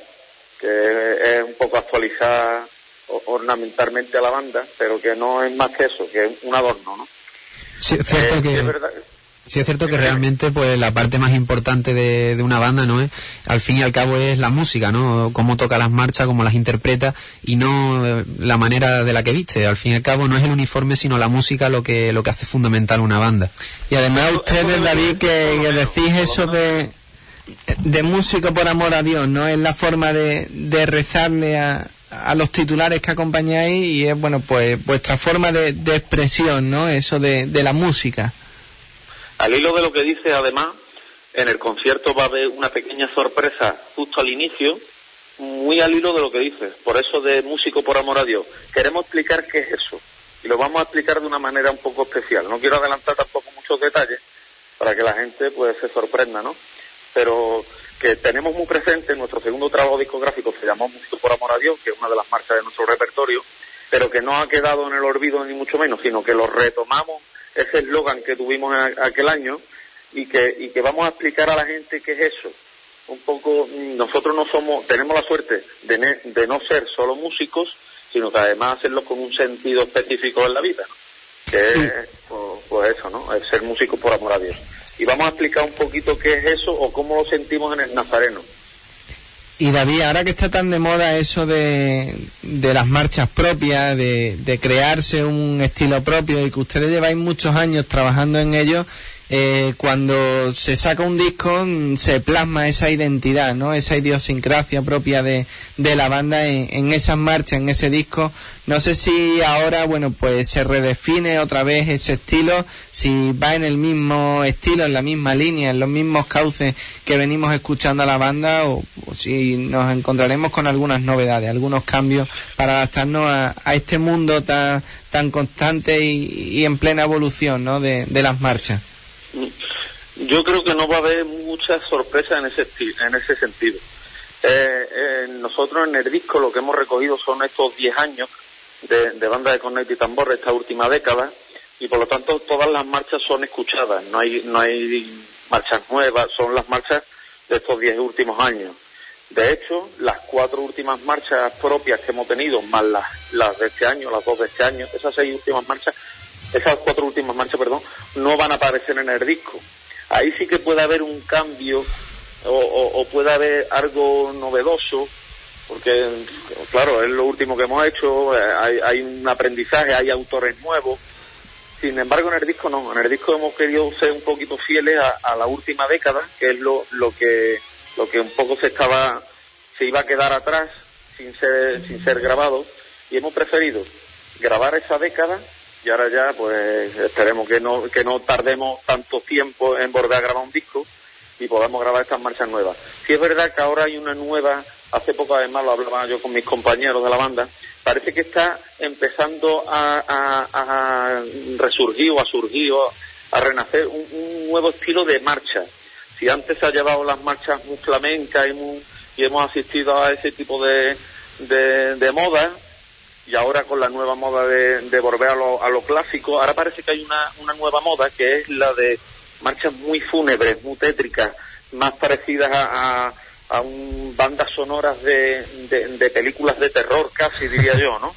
que 0.59 1.39
es 1.39 1.43
un 1.43 1.55
poco 1.55 1.78
actualizar 1.78 2.63
ornamentalmente 3.07 4.18
a 4.18 4.22
la 4.22 4.30
banda, 4.30 4.66
pero 4.78 4.99
que 5.01 5.16
no 5.16 5.43
es 5.43 5.55
más 5.55 5.76
que 5.76 5.86
eso, 5.86 6.09
que 6.09 6.26
es 6.26 6.43
un 6.43 6.55
adorno, 6.55 6.97
¿no? 6.97 7.07
Sí, 7.80 7.95
es 7.99 8.08
cierto 8.08 8.36
Eh, 8.38 8.41
que... 8.41 8.49
sí 8.49 8.56
es 8.56 8.66
verdad, 8.66 8.89
Sí 9.47 9.60
es 9.60 9.66
cierto 9.66 9.88
que 9.88 9.97
realmente 9.97 10.49
pues 10.49 10.80
la 10.80 10.91
parte 10.91 11.20
más 11.20 11.32
importante 11.36 11.93
de, 11.93 12.36
de, 12.36 12.41
una 12.41 12.58
banda, 12.58 12.88
¿no 12.88 12.99
es? 12.99 13.12
Al 13.45 13.62
fin 13.62 13.78
y 13.78 13.84
al 13.84 13.91
cabo 13.91 14.18
es 14.18 14.39
la 14.39 14.49
música, 14.49 14.91
¿no? 14.91 15.30
Cómo 15.34 15.56
toca 15.56 15.78
las 15.78 15.91
marchas, 15.91 16.26
cómo 16.26 16.43
las 16.43 16.56
interpreta 16.56 17.14
y 17.43 17.56
no 17.56 18.03
eh, 18.03 18.26
la 18.39 18.58
manera 18.58 19.03
de 19.03 19.14
la 19.14 19.22
que 19.22 19.34
viste. 19.34 19.68
Al 19.68 19.78
fin 19.78 19.91
y 19.91 19.95
al 19.95 20.01
cabo 20.01 20.28
no 20.28 20.36
es 20.36 20.43
el 20.43 20.49
uniforme, 20.49 20.95
sino 20.95 21.20
la 21.20 21.28
música 21.28 21.70
lo 21.70 21.84
que 21.84 22.12
lo 22.12 22.24
que 22.24 22.32
hace 22.32 22.47
fundamental 22.47 23.01
una 23.01 23.20
banda. 23.20 23.51
Y 23.91 23.95
además 23.95 24.32
ustedes, 24.34 24.82
David, 24.84 25.18
que, 25.18 25.60
que 25.62 25.72
decís 25.74 26.14
eso 26.16 26.47
de 26.47 26.89
de 27.84 28.01
músico 28.01 28.51
por 28.51 28.68
amor 28.68 28.95
a 28.95 29.03
Dios, 29.03 29.28
¿no? 29.28 29.47
Es 29.47 29.60
la 29.60 29.76
forma 29.76 30.12
de, 30.12 30.47
de 30.49 30.88
rezarle 30.88 31.60
a, 31.60 31.86
a 32.24 32.36
los 32.36 32.51
titulares 32.51 33.01
que 33.01 33.11
acompañáis 33.11 33.86
y 33.86 34.07
es, 34.07 34.20
bueno, 34.20 34.39
pues 34.39 34.84
vuestra 34.86 35.18
forma 35.18 35.51
de, 35.51 35.74
de 35.74 35.95
expresión, 35.95 36.70
¿no? 36.70 36.88
Eso 36.88 37.20
de, 37.20 37.45
de 37.45 37.63
la 37.63 37.74
música. 37.74 38.34
Al 39.38 39.53
hilo 39.53 39.74
de 39.74 39.82
lo 39.82 39.91
que 39.91 40.03
dice, 40.03 40.34
además, 40.34 40.68
en 41.34 41.49
el 41.49 41.59
concierto 41.59 42.13
va 42.13 42.24
a 42.24 42.28
haber 42.28 42.47
una 42.47 42.70
pequeña 42.70 43.13
sorpresa 43.13 43.76
justo 43.95 44.22
al 44.22 44.30
inicio, 44.30 44.80
muy 45.38 45.82
al 45.82 45.93
hilo 45.93 46.13
de 46.13 46.22
lo 46.22 46.32
que 46.32 46.39
dice. 46.39 46.72
Por 46.84 46.97
eso 46.97 47.20
de 47.22 47.41
músico 47.41 47.84
por 47.84 47.97
amor 47.97 48.18
a 48.18 48.24
Dios. 48.24 48.45
Queremos 48.74 49.03
explicar 49.03 49.45
qué 49.45 49.59
es 49.59 49.72
eso. 49.74 49.99
Y 50.43 50.47
lo 50.47 50.57
vamos 50.57 50.80
a 50.80 50.84
explicar 50.84 51.20
de 51.20 51.28
una 51.28 51.39
manera 51.39 51.72
un 51.72 51.78
poco 51.78 52.03
especial. 52.03 52.47
No 52.47 52.59
quiero 52.59 52.78
adelantar 52.78 53.16
tampoco 53.16 53.51
muchos 53.55 53.80
detalles 53.80 54.20
para 54.78 54.95
que 54.95 55.03
la 55.03 55.13
gente 55.13 55.51
pues 55.51 55.76
se 55.82 55.89
sorprenda, 55.89 56.41
¿no? 56.41 56.55
Pero 57.16 57.66
que 57.99 58.18
tenemos 58.18 58.53
muy 58.53 58.68
presente 58.68 59.16
nuestro 59.16 59.39
segundo 59.39 59.70
trabajo 59.70 59.97
discográfico 59.97 60.53
se 60.59 60.68
llamó 60.68 60.88
Músico 60.88 61.18
por 61.18 61.32
amor 61.32 61.51
a 61.53 61.57
Dios, 61.57 61.80
que 61.84 61.89
es 61.89 61.97
una 61.97 62.09
de 62.09 62.16
las 62.16 62.30
marchas 62.30 62.57
de 62.57 62.63
nuestro 62.63 62.86
repertorio, 62.86 63.43
pero 63.89 64.11
que 64.11 64.22
no 64.22 64.38
ha 64.38 64.47
quedado 64.47 64.88
en 64.88 64.93
el 64.93 65.03
olvido 65.03 65.43
ni 65.43 65.55
mucho 65.55 65.80
menos, 65.80 66.01
sino 66.01 66.24
que 66.24 66.36
lo 66.36 66.45
retomamos 66.45 67.24
ese 67.55 67.80
eslogan 67.80 68.22
que 68.22 68.36
tuvimos 68.36 68.76
en 68.76 69.01
aquel 69.01 69.30
año 69.30 69.59
y 70.11 70.28
que, 70.28 70.55
y 70.59 70.70
que 70.70 70.82
vamos 70.82 71.05
a 71.05 71.09
explicar 71.09 71.49
a 71.49 71.55
la 71.55 71.66
gente 71.66 72.01
qué 72.01 72.11
es 72.11 72.34
eso. 72.36 72.51
Un 73.07 73.20
poco, 73.20 73.68
nosotros 73.72 74.36
no 74.36 74.45
somos, 74.45 74.86
tenemos 74.88 75.16
la 75.16 75.24
suerte 75.24 75.63
de, 75.84 75.97
ne, 75.97 76.20
de 76.24 76.47
no 76.47 76.59
ser 76.59 76.88
solo 76.88 77.16
músicos, 77.16 77.76
sino 78.11 78.32
que 78.32 78.39
además 78.39 78.78
hacerlo 78.78 79.03
con 79.03 79.20
un 79.20 79.32
sentido 79.32 79.84
específico 79.84 80.45
en 80.45 80.53
la 80.53 80.61
vida, 80.61 80.84
¿no? 80.88 80.95
que 81.51 81.70
es 81.70 82.09
pues, 82.28 82.41
pues, 82.68 82.97
eso, 82.97 83.09
¿no? 83.09 83.34
Es 83.34 83.47
ser 83.47 83.61
músico 83.61 83.97
por 83.97 84.11
amor 84.13 84.34
a 84.34 84.39
Dios. 84.39 84.57
Y 84.97 85.05
vamos 85.05 85.25
a 85.25 85.29
explicar 85.29 85.63
un 85.63 85.73
poquito 85.73 86.17
qué 86.17 86.33
es 86.35 86.45
eso 86.45 86.71
o 86.71 86.91
cómo 86.91 87.15
lo 87.15 87.25
sentimos 87.25 87.73
en 87.73 87.81
el 87.81 87.93
Nazareno. 87.93 88.41
Y 89.57 89.71
David, 89.71 90.01
ahora 90.01 90.25
que 90.25 90.31
está 90.31 90.49
tan 90.49 90.69
de 90.69 90.79
moda 90.79 91.17
eso 91.17 91.45
de, 91.45 92.13
de 92.41 92.73
las 92.73 92.85
marchas 92.87 93.29
propias, 93.29 93.95
de, 93.95 94.35
de, 94.37 94.59
crearse 94.59 95.23
un 95.23 95.61
estilo 95.61 96.03
propio 96.03 96.45
y 96.45 96.51
que 96.51 96.59
ustedes 96.59 96.89
lleváis 96.89 97.15
muchos 97.15 97.55
años 97.55 97.87
trabajando 97.87 98.37
en 98.37 98.53
ello, 98.53 98.85
eh, 99.30 99.73
cuando 99.78 100.53
se 100.53 100.76
saca 100.76 101.01
un 101.01 101.17
disco 101.17 101.65
se 101.97 102.19
plasma 102.19 102.67
esa 102.67 102.91
identidad, 102.91 103.55
¿no? 103.55 103.73
Esa 103.73 103.97
idiosincrasia 103.97 104.84
propia 104.84 105.23
de, 105.23 105.47
de 105.78 105.95
la 105.95 106.09
banda 106.09 106.45
en, 106.45 106.93
esas 106.93 107.17
marchas, 107.17 107.59
en 107.59 107.69
ese 107.69 107.89
disco. 107.89 108.32
No 108.67 108.80
sé 108.80 108.93
si 108.93 109.41
ahora, 109.41 109.86
bueno, 109.86 110.11
pues 110.11 110.49
se 110.49 110.63
redefine 110.63 111.39
otra 111.39 111.63
vez 111.63 111.89
ese 111.89 112.13
estilo, 112.13 112.65
si 112.91 113.32
va 113.32 113.55
en 113.55 113.63
el 113.63 113.78
mismo 113.78 114.43
estilo, 114.43 114.86
en 114.86 114.93
la 114.93 115.01
misma 115.01 115.34
línea, 115.34 115.71
en 115.71 115.80
los 115.80 115.89
mismos 115.89 116.28
cauces 116.28 116.76
que 117.03 117.17
venimos 117.17 117.53
escuchando 117.53 118.03
a 118.03 118.07
la 118.07 118.17
banda 118.17 118.65
o, 118.65 118.84
si 119.15 119.57
nos 119.57 119.91
encontraremos 119.91 120.51
con 120.51 120.67
algunas 120.67 121.01
novedades, 121.01 121.49
algunos 121.49 121.84
cambios 121.84 122.28
para 122.55 122.73
adaptarnos 122.78 123.26
a, 123.28 123.55
a 123.63 123.76
este 123.76 123.97
mundo 123.97 124.43
tan, 124.43 124.84
tan 125.09 125.32
constante 125.32 126.03
y, 126.03 126.63
en 126.63 126.78
plena 126.78 127.03
evolución, 127.03 127.63
¿no? 127.63 127.80
De 127.80 128.05
las 128.21 128.39
marchas. 128.39 128.82
Yo 130.15 130.43
creo 130.43 130.63
que 130.63 130.75
no 130.75 130.88
va 130.88 130.95
a 130.95 130.99
haber 130.99 131.25
muchas 131.25 131.83
sorpresas 131.89 132.39
en 132.39 132.45
ese, 132.45 132.67
en 133.01 133.15
ese 133.15 133.36
sentido. 133.36 133.77
Eh, 134.43 134.89
eh, 134.91 135.27
nosotros 135.29 135.88
en 135.88 135.95
el 135.95 136.11
disco 136.11 136.39
lo 136.39 136.51
que 136.51 136.59
hemos 136.59 136.75
recogido 136.75 137.17
son 137.17 137.43
estos 137.43 137.75
10 137.75 137.97
años 137.97 138.29
de, 138.83 139.11
de 139.11 139.27
banda 139.27 139.51
de 139.51 139.59
cornet 139.59 139.89
y 139.89 139.95
tambor, 139.95 140.31
esta 140.31 140.53
última 140.53 140.88
década, 140.88 141.31
y 141.79 141.88
por 141.88 141.99
lo 141.99 142.07
tanto 142.07 142.39
todas 142.39 142.69
las 142.69 142.86
marchas 142.86 143.21
son 143.27 143.43
escuchadas, 143.43 144.03
no 144.05 144.19
hay, 144.19 144.43
no 144.45 144.59
hay 144.59 145.25
marchas 145.49 145.81
nuevas, 145.89 146.29
son 146.36 146.53
las 146.53 146.69
marchas 146.69 147.03
de 147.49 147.57
estos 147.57 147.79
10 147.79 147.99
últimos 147.99 148.39
años. 148.43 148.71
De 149.29 149.51
hecho, 149.51 149.89
las 149.99 150.19
cuatro 150.27 150.61
últimas 150.61 151.01
marchas 151.01 151.51
propias 151.53 151.99
que 152.01 152.11
hemos 152.11 152.27
tenido, 152.27 152.61
más 152.61 152.83
las, 152.83 153.05
las 153.33 153.57
de 153.57 153.67
este 153.67 153.88
año, 153.88 154.11
las 154.11 154.23
dos 154.23 154.39
de 154.39 154.45
este 154.45 154.63
año, 154.63 154.86
esas 154.93 155.15
seis 155.15 155.33
últimas 155.33 155.67
marchas, 155.67 155.95
esas 156.53 156.75
cuatro 156.77 157.05
últimas 157.05 157.35
marchas, 157.35 157.59
perdón, 157.59 157.81
no 158.15 158.37
van 158.37 158.51
a 158.51 158.55
aparecer 158.55 158.97
en 158.97 159.09
el 159.09 159.25
disco. 159.25 159.59
Ahí 160.09 160.31
sí 160.37 160.47
que 160.47 160.59
puede 160.59 160.81
haber 160.81 161.01
un 161.01 161.21
cambio 161.21 161.85
o, 162.45 162.91
o, 162.93 163.05
puede 163.07 163.31
haber 163.31 163.67
algo 163.71 164.31
novedoso, 164.33 165.07
porque, 165.67 166.07
claro, 166.71 167.03
es 167.03 167.09
lo 167.09 167.23
último 167.23 167.57
que 167.57 167.63
hemos 167.63 167.85
hecho, 167.85 168.33
hay, 168.33 168.79
hay 168.83 169.01
un 169.01 169.27
aprendizaje, 169.27 169.93
hay 169.93 170.09
autores 170.11 170.59
nuevos. 170.61 170.99
Sin 171.81 171.97
embargo, 171.97 172.29
en 172.29 172.41
el 172.41 172.47
disco 172.47 172.69
no, 172.69 172.91
en 172.91 173.03
el 173.03 173.09
disco 173.09 173.35
hemos 173.35 173.55
querido 173.55 173.91
ser 173.99 174.11
un 174.11 174.21
poquito 174.21 174.57
fieles 174.57 174.99
a, 174.99 175.09
a 175.23 175.35
la 175.35 175.47
última 175.47 175.87
década, 175.87 176.21
que 176.39 176.51
es 176.51 176.59
lo, 176.59 176.85
lo 176.91 177.11
que 177.11 177.59
lo 177.97 178.09
que 178.09 178.19
un 178.19 178.29
poco 178.29 178.55
se 178.55 178.67
estaba 178.67 179.21
se 179.77 179.85
iba 179.85 180.01
a 180.01 180.05
quedar 180.05 180.33
atrás 180.33 180.69
sin 181.17 181.33
ser 181.33 181.85
sin 181.85 182.03
ser 182.03 182.19
grabado 182.19 182.65
y 183.09 183.17
hemos 183.17 183.33
preferido 183.33 183.83
grabar 184.39 184.75
esa 184.75 184.97
década 184.97 185.39
y 185.86 185.89
ahora 185.89 186.09
ya 186.09 186.33
pues 186.33 186.95
esperemos 186.95 187.47
que 187.47 187.59
no 187.59 187.83
que 187.83 188.03
no 188.03 188.19
tardemos 188.19 188.81
tanto 188.86 189.21
tiempo 189.21 189.77
en 189.77 189.91
volver 189.91 190.17
a 190.17 190.21
grabar 190.21 190.43
un 190.43 190.51
disco 190.51 190.86
y 191.39 191.47
podamos 191.47 191.81
grabar 191.81 192.01
estas 192.01 192.19
marchas 192.19 192.49
nuevas. 192.49 192.75
Si 193.05 193.13
es 193.13 193.19
verdad 193.19 193.53
que 193.53 193.61
ahora 193.61 193.83
hay 193.83 193.97
una 193.97 194.15
nueva, 194.15 194.63
hace 194.91 195.13
poco 195.13 195.36
además 195.36 195.65
lo 195.65 195.71
hablaba 195.71 196.07
yo 196.07 196.21
con 196.21 196.33
mis 196.33 196.45
compañeros 196.45 197.03
de 197.03 197.09
la 197.09 197.17
banda, 197.17 197.47
parece 197.83 198.13
que 198.13 198.21
está 198.21 198.59
empezando 198.79 199.63
a, 199.67 201.21
resurgir 201.57 202.11
o 202.11 202.19
a 202.19 202.25
surgir 202.25 202.71
o 202.71 202.91
a 203.31 203.39
renacer 203.39 203.86
un, 203.88 204.07
un 204.11 204.49
nuevo 204.49 204.69
estilo 204.69 205.03
de 205.03 205.19
marcha 205.19 205.65
si 206.17 206.29
antes 206.29 206.57
se 206.57 206.65
ha 206.65 206.71
llevado 206.71 207.03
las 207.03 207.21
marchas 207.21 207.63
muy 207.65 207.77
flamencas 207.77 208.47
y, 208.47 208.53
muy, 208.53 208.81
y 209.17 209.23
hemos 209.23 209.49
asistido 209.49 210.01
a 210.01 210.11
ese 210.11 210.31
tipo 210.31 210.63
de, 210.65 210.95
de, 211.39 211.95
de 211.95 212.11
moda, 212.11 212.51
y 213.28 213.36
ahora 213.36 213.63
con 213.63 213.80
la 213.80 213.89
nueva 213.89 214.15
moda 214.15 214.45
de, 214.47 214.99
volver 214.99 215.30
a 215.30 215.36
lo, 215.36 215.61
a 215.61 215.69
lo, 215.69 215.82
clásico, 215.82 216.39
ahora 216.39 216.53
parece 216.53 216.84
que 216.84 216.91
hay 216.91 217.03
una, 217.03 217.32
una 217.39 217.53
nueva 217.53 217.82
moda 217.82 218.09
que 218.09 218.39
es 218.39 218.49
la 218.49 218.73
de 218.73 218.99
marchas 219.41 219.73
muy 219.73 219.99
fúnebres, 219.99 220.63
muy 220.63 220.76
tétricas, 220.76 221.32
más 221.71 221.93
parecidas 221.93 222.49
a, 222.53 223.13
a, 223.49 223.61
un, 223.61 224.13
bandas 224.15 224.49
sonoras 224.51 225.01
de, 225.03 225.43
de, 225.69 226.09
películas 226.09 226.59
de 226.59 226.69
terror 226.69 227.09
casi 227.13 227.47
diría 227.47 227.73
yo, 227.73 227.99
¿no? 227.99 228.13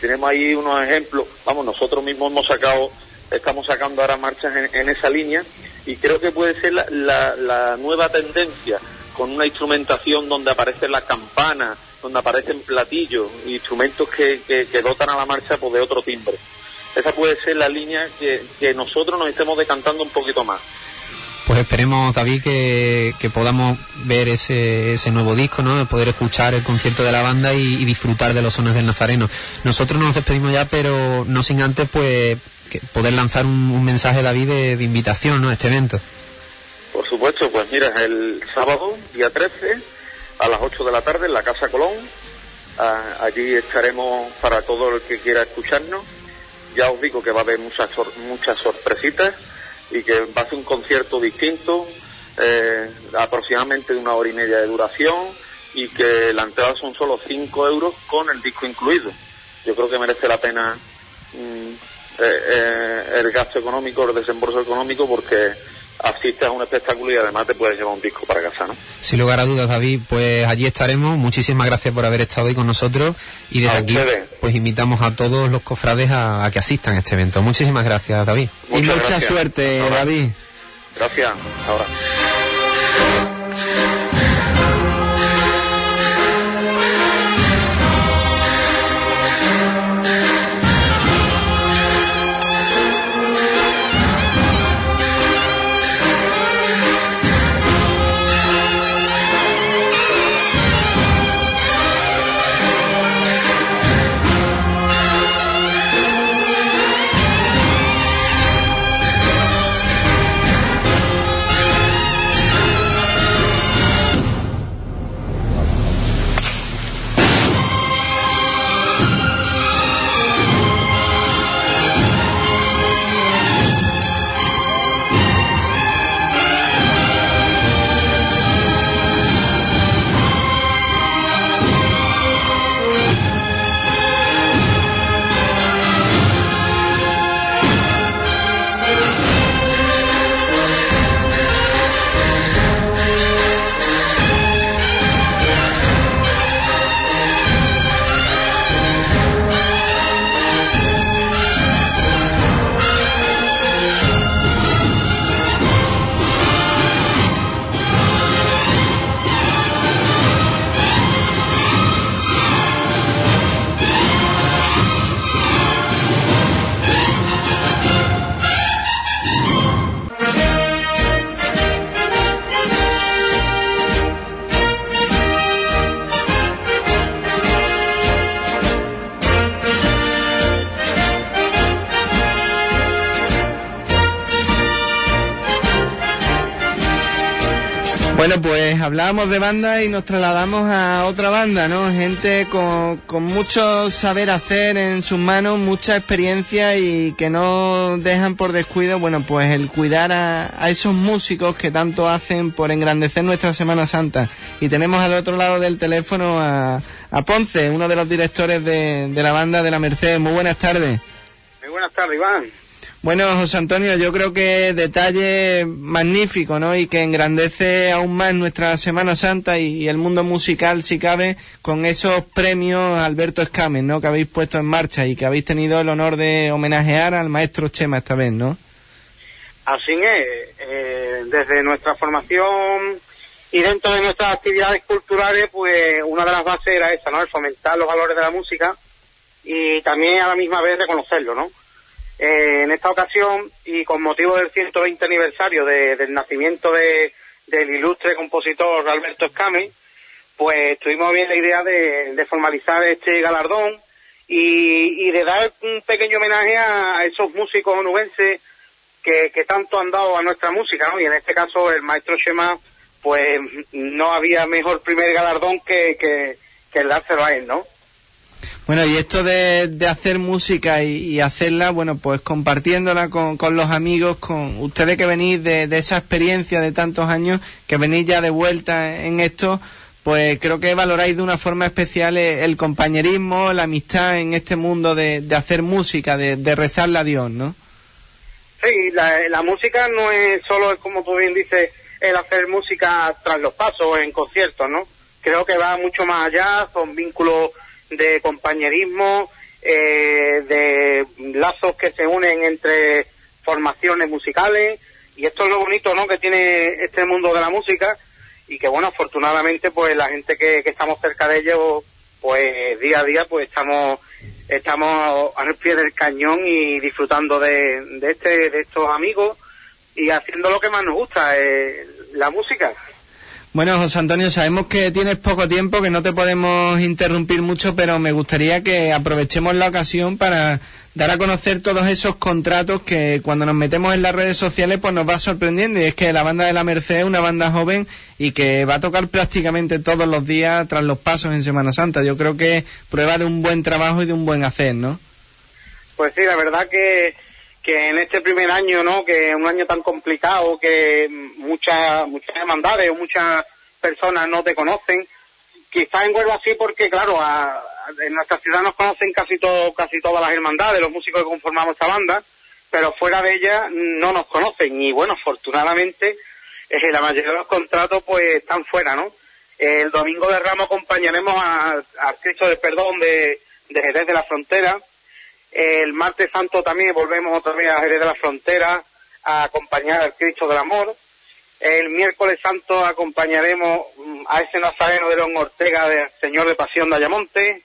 Tenemos 0.00 0.28
ahí 0.28 0.54
unos 0.54 0.82
ejemplos, 0.82 1.26
vamos, 1.44 1.64
nosotros 1.64 2.02
mismos 2.02 2.32
hemos 2.32 2.46
sacado, 2.46 2.90
estamos 3.30 3.66
sacando 3.66 4.02
ahora 4.02 4.16
marchas 4.16 4.54
en, 4.56 4.74
en 4.74 4.88
esa 4.88 5.08
línea 5.10 5.42
y 5.84 5.96
creo 5.96 6.20
que 6.20 6.32
puede 6.32 6.60
ser 6.60 6.72
la, 6.72 6.86
la, 6.90 7.36
la, 7.36 7.76
nueva 7.76 8.08
tendencia 8.08 8.78
con 9.16 9.30
una 9.30 9.46
instrumentación 9.46 10.28
donde 10.28 10.50
aparecen 10.50 10.90
las 10.90 11.04
campanas, 11.04 11.78
donde 12.06 12.20
aparecen 12.20 12.60
platillos, 12.60 13.28
instrumentos 13.46 14.08
que, 14.08 14.40
que, 14.46 14.66
que, 14.66 14.80
dotan 14.80 15.10
a 15.10 15.16
la 15.16 15.26
marcha 15.26 15.56
pues, 15.58 15.72
de 15.72 15.80
otro 15.80 16.02
timbre. 16.02 16.36
Esa 16.94 17.12
puede 17.12 17.36
ser 17.40 17.56
la 17.56 17.68
línea 17.68 18.08
que, 18.18 18.42
que 18.60 18.72
nosotros 18.74 19.18
nos 19.18 19.28
estemos 19.28 19.58
decantando 19.58 20.04
un 20.04 20.08
poquito 20.10 20.44
más. 20.44 20.60
Pues 21.48 21.58
esperemos, 21.58 22.14
David, 22.14 22.42
que, 22.42 23.14
que 23.18 23.28
podamos 23.28 23.78
ver 24.04 24.28
ese, 24.28 24.94
ese, 24.94 25.10
nuevo 25.10 25.34
disco, 25.34 25.62
¿no? 25.62 25.86
Poder 25.88 26.08
escuchar 26.08 26.54
el 26.54 26.62
concierto 26.62 27.02
de 27.02 27.12
la 27.12 27.22
banda 27.22 27.54
y, 27.54 27.60
y 27.60 27.84
disfrutar 27.84 28.34
de 28.34 28.42
los 28.42 28.54
sones 28.54 28.74
del 28.74 28.86
Nazareno. 28.86 29.28
Nosotros 29.64 30.00
nos 30.00 30.14
despedimos 30.14 30.52
ya, 30.52 30.64
pero 30.64 31.24
no 31.26 31.42
sin 31.42 31.60
antes, 31.60 31.88
pues, 31.88 32.38
que 32.70 32.80
poder 32.92 33.14
lanzar 33.14 33.46
un, 33.46 33.70
un 33.70 33.84
mensaje, 33.84 34.22
David, 34.22 34.48
de, 34.48 34.76
de, 34.76 34.84
invitación 34.84 35.42
¿no? 35.42 35.50
a 35.50 35.54
este 35.54 35.68
evento. 35.68 36.00
Por 36.92 37.06
supuesto, 37.06 37.50
pues 37.50 37.70
mira, 37.70 37.88
el 38.04 38.40
sábado, 38.54 38.96
día 39.12 39.30
13, 39.30 39.95
a 40.38 40.48
las 40.48 40.60
8 40.60 40.84
de 40.84 40.92
la 40.92 41.02
tarde, 41.02 41.26
en 41.26 41.34
la 41.34 41.42
Casa 41.42 41.68
Colón. 41.68 41.92
Uh, 42.78 43.22
allí 43.22 43.54
estaremos 43.54 44.30
para 44.40 44.62
todo 44.62 44.94
el 44.94 45.02
que 45.02 45.18
quiera 45.18 45.42
escucharnos. 45.42 46.04
Ya 46.74 46.90
os 46.90 47.00
digo 47.00 47.22
que 47.22 47.30
va 47.30 47.40
a 47.40 47.42
haber 47.42 47.58
muchas, 47.58 47.90
sor 47.90 48.06
muchas 48.28 48.58
sorpresitas 48.58 49.34
y 49.90 50.02
que 50.02 50.20
va 50.36 50.42
a 50.42 50.44
ser 50.44 50.54
un 50.54 50.64
concierto 50.64 51.18
distinto, 51.20 51.86
eh, 52.38 52.90
aproximadamente 53.16 53.94
de 53.94 54.00
una 54.00 54.12
hora 54.14 54.28
y 54.28 54.34
media 54.34 54.58
de 54.58 54.66
duración 54.66 55.14
y 55.74 55.88
que 55.88 56.32
la 56.34 56.42
entrada 56.42 56.74
son 56.74 56.94
solo 56.94 57.18
5 57.24 57.66
euros 57.66 57.94
con 58.06 58.28
el 58.28 58.42
disco 58.42 58.66
incluido. 58.66 59.10
Yo 59.64 59.74
creo 59.74 59.88
que 59.88 59.98
merece 59.98 60.28
la 60.28 60.38
pena 60.38 60.76
mmm, 61.32 61.72
eh, 62.18 62.42
eh, 62.48 63.04
el 63.20 63.30
gasto 63.30 63.58
económico, 63.58 64.08
el 64.08 64.14
desembolso 64.14 64.60
económico, 64.60 65.06
porque 65.06 65.52
asistes 65.98 66.46
a 66.46 66.50
un 66.50 66.62
espectáculo 66.62 67.12
y 67.12 67.16
además 67.16 67.46
te 67.46 67.54
puedes 67.54 67.78
llevar 67.78 67.94
un 67.94 68.00
disco 68.00 68.26
para 68.26 68.42
casa, 68.42 68.66
¿no? 68.66 68.74
Sin 69.00 69.18
lugar 69.18 69.40
a 69.40 69.44
dudas, 69.44 69.68
David, 69.68 70.00
pues 70.08 70.46
allí 70.46 70.66
estaremos. 70.66 71.16
Muchísimas 71.16 71.66
gracias 71.66 71.92
por 71.94 72.04
haber 72.04 72.20
estado 72.20 72.46
hoy 72.48 72.54
con 72.54 72.66
nosotros 72.66 73.16
y 73.50 73.60
desde 73.60 73.76
a 73.76 73.78
aquí 73.80 73.96
ustedes. 73.96 74.28
pues 74.40 74.54
invitamos 74.54 75.00
a 75.02 75.14
todos 75.16 75.50
los 75.50 75.62
cofrades 75.62 76.10
a, 76.10 76.44
a, 76.44 76.50
que 76.50 76.58
asistan 76.58 76.94
a 76.96 76.98
este 76.98 77.14
evento. 77.14 77.42
Muchísimas 77.42 77.84
gracias, 77.84 78.26
David. 78.26 78.48
Muchas 78.68 78.84
y 78.84 78.86
mucha 78.86 79.08
gracias. 79.08 79.24
suerte, 79.24 79.78
David. 79.90 80.28
Gracias. 80.96 81.32
Ahora. 81.68 81.84
Hablábamos 188.86 189.28
de 189.28 189.40
banda 189.40 189.82
y 189.82 189.88
nos 189.88 190.04
trasladamos 190.04 190.70
a 190.70 191.06
otra 191.06 191.28
banda, 191.28 191.66
¿no? 191.66 191.90
Gente 191.90 192.46
con, 192.48 192.98
con 192.98 193.24
mucho 193.24 193.90
saber 193.90 194.30
hacer 194.30 194.76
en 194.76 195.02
sus 195.02 195.18
manos, 195.18 195.58
mucha 195.58 195.96
experiencia 195.96 196.76
y 196.76 197.12
que 197.18 197.28
no 197.28 197.98
dejan 197.98 198.36
por 198.36 198.52
descuido, 198.52 199.00
bueno, 199.00 199.20
pues 199.22 199.50
el 199.52 199.68
cuidar 199.68 200.12
a, 200.12 200.54
a 200.62 200.70
esos 200.70 200.94
músicos 200.94 201.56
que 201.56 201.72
tanto 201.72 202.08
hacen 202.08 202.52
por 202.52 202.70
engrandecer 202.70 203.24
nuestra 203.24 203.52
Semana 203.52 203.86
Santa. 203.86 204.28
Y 204.60 204.68
tenemos 204.68 205.00
al 205.00 205.14
otro 205.14 205.36
lado 205.36 205.58
del 205.58 205.78
teléfono 205.78 206.38
a, 206.40 206.80
a 207.10 207.22
Ponce, 207.22 207.70
uno 207.70 207.88
de 207.88 207.96
los 207.96 208.08
directores 208.08 208.64
de, 208.64 209.08
de 209.12 209.22
la 209.22 209.32
banda 209.32 209.64
de 209.64 209.70
la 209.72 209.80
Merced. 209.80 210.20
Muy 210.20 210.32
buenas 210.32 210.56
tardes. 210.56 211.00
Muy 211.60 211.70
buenas 211.70 211.92
tardes, 211.92 212.14
Iván. 212.16 212.44
Bueno, 213.06 213.24
José 213.36 213.58
Antonio, 213.58 213.96
yo 213.96 214.10
creo 214.10 214.34
que 214.34 214.72
detalle 214.72 215.64
magnífico, 215.64 216.58
¿no? 216.58 216.74
Y 216.74 216.88
que 216.88 217.04
engrandece 217.04 217.92
aún 217.92 218.16
más 218.16 218.34
nuestra 218.34 218.76
Semana 218.76 219.14
Santa 219.14 219.60
y, 219.60 219.86
el 219.86 219.96
mundo 219.96 220.24
musical, 220.24 220.82
si 220.82 220.98
cabe, 220.98 221.36
con 221.62 221.86
esos 221.86 222.24
premios 222.24 222.98
Alberto 222.98 223.42
Escamen, 223.42 223.86
¿no? 223.86 224.00
Que 224.00 224.08
habéis 224.08 224.26
puesto 224.26 224.58
en 224.58 224.64
marcha 224.64 225.06
y 225.06 225.14
que 225.14 225.24
habéis 225.24 225.44
tenido 225.44 225.80
el 225.80 225.88
honor 225.88 226.16
de 226.16 226.50
homenajear 226.50 227.14
al 227.14 227.28
maestro 227.28 227.68
Chema 227.68 227.98
esta 227.98 228.16
vez, 228.16 228.32
¿no? 228.32 228.58
Así 229.66 229.92
es. 229.92 230.48
Eh, 230.58 231.22
desde 231.26 231.62
nuestra 231.62 231.94
formación 231.94 232.98
y 233.52 233.60
dentro 233.60 233.92
de 233.92 234.00
nuestras 234.00 234.34
actividades 234.34 234.82
culturales, 234.82 235.46
pues 235.52 236.02
una 236.04 236.24
de 236.24 236.32
las 236.32 236.42
bases 236.42 236.74
era 236.74 236.92
esa, 236.92 237.12
¿no? 237.12 237.22
El 237.22 237.28
fomentar 237.28 237.78
los 237.78 237.86
valores 237.86 238.16
de 238.16 238.22
la 238.22 238.32
música 238.32 238.74
y 239.44 239.80
también 239.82 240.22
a 240.22 240.26
la 240.26 240.34
misma 240.34 240.60
vez 240.60 240.76
reconocerlo, 240.76 241.36
¿no? 241.36 241.52
Eh, 242.18 242.62
en 242.62 242.72
esta 242.72 242.90
ocasión 242.90 243.50
y 243.64 243.84
con 243.84 244.00
motivo 244.02 244.36
del 244.36 244.50
120 244.50 245.04
aniversario 245.04 245.64
de, 245.66 245.96
del 245.96 246.14
nacimiento 246.14 246.72
de, 246.72 247.12
del 247.46 247.68
ilustre 247.70 248.14
compositor 248.14 248.88
Alberto 248.88 249.26
Escame, 249.26 249.70
pues 250.36 250.78
tuvimos 250.78 251.12
bien 251.12 251.28
la 251.28 251.36
idea 251.36 251.62
de, 251.62 252.14
de 252.14 252.26
formalizar 252.26 252.82
este 252.84 253.20
galardón 253.20 253.78
y, 254.26 255.08
y, 255.08 255.10
de 255.10 255.24
dar 255.24 255.52
un 255.62 255.82
pequeño 255.82 256.16
homenaje 256.16 256.56
a 256.56 257.04
esos 257.04 257.32
músicos 257.34 257.76
onubenses 257.76 258.40
que, 259.02 259.30
que, 259.32 259.44
tanto 259.44 259.78
han 259.78 259.90
dado 259.90 260.16
a 260.16 260.22
nuestra 260.22 260.50
música, 260.50 260.88
¿no? 260.88 260.98
Y 260.98 261.04
en 261.04 261.12
este 261.12 261.32
caso 261.32 261.70
el 261.70 261.82
maestro 261.82 262.16
Shema, 262.16 262.58
pues 263.02 263.38
no 263.72 264.12
había 264.12 264.46
mejor 264.46 264.82
primer 264.82 265.12
galardón 265.12 265.60
que, 265.60 265.96
que, 265.98 266.38
que 266.72 266.78
el 266.80 266.88
dárselo 266.88 267.24
a 267.24 267.34
él, 267.34 267.46
¿no? 267.46 267.64
Bueno, 268.66 268.84
y 268.84 268.96
esto 268.96 269.22
de, 269.22 269.68
de 269.68 269.86
hacer 269.86 270.18
música 270.18 270.82
y, 270.82 271.20
hacerla, 271.20 271.70
bueno, 271.70 271.96
pues 271.98 272.20
compartiéndola 272.20 273.10
con, 273.10 273.36
con, 273.36 273.54
los 273.56 273.70
amigos, 273.70 274.16
con 274.16 274.58
ustedes 274.58 274.96
que 274.96 275.06
venís 275.06 275.42
de, 275.42 275.68
de, 275.68 275.78
esa 275.78 275.98
experiencia 275.98 276.60
de 276.60 276.72
tantos 276.72 277.08
años, 277.08 277.40
que 277.66 277.76
venís 277.76 278.06
ya 278.06 278.20
de 278.20 278.30
vuelta 278.30 279.04
en 279.04 279.20
esto, 279.20 279.60
pues 280.02 280.38
creo 280.40 280.60
que 280.60 280.74
valoráis 280.74 281.16
de 281.16 281.22
una 281.22 281.38
forma 281.38 281.66
especial 281.66 282.16
el, 282.16 282.56
compañerismo, 282.56 283.52
la 283.52 283.64
amistad 283.64 284.18
en 284.18 284.34
este 284.34 284.56
mundo 284.56 284.94
de, 284.94 285.20
de 285.20 285.36
hacer 285.36 285.62
música, 285.62 286.16
de, 286.16 286.36
de, 286.36 286.54
rezarle 286.54 286.98
a 286.98 287.04
Dios, 287.04 287.30
¿no? 287.30 287.54
Sí, 288.62 288.90
la, 288.92 289.28
la 289.28 289.42
música 289.42 289.88
no 289.88 290.10
es 290.10 290.42
solo, 290.46 290.76
como 290.78 291.04
tú 291.04 291.16
bien 291.16 291.34
dices, 291.34 291.70
el 292.00 292.16
hacer 292.16 292.48
música 292.48 293.14
tras 293.24 293.38
los 293.40 293.54
pasos 293.54 293.98
en 294.00 294.12
conciertos, 294.12 294.68
¿no? 294.68 294.86
Creo 295.20 295.44
que 295.44 295.56
va 295.56 295.76
mucho 295.76 296.04
más 296.04 296.26
allá, 296.28 296.68
son 296.72 296.94
vínculos 296.94 297.50
de 297.90 298.20
compañerismo, 298.20 299.30
eh, 299.62 300.42
de 300.46 301.06
lazos 301.34 301.76
que 301.76 301.92
se 301.92 302.06
unen 302.06 302.44
entre 302.44 303.06
formaciones 303.42 304.08
musicales 304.08 304.78
y 305.16 305.26
esto 305.26 305.44
es 305.44 305.50
lo 305.50 305.60
bonito 305.60 305.94
¿no? 305.94 306.06
que 306.06 306.18
tiene 306.18 306.84
este 306.84 307.04
mundo 307.06 307.32
de 307.34 307.40
la 307.40 307.50
música 307.50 307.96
y 308.48 308.58
que 308.58 308.68
bueno 308.68 308.88
afortunadamente 308.88 309.70
pues 309.70 309.96
la 309.96 310.08
gente 310.08 310.36
que, 310.36 310.62
que 310.62 310.70
estamos 310.70 311.00
cerca 311.00 311.26
de 311.26 311.38
ellos 311.38 311.84
pues 312.20 312.78
día 312.80 313.00
a 313.00 313.04
día 313.04 313.24
pues 313.24 313.48
estamos 313.48 313.98
estamos 314.48 315.32
al 315.36 315.54
pie 315.56 315.74
del 315.74 315.92
cañón 315.94 316.46
y 316.46 316.78
disfrutando 316.80 317.38
de, 317.38 317.80
de 317.98 318.10
este 318.10 318.50
de 318.50 318.60
estos 318.60 318.88
amigos 318.88 319.36
y 319.94 320.10
haciendo 320.10 320.50
lo 320.50 320.60
que 320.60 320.70
más 320.70 320.84
nos 320.84 320.94
gusta 320.94 321.38
eh, 321.38 321.86
la 322.12 322.30
música 322.30 322.72
bueno, 323.56 323.78
José 323.78 324.00
Antonio, 324.00 324.30
sabemos 324.30 324.66
que 324.66 324.90
tienes 324.90 325.16
poco 325.16 325.48
tiempo, 325.48 325.80
que 325.80 325.88
no 325.88 326.02
te 326.02 326.12
podemos 326.12 326.78
interrumpir 326.78 327.40
mucho, 327.40 327.74
pero 327.74 327.98
me 327.98 328.12
gustaría 328.12 328.62
que 328.62 328.92
aprovechemos 328.92 329.54
la 329.54 329.68
ocasión 329.68 330.18
para 330.18 330.60
dar 330.94 331.10
a 331.10 331.16
conocer 331.16 331.62
todos 331.62 331.88
esos 331.88 332.16
contratos 332.16 332.82
que 332.82 333.22
cuando 333.24 333.46
nos 333.46 333.54
metemos 333.54 333.94
en 333.94 334.02
las 334.02 334.14
redes 334.14 334.36
sociales 334.36 334.78
pues 334.78 334.92
nos 334.92 335.08
va 335.08 335.18
sorprendiendo. 335.18 335.80
Y 335.80 335.84
es 335.84 335.94
que 335.94 336.12
la 336.12 336.22
banda 336.22 336.44
de 336.44 336.52
la 336.52 336.64
Merced 336.64 336.98
es 336.98 337.04
una 337.06 337.20
banda 337.20 337.50
joven 337.50 337.88
y 338.18 338.32
que 338.32 338.66
va 338.66 338.74
a 338.74 338.80
tocar 338.82 339.08
prácticamente 339.08 339.78
todos 339.78 340.06
los 340.06 340.26
días 340.26 340.68
tras 340.68 340.84
los 340.84 340.98
pasos 340.98 341.32
en 341.32 341.42
Semana 341.42 341.72
Santa. 341.72 342.02
Yo 342.02 342.18
creo 342.18 342.36
que 342.36 342.66
prueba 342.90 343.16
de 343.16 343.24
un 343.24 343.40
buen 343.40 343.62
trabajo 343.62 344.02
y 344.02 344.06
de 344.06 344.12
un 344.12 344.26
buen 344.26 344.44
hacer, 344.44 344.74
¿no? 344.74 345.00
Pues 345.96 346.12
sí, 346.14 346.20
la 346.26 346.36
verdad 346.36 346.68
que 346.68 347.14
que 347.66 347.88
en 347.88 347.98
este 347.98 348.20
primer 348.20 348.48
año, 348.48 348.84
¿no? 348.84 349.04
Que 349.04 349.30
es 349.30 349.34
un 349.34 349.44
año 349.44 349.66
tan 349.66 349.82
complicado, 349.82 350.56
que 350.56 351.08
muchas 351.10 352.06
muchas 352.06 352.36
hermandades 352.36 352.88
o 352.90 352.94
muchas 352.94 353.44
personas 353.80 354.28
no 354.28 354.44
te 354.44 354.54
conocen. 354.54 355.06
Quizás 355.68 356.04
en 356.04 356.14
Huelva 356.14 356.34
así 356.34 356.54
porque, 356.54 356.88
claro, 356.88 357.20
a, 357.20 357.60
en 358.06 358.14
nuestra 358.14 358.38
ciudad 358.38 358.62
nos 358.62 358.74
conocen 358.74 359.12
casi 359.12 359.36
todo, 359.38 359.74
casi 359.74 360.00
todas 360.00 360.22
las 360.22 360.30
hermandades, 360.30 360.80
los 360.80 360.92
músicos 360.92 361.22
que 361.22 361.28
conformamos 361.28 361.72
esta 361.72 361.88
banda, 361.88 362.22
pero 362.70 362.92
fuera 362.92 363.20
de 363.20 363.32
ella 363.32 363.66
no 363.68 364.12
nos 364.12 364.26
conocen. 364.26 364.80
Y 364.80 364.92
bueno, 364.92 365.14
afortunadamente, 365.14 366.16
eh, 366.68 366.92
la 366.92 367.00
mayoría 367.00 367.32
de 367.32 367.38
los 367.38 367.48
contratos 367.48 368.00
pues 368.04 368.36
están 368.36 368.64
fuera, 368.64 368.94
¿no? 368.94 369.12
El 369.58 369.90
domingo 369.90 370.28
de 370.28 370.38
Ramos 370.38 370.66
acompañaremos 370.66 371.34
a, 371.36 371.82
a 371.98 372.12
Cristo 372.12 372.46
del 372.46 372.58
Perdón 372.58 373.00
de, 373.00 373.40
de 373.70 373.82
Jerez 373.82 374.06
de 374.06 374.14
la 374.14 374.22
Frontera, 374.22 374.78
el 375.56 375.92
martes 375.94 376.30
santo 376.30 376.62
también 376.62 376.92
volvemos 376.92 377.36
otra 377.36 377.52
vez 377.52 377.70
a 377.72 377.80
Jerez 377.80 377.98
de 377.98 378.04
la 378.06 378.14
Frontera, 378.14 378.84
a 379.22 379.44
acompañar 379.44 380.02
al 380.02 380.14
Cristo 380.14 380.46
del 380.46 380.58
Amor. 380.58 380.94
El 381.60 381.88
miércoles 381.88 382.38
santo 382.42 382.84
acompañaremos 382.84 383.86
mm, 383.96 384.24
a 384.28 384.42
ese 384.42 384.58
nazareno 384.58 385.08
de 385.08 385.16
León 385.16 385.36
Ortega 385.36 385.88
del 385.88 386.08
Señor 386.20 386.46
de 386.46 386.54
Pasión 386.54 386.90
de 386.90 386.96
Ayamonte. 386.96 387.62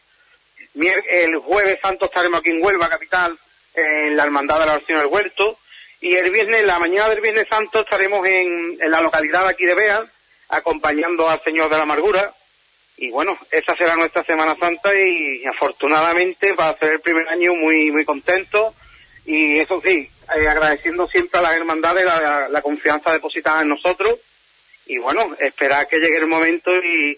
El 0.74 1.38
jueves 1.40 1.80
santo 1.82 2.06
estaremos 2.06 2.40
aquí 2.40 2.52
en 2.52 2.64
Huelva, 2.64 2.88
capital, 2.88 3.38
en 3.74 4.16
la 4.16 4.24
Hermandad 4.24 4.60
de 4.62 4.66
la 4.68 4.74
Oración 4.76 5.00
del 5.00 5.08
Huerto. 5.08 5.60
Y 6.00 6.16
el 6.16 6.32
viernes, 6.32 6.64
la 6.64 6.80
mañana 6.80 7.10
del 7.10 7.20
viernes 7.20 7.48
santo, 7.50 7.82
estaremos 7.82 8.26
en, 8.26 8.78
la 8.90 9.02
localidad 9.02 9.48
aquí 9.48 9.66
de 9.66 9.76
Bea, 9.76 10.04
acompañando 10.50 11.30
al 11.30 11.44
Señor 11.44 11.70
de 11.70 11.76
la 11.76 11.84
Amargura. 11.84 12.34
Y 13.02 13.10
bueno, 13.10 13.36
esa 13.50 13.76
será 13.76 13.96
nuestra 13.96 14.24
Semana 14.24 14.56
Santa 14.60 14.92
y 14.94 15.44
afortunadamente 15.48 16.54
va 16.54 16.70
a 16.70 16.78
ser 16.78 16.94
el 16.94 17.00
primer 17.00 17.28
año 17.30 17.56
muy, 17.56 17.90
muy 17.90 18.06
contento. 18.06 18.76
Y 19.26 19.58
eso 19.58 19.82
sí, 19.84 20.08
eh, 20.36 20.48
agradeciendo 20.48 21.08
siempre 21.08 21.40
a 21.40 21.42
las 21.42 21.56
hermandades 21.56 22.06
la, 22.06 22.62
confianza 22.62 23.12
depositada 23.12 23.64
en 23.64 23.70
nosotros. 23.70 24.20
Y 24.86 25.00
bueno, 25.00 25.36
esperar 25.40 25.88
que 25.88 25.98
llegue 25.98 26.18
el 26.18 26.28
momento 26.28 26.72
y, 26.76 27.18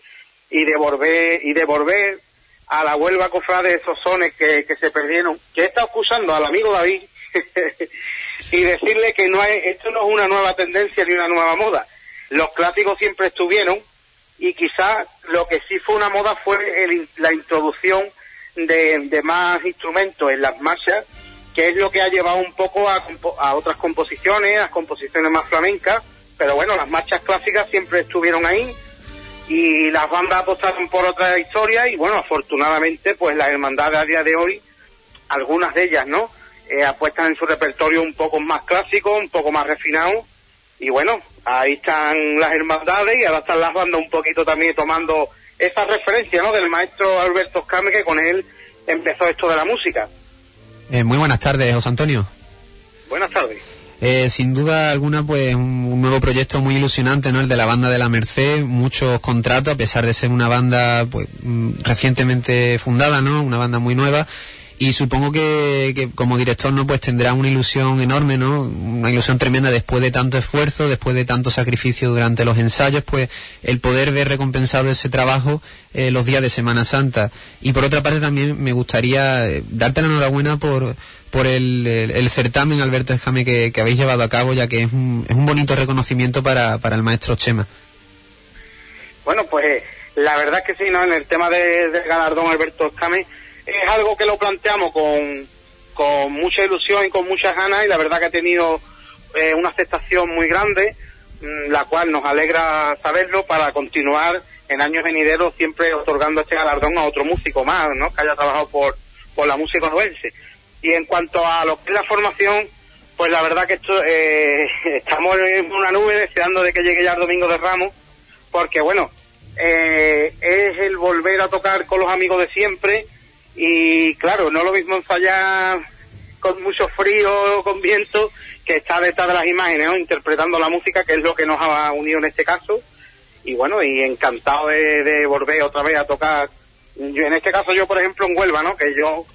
y 0.51 0.63
devolver, 0.63 1.41
y 1.43 1.51
devolver 1.51 2.21
a 2.67 2.85
la 2.85 2.95
Huelva 2.95 3.27
cofrade 3.27 3.73
esos 3.73 3.99
sones 3.99 4.33
que, 4.35 4.63
que 4.63 4.77
se 4.77 4.89
perdieron. 4.89 5.37
Que 5.53 5.63
he 5.63 5.65
estado 5.65 5.87
escuchando 5.87 6.33
al 6.33 6.45
amigo 6.45 6.71
David 6.71 7.01
y 8.53 8.61
decirle 8.61 9.11
que 9.11 9.27
no 9.27 9.41
hay, 9.41 9.59
esto 9.65 9.91
no 9.91 10.07
es 10.07 10.13
una 10.13 10.29
nueva 10.29 10.55
tendencia 10.55 11.03
ni 11.03 11.11
una 11.11 11.27
nueva 11.27 11.57
moda. 11.57 11.85
Los 12.29 12.53
clásicos 12.53 12.97
siempre 12.97 13.27
estuvieron 13.27 13.83
y 14.43 14.53
quizás 14.53 15.07
lo 15.29 15.47
que 15.47 15.61
sí 15.69 15.79
fue 15.79 15.95
una 15.95 16.09
moda 16.09 16.35
fue 16.35 17.07
la 17.15 17.31
introducción 17.31 18.03
de, 18.57 19.21
más 19.23 19.63
instrumentos 19.63 20.29
en 20.29 20.41
las 20.41 20.59
marchas, 20.59 21.05
que 21.55 21.69
es 21.69 21.77
lo 21.77 21.89
que 21.89 22.01
ha 22.01 22.09
llevado 22.09 22.39
un 22.39 22.51
poco 22.51 22.89
a 22.89 23.55
otras 23.55 23.77
composiciones, 23.77 24.59
a 24.59 24.69
composiciones 24.69 25.31
más 25.31 25.45
flamencas, 25.45 26.03
pero 26.37 26.55
bueno, 26.55 26.75
las 26.75 26.89
marchas 26.89 27.21
clásicas 27.21 27.69
siempre 27.69 28.01
estuvieron 28.01 28.45
ahí 28.45 28.75
y 29.47 29.89
las 29.91 30.09
bandas 30.09 30.41
apostaron 30.41 30.89
por 30.89 31.05
otra 31.05 31.39
historia 31.39 31.87
y 31.87 31.95
bueno, 31.95 32.17
afortunadamente 32.17 33.15
pues 33.15 33.37
las 33.37 33.47
hermandades 33.47 33.97
a 33.97 34.05
día 34.05 34.23
de 34.25 34.35
hoy, 34.35 34.61
algunas 35.29 35.73
de 35.73 35.83
ellas, 35.83 36.05
¿no? 36.05 36.29
Eh, 36.69 36.83
apuestan 36.83 37.27
en 37.27 37.37
su 37.37 37.45
repertorio 37.45 38.01
un 38.01 38.13
poco 38.13 38.41
más 38.41 38.63
clásico, 38.63 39.15
un 39.15 39.29
poco 39.29 39.53
más 39.53 39.65
refinado 39.65 40.25
y 40.83 40.89
bueno, 40.89 41.21
ahí 41.45 41.73
están 41.73 42.39
las 42.39 42.53
hermandades 42.53 43.17
y 43.17 43.23
ahora 43.23 43.39
están 43.39 43.61
las 43.61 43.73
bandas 43.73 44.01
un 44.01 44.09
poquito 44.09 44.43
también 44.43 44.75
tomando 44.75 45.29
esa 45.57 45.85
referencia, 45.85 46.41
¿no? 46.41 46.51
Del 46.51 46.69
maestro 46.69 47.21
Alberto 47.21 47.59
Escame 47.59 47.91
que 47.91 48.03
con 48.03 48.19
él 48.19 48.45
empezó 48.85 49.27
esto 49.27 49.47
de 49.49 49.55
la 49.55 49.63
música. 49.63 50.09
Eh, 50.91 51.05
muy 51.05 51.17
buenas 51.17 51.39
tardes, 51.39 51.73
José 51.73 51.87
Antonio. 51.87 52.27
Buenas 53.09 53.29
tardes. 53.31 53.59
Eh, 54.01 54.29
sin 54.29 54.53
duda 54.53 54.91
alguna, 54.91 55.23
pues 55.25 55.55
un, 55.55 55.87
un 55.89 56.01
nuevo 56.01 56.19
proyecto 56.19 56.59
muy 56.59 56.75
ilusionante, 56.75 57.31
¿no? 57.31 57.39
El 57.39 57.47
de 57.47 57.55
la 57.55 57.65
banda 57.65 57.89
de 57.89 57.97
la 57.97 58.09
Merced, 58.09 58.65
muchos 58.65 59.21
contratos, 59.21 59.75
a 59.75 59.77
pesar 59.77 60.05
de 60.05 60.13
ser 60.13 60.31
una 60.31 60.49
banda, 60.49 61.05
pues, 61.09 61.29
mm, 61.41 61.75
recientemente 61.83 62.77
fundada, 62.77 63.21
¿no? 63.21 63.41
Una 63.41 63.57
banda 63.57 63.79
muy 63.79 63.95
nueva. 63.95 64.27
Y 64.85 64.91
supongo 64.91 65.31
que, 65.31 65.93
que 65.95 66.09
como 66.11 66.37
director, 66.37 66.73
¿no? 66.73 66.85
Pues 66.85 66.99
tendrá 66.99 67.31
una 67.33 67.47
ilusión 67.47 68.01
enorme, 68.01 68.37
¿no? 68.37 68.63
Una 68.63 69.09
ilusión 69.09 69.37
tremenda 69.37 69.71
después 69.71 70.01
de 70.01 70.11
tanto 70.11 70.37
esfuerzo, 70.37 70.89
después 70.89 71.15
de 71.15 71.23
tanto 71.23 71.51
sacrificio 71.51 72.09
durante 72.09 72.43
los 72.43 72.57
ensayos, 72.57 73.01
pues 73.03 73.29
el 73.61 73.79
poder 73.79 74.11
ver 74.11 74.27
recompensado 74.27 74.89
ese 74.89 75.07
trabajo 75.07 75.61
eh, 75.93 76.11
los 76.11 76.25
días 76.25 76.41
de 76.41 76.49
Semana 76.49 76.83
Santa. 76.83 77.31
Y 77.61 77.71
por 77.71 77.85
otra 77.85 78.03
parte 78.03 78.19
también 78.19 78.61
me 78.61 78.73
gustaría 78.73 79.47
eh, 79.47 79.63
darte 79.69 80.01
la 80.01 80.07
enhorabuena 80.07 80.57
por, 80.57 80.97
por 81.29 81.47
el, 81.47 81.87
el- 81.87 82.29
certamen, 82.29 82.81
Alberto 82.81 83.13
Escame, 83.13 83.45
que, 83.45 83.71
que 83.71 83.79
habéis 83.79 83.97
llevado 83.97 84.21
a 84.23 84.27
cabo, 84.29 84.53
ya 84.53 84.67
que 84.67 84.81
es 84.83 84.91
un, 84.91 85.25
es 85.29 85.35
un 85.35 85.45
bonito 85.45 85.75
reconocimiento 85.77 86.43
para, 86.43 86.77
para 86.79 86.95
el 86.97 87.03
maestro 87.03 87.35
Chema. 87.37 87.67
Bueno, 89.23 89.45
pues 89.45 89.81
la 90.15 90.35
verdad 90.35 90.61
que 90.65 90.75
sí, 90.75 90.85
¿no? 90.91 91.03
En 91.03 91.13
el 91.13 91.25
tema 91.25 91.49
de- 91.49 91.89
del 91.89 92.03
galardón 92.03 92.47
Alberto 92.51 92.87
Escame 92.87 93.25
es 93.65 93.89
algo 93.89 94.17
que 94.17 94.25
lo 94.25 94.37
planteamos 94.37 94.91
con, 94.91 95.47
con 95.93 96.31
mucha 96.33 96.63
ilusión 96.63 97.05
y 97.05 97.09
con 97.09 97.27
muchas 97.27 97.55
ganas 97.55 97.85
y 97.85 97.87
la 97.87 97.97
verdad 97.97 98.19
que 98.19 98.25
ha 98.25 98.31
tenido 98.31 98.81
eh, 99.35 99.53
una 99.53 99.69
aceptación 99.69 100.29
muy 100.29 100.47
grande, 100.47 100.95
mm, 101.41 101.71
la 101.71 101.85
cual 101.85 102.11
nos 102.11 102.25
alegra 102.25 102.97
saberlo 103.01 103.45
para 103.45 103.71
continuar 103.71 104.41
en 104.69 104.81
años 104.81 105.03
venideros 105.03 105.53
siempre 105.55 105.93
otorgando 105.93 106.41
este 106.41 106.55
galardón 106.55 106.97
a 106.97 107.05
otro 107.05 107.25
músico 107.25 107.63
más, 107.63 107.89
¿no? 107.95 108.13
Que 108.13 108.21
haya 108.21 108.35
trabajado 108.35 108.69
por, 108.69 108.97
por 109.35 109.47
la 109.47 109.57
música 109.57 109.87
onubense. 109.87 110.33
Y 110.81 110.93
en 110.93 111.05
cuanto 111.05 111.45
a 111.45 111.65
lo 111.65 111.81
que 111.81 111.91
es 111.91 111.93
la 111.93 112.03
formación, 112.03 112.67
pues 113.17 113.31
la 113.31 113.41
verdad 113.41 113.65
que 113.67 113.73
esto, 113.73 114.03
eh, 114.03 114.67
estamos 114.85 115.37
en 115.39 115.71
una 115.71 115.91
nube 115.91 116.15
deseando 116.15 116.63
de 116.63 116.73
que 116.73 116.83
llegue 116.83 117.03
ya 117.03 117.13
el 117.13 117.19
Domingo 117.19 117.47
de 117.47 117.57
Ramos, 117.57 117.93
porque 118.51 118.81
bueno, 118.81 119.09
eh, 119.57 120.33
es 120.41 120.77
el 120.79 120.97
volver 120.97 121.41
a 121.41 121.47
tocar 121.47 121.85
con 121.85 121.99
los 121.99 122.09
amigos 122.09 122.39
de 122.39 122.49
siempre 122.49 123.05
y 123.55 124.15
claro, 124.15 124.49
no 124.49 124.63
lo 124.63 124.71
mismo 124.71 124.95
ensayar 124.95 125.79
con 126.39 126.61
mucho 126.61 126.87
frío, 126.89 127.63
con 127.63 127.81
viento, 127.81 128.31
que 128.65 128.77
estar 128.77 129.01
detrás 129.01 129.27
de 129.27 129.33
las 129.33 129.45
imágenes, 129.45 129.89
interpretando 129.97 130.59
la 130.59 130.69
música, 130.69 131.03
que 131.03 131.13
es 131.13 131.19
lo 131.19 131.35
que 131.35 131.45
nos 131.45 131.57
ha 131.59 131.91
unido 131.91 132.19
en 132.19 132.25
este 132.25 132.43
caso. 132.43 132.81
Y 133.45 133.55
bueno, 133.55 133.83
y 133.83 134.01
encantado 134.01 134.67
de, 134.67 135.03
de 135.03 135.25
volver 135.25 135.61
otra 135.63 135.83
vez 135.83 135.97
a 135.97 136.07
tocar. 136.07 136.49
Yo, 136.95 137.25
en 137.25 137.33
este 137.33 137.51
caso 137.51 137.73
yo, 137.73 137.87
por 137.87 137.97
ejemplo, 137.97 138.25
en 138.25 138.37
Huelva, 138.37 138.63
¿no? 138.63 138.75
Que 138.75 138.93
yo, 138.95 139.25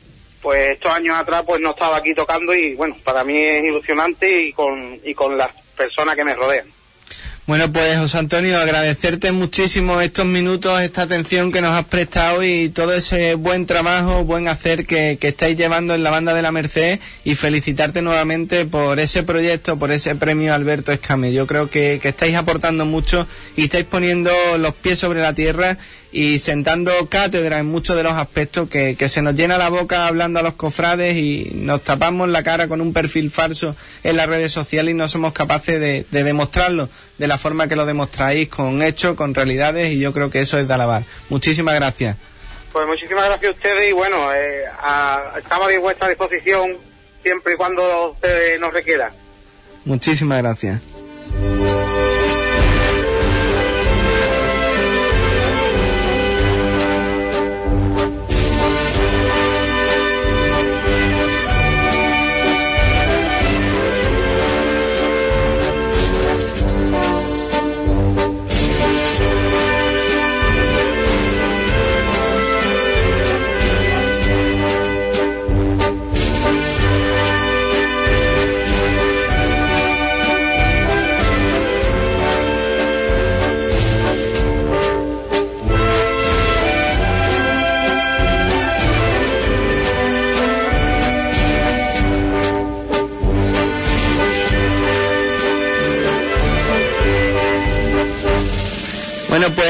pues 0.43 0.73
estos 0.73 0.93
años 0.93 1.17
atrás, 1.17 1.45
pues 1.47 1.61
no 1.61 1.71
estaba 1.71 1.97
aquí 1.97 2.15
tocando 2.15 2.55
y 2.55 2.75
bueno, 2.75 2.97
para 3.05 3.25
mí 3.25 3.43
es 3.43 3.65
ilusionante 3.65 4.43
y 4.43 4.53
con, 4.53 5.01
y 5.03 5.15
con 5.15 5.37
las 5.37 5.51
personas 5.77 6.17
que 6.17 6.25
me 6.25 6.35
rodean. 6.35 6.78
Bueno, 7.49 7.73
pues 7.73 7.97
José 7.97 8.19
Antonio, 8.19 8.59
agradecerte 8.59 9.33
muchísimo 9.33 10.03
estos 10.03 10.27
minutos, 10.27 10.83
esta 10.83 11.01
atención 11.01 11.51
que 11.51 11.63
nos 11.63 11.71
has 11.71 11.87
prestado 11.87 12.45
y 12.45 12.69
todo 12.69 12.93
ese 12.93 13.37
buen 13.37 13.65
trabajo, 13.65 14.23
buen 14.23 14.49
hacer 14.49 14.85
que, 14.85 15.17
que 15.19 15.29
estáis 15.29 15.57
llevando 15.57 15.95
en 15.95 16.03
la 16.03 16.11
banda 16.11 16.35
de 16.35 16.43
la 16.43 16.53
Merced 16.53 17.01
y 17.25 17.37
felicitarte 17.37 18.03
nuevamente 18.03 18.67
por 18.67 19.01
ese 19.01 19.23
proyecto, 19.23 19.79
por 19.79 19.93
ese 19.93 20.15
premio 20.15 20.53
Alberto 20.53 20.93
Escame. 20.93 21.33
Yo 21.33 21.47
creo 21.47 21.71
que, 21.71 22.01
que 22.03 22.11
estáis 22.11 22.37
aportando 22.37 22.85
mucho 22.85 23.27
y 23.57 23.63
estáis 23.63 23.87
poniendo 23.87 24.31
los 24.59 24.75
pies 24.75 24.99
sobre 24.99 25.23
la 25.23 25.33
tierra 25.33 25.79
y 26.11 26.39
sentando 26.39 26.93
cátedra 27.11 27.59
en 27.59 27.67
muchos 27.67 27.95
de 27.97 28.03
los 28.03 28.15
aspectos 28.15 28.69
que, 28.71 28.97
que 28.97 29.09
se 29.11 29.21
nos 29.21 29.35
llena 29.35 29.59
la 29.59 29.69
boca 29.69 30.07
hablando 30.07 30.41
a 30.41 30.43
los 30.43 30.55
cofrades 30.55 31.17
y 31.17 31.51
nos 31.55 31.85
tapamos 31.85 32.29
la 32.31 32.43
cara 32.43 32.67
con 32.67 32.81
un 32.81 32.93
perfil 32.95 33.31
falso 33.31 33.77
en 34.03 34.17
las 34.17 34.27
redes 34.27 34.51
sociales 34.53 34.93
y 34.93 34.97
no 34.97 35.07
somos 35.09 35.33
capaces 35.33 35.79
de, 35.79 36.07
de 36.11 36.23
demostrarlo 36.25 36.89
de 37.19 37.29
la 37.29 37.37
forma 37.37 37.69
que 37.69 37.77
lo 37.77 37.85
demostráis, 37.85 38.49
con 38.49 38.81
hechos, 38.83 39.15
con 39.17 39.35
realidades 39.35 39.93
y 39.93 39.99
yo 39.99 40.13
creo 40.15 40.31
que 40.31 40.41
eso 40.41 40.59
es 40.59 40.67
de 40.67 40.75
alabar. 40.75 41.03
Muchísimas 41.29 41.75
gracias. 41.75 42.17
Pues 42.73 42.87
muchísimas 42.87 43.25
gracias 43.27 43.51
a 43.53 43.55
ustedes 43.55 43.91
y 43.91 43.93
bueno, 43.93 44.33
eh, 44.33 44.63
a- 44.81 45.35
estamos 45.39 45.69
a 45.75 45.79
vuestra 45.79 46.09
disposición 46.09 46.77
siempre 47.23 47.55
y 47.55 47.57
cuando 47.57 48.13
ustedes 48.13 48.59
nos 48.61 48.73
requieran. 48.73 49.11
Muchísimas 49.85 50.39
gracias. 50.39 50.81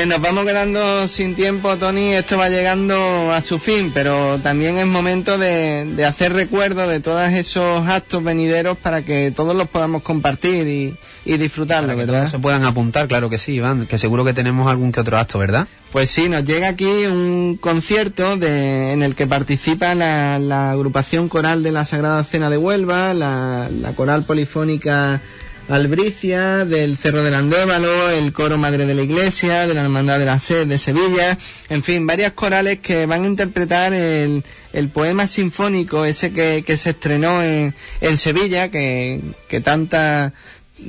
Nos 0.08 0.20
vamos 0.20 0.44
quedando 0.46 1.06
sin 1.06 1.34
tiempo, 1.34 1.76
Tony. 1.76 2.14
Esto 2.14 2.38
va 2.38 2.48
llegando 2.48 3.32
a 3.32 3.42
su 3.42 3.58
fin, 3.58 3.90
pero 3.92 4.38
también 4.38 4.78
es 4.78 4.86
momento 4.86 5.36
de, 5.36 5.84
de 5.84 6.04
hacer 6.06 6.32
recuerdo 6.32 6.88
de 6.88 7.00
todos 7.00 7.28
esos 7.30 7.86
actos 7.86 8.24
venideros 8.24 8.76
para 8.78 9.02
que 9.02 9.32
todos 9.34 9.54
los 9.54 9.68
podamos 9.68 10.02
compartir 10.02 10.66
y, 10.66 10.96
y 11.24 11.36
disfrutarlo, 11.36 11.88
Para 11.88 11.98
que 11.98 12.06
¿verdad? 12.06 12.20
todos 12.20 12.30
se 12.32 12.38
puedan 12.38 12.64
apuntar, 12.64 13.06
claro 13.06 13.28
que 13.28 13.36
sí, 13.38 13.52
Iván, 13.54 13.86
que 13.86 13.98
seguro 13.98 14.24
que 14.24 14.32
tenemos 14.32 14.70
algún 14.70 14.92
que 14.92 15.00
otro 15.00 15.18
acto, 15.18 15.38
¿verdad? 15.38 15.66
Pues 15.92 16.10
sí, 16.10 16.28
nos 16.28 16.44
llega 16.44 16.68
aquí 16.68 16.86
un 17.06 17.58
concierto 17.60 18.36
de, 18.36 18.92
en 18.92 19.02
el 19.02 19.14
que 19.14 19.26
participa 19.26 19.94
la, 19.94 20.38
la 20.38 20.70
agrupación 20.70 21.28
coral 21.28 21.62
de 21.62 21.72
la 21.72 21.84
Sagrada 21.84 22.24
Cena 22.24 22.48
de 22.50 22.56
Huelva, 22.56 23.12
la, 23.14 23.68
la 23.70 23.92
coral 23.92 24.22
polifónica 24.22 25.20
Albricia, 25.68 26.64
del 26.64 26.96
Cerro 26.96 27.22
del 27.22 27.34
Andévalo, 27.34 28.10
el 28.10 28.32
coro 28.32 28.56
Madre 28.56 28.86
de 28.86 28.94
la 28.94 29.02
Iglesia, 29.02 29.66
de 29.66 29.74
la 29.74 29.82
Hermandad 29.82 30.18
de 30.18 30.24
la 30.24 30.38
Sed 30.38 30.66
de 30.66 30.78
Sevilla, 30.78 31.38
en 31.68 31.82
fin, 31.82 32.06
varias 32.06 32.32
corales 32.32 32.78
que 32.78 33.04
van 33.04 33.24
a 33.24 33.26
interpretar 33.26 33.92
el, 33.92 34.44
el 34.72 34.88
poema 34.88 35.26
sinfónico, 35.26 36.04
ese 36.06 36.32
que, 36.32 36.64
que 36.66 36.76
se 36.76 36.90
estrenó 36.90 37.42
en, 37.42 37.74
en 38.00 38.16
Sevilla, 38.16 38.70
que, 38.70 39.20
que 39.48 39.60
tanta 39.60 40.32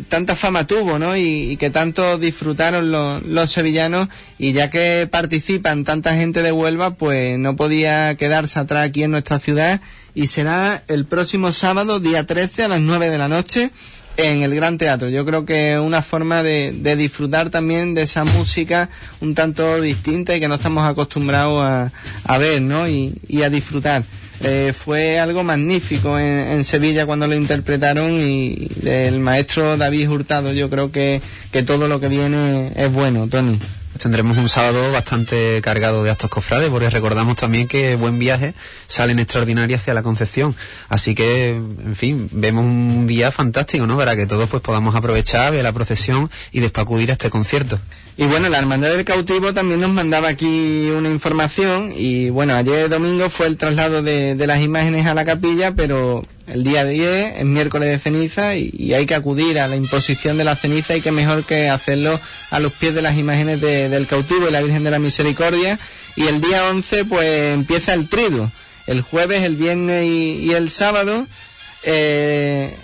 tanta 0.07 0.35
fama 0.35 0.67
tuvo, 0.67 0.99
¿no? 0.99 1.17
Y, 1.17 1.57
que 1.57 1.69
tanto 1.69 2.17
disfrutaron 2.17 2.91
los, 2.91 3.23
los 3.23 3.51
sevillanos 3.51 4.07
y 4.37 4.53
ya 4.53 4.69
que 4.69 5.07
participan 5.09 5.83
tanta 5.83 6.15
gente 6.15 6.43
de 6.43 6.51
Huelva, 6.51 6.91
pues 6.91 7.39
no 7.39 7.55
podía 7.55 8.15
quedarse 8.15 8.59
atrás 8.59 8.85
aquí 8.85 9.03
en 9.03 9.11
nuestra 9.11 9.39
ciudad 9.39 9.81
y 10.13 10.27
será 10.27 10.83
el 10.87 11.05
próximo 11.05 11.51
sábado, 11.51 11.99
día 11.99 12.25
13 12.25 12.63
a 12.63 12.67
las 12.67 12.81
9 12.81 13.09
de 13.09 13.17
la 13.17 13.27
noche 13.27 13.71
en 14.19 14.43
el 14.43 14.53
Gran 14.53 14.77
Teatro. 14.77 15.09
Yo 15.09 15.25
creo 15.25 15.45
que 15.45 15.73
es 15.73 15.79
una 15.79 16.01
forma 16.01 16.43
de, 16.43 16.73
de 16.75 16.95
disfrutar 16.95 17.49
también 17.49 17.95
de 17.95 18.03
esa 18.03 18.23
música 18.25 18.89
un 19.21 19.33
tanto 19.33 19.81
distinta 19.81 20.35
y 20.35 20.39
que 20.39 20.47
no 20.47 20.55
estamos 20.55 20.85
acostumbrados 20.85 21.63
a, 21.63 21.91
a 22.23 22.37
ver, 22.37 22.61
¿no? 22.61 22.87
Y, 22.87 23.15
y 23.27 23.43
a 23.43 23.49
disfrutar. 23.49 24.03
Eh, 24.41 24.73
fue 24.73 25.19
algo 25.19 25.43
magnífico 25.43 26.17
en, 26.17 26.25
en 26.25 26.63
Sevilla 26.63 27.05
cuando 27.05 27.27
lo 27.27 27.35
interpretaron 27.35 28.13
y 28.13 28.69
el 28.85 29.19
maestro 29.19 29.75
David 29.75 30.09
Hurtado 30.09 30.53
yo 30.53 30.69
creo 30.69 30.91
que, 30.93 31.21
que 31.51 31.63
todo 31.63 31.89
lo 31.89 31.99
que 31.99 32.07
viene 32.07 32.71
es 32.75 32.91
bueno, 32.91 33.27
Tony. 33.27 33.59
Tendremos 33.99 34.37
un 34.37 34.47
sábado 34.47 34.91
bastante 34.93 35.61
cargado 35.61 36.03
de 36.03 36.11
actos 36.11 36.29
cofrades, 36.29 36.69
porque 36.69 36.89
recordamos 36.89 37.35
también 37.35 37.67
que 37.67 37.95
Buen 37.95 38.17
Viaje 38.17 38.53
sale 38.87 39.11
en 39.11 39.19
extraordinaria 39.19 39.75
hacia 39.75 39.93
la 39.93 40.03
Concepción. 40.03 40.55
Así 40.87 41.15
que, 41.15 41.49
en 41.49 41.95
fin, 41.97 42.29
vemos 42.31 42.63
un 42.63 43.07
día 43.07 43.29
fantástico, 43.31 43.85
¿no? 43.87 43.97
Para 43.97 44.15
que 44.15 44.25
todos 44.25 44.49
pues 44.49 44.63
podamos 44.63 44.95
aprovechar, 44.95 45.51
ver 45.51 45.63
la 45.63 45.73
procesión 45.73 46.31
y 46.53 46.61
después 46.61 46.83
acudir 46.83 47.09
a 47.09 47.13
este 47.13 47.29
concierto. 47.29 47.77
Y 48.21 48.25
bueno, 48.27 48.49
la 48.49 48.57
Hermandad 48.57 48.89
del 48.89 49.05
Cautivo 49.05 49.53
también 49.53 49.79
nos 49.79 49.91
mandaba 49.91 50.27
aquí 50.27 50.89
una 50.93 51.07
información 51.09 51.93
y 51.95 52.29
bueno, 52.29 52.53
ayer 52.53 52.89
domingo 52.89 53.29
fue 53.29 53.47
el 53.47 53.55
traslado 53.55 54.03
de, 54.03 54.35
de 54.35 54.45
las 54.45 54.59
imágenes 54.61 55.05
a 55.05 55.13
la 55.13 55.23
capilla, 55.23 55.71
pero 55.73 56.25
el 56.45 56.65
día 56.65 56.83
10 56.83 57.37
es 57.37 57.45
miércoles 57.45 57.87
de 57.87 57.97
ceniza 57.97 58.57
y, 58.57 58.93
hay 58.93 59.05
que 59.05 59.15
acudir 59.15 59.57
a 59.57 59.69
la 59.69 59.77
imposición 59.77 60.37
de 60.37 60.43
la 60.43 60.57
ceniza 60.57 60.97
y 60.97 61.01
que 61.01 61.13
mejor 61.13 61.45
que 61.45 61.69
hacerlo 61.69 62.19
a 62.51 62.59
los 62.59 62.73
pies 62.73 62.93
de 62.93 63.01
las 63.01 63.17
imágenes 63.17 63.61
de- 63.61 63.87
del 63.87 64.05
cautivo 64.05 64.49
y 64.49 64.51
la 64.51 64.61
Virgen 64.61 64.83
de 64.83 64.91
la 64.91 64.99
Misericordia. 64.99 65.79
Y 66.17 66.27
el 66.27 66.41
día 66.41 66.67
11 66.69 67.05
pues 67.05 67.53
empieza 67.53 67.93
el 67.93 68.09
trido. 68.09 68.51
El 68.85 68.99
jueves, 68.99 69.43
el 69.43 69.55
viernes 69.55 70.05
y, 70.05 70.39
y 70.43 70.51
el 70.51 70.69
sábado. 70.71 71.25
eh, 71.83 72.75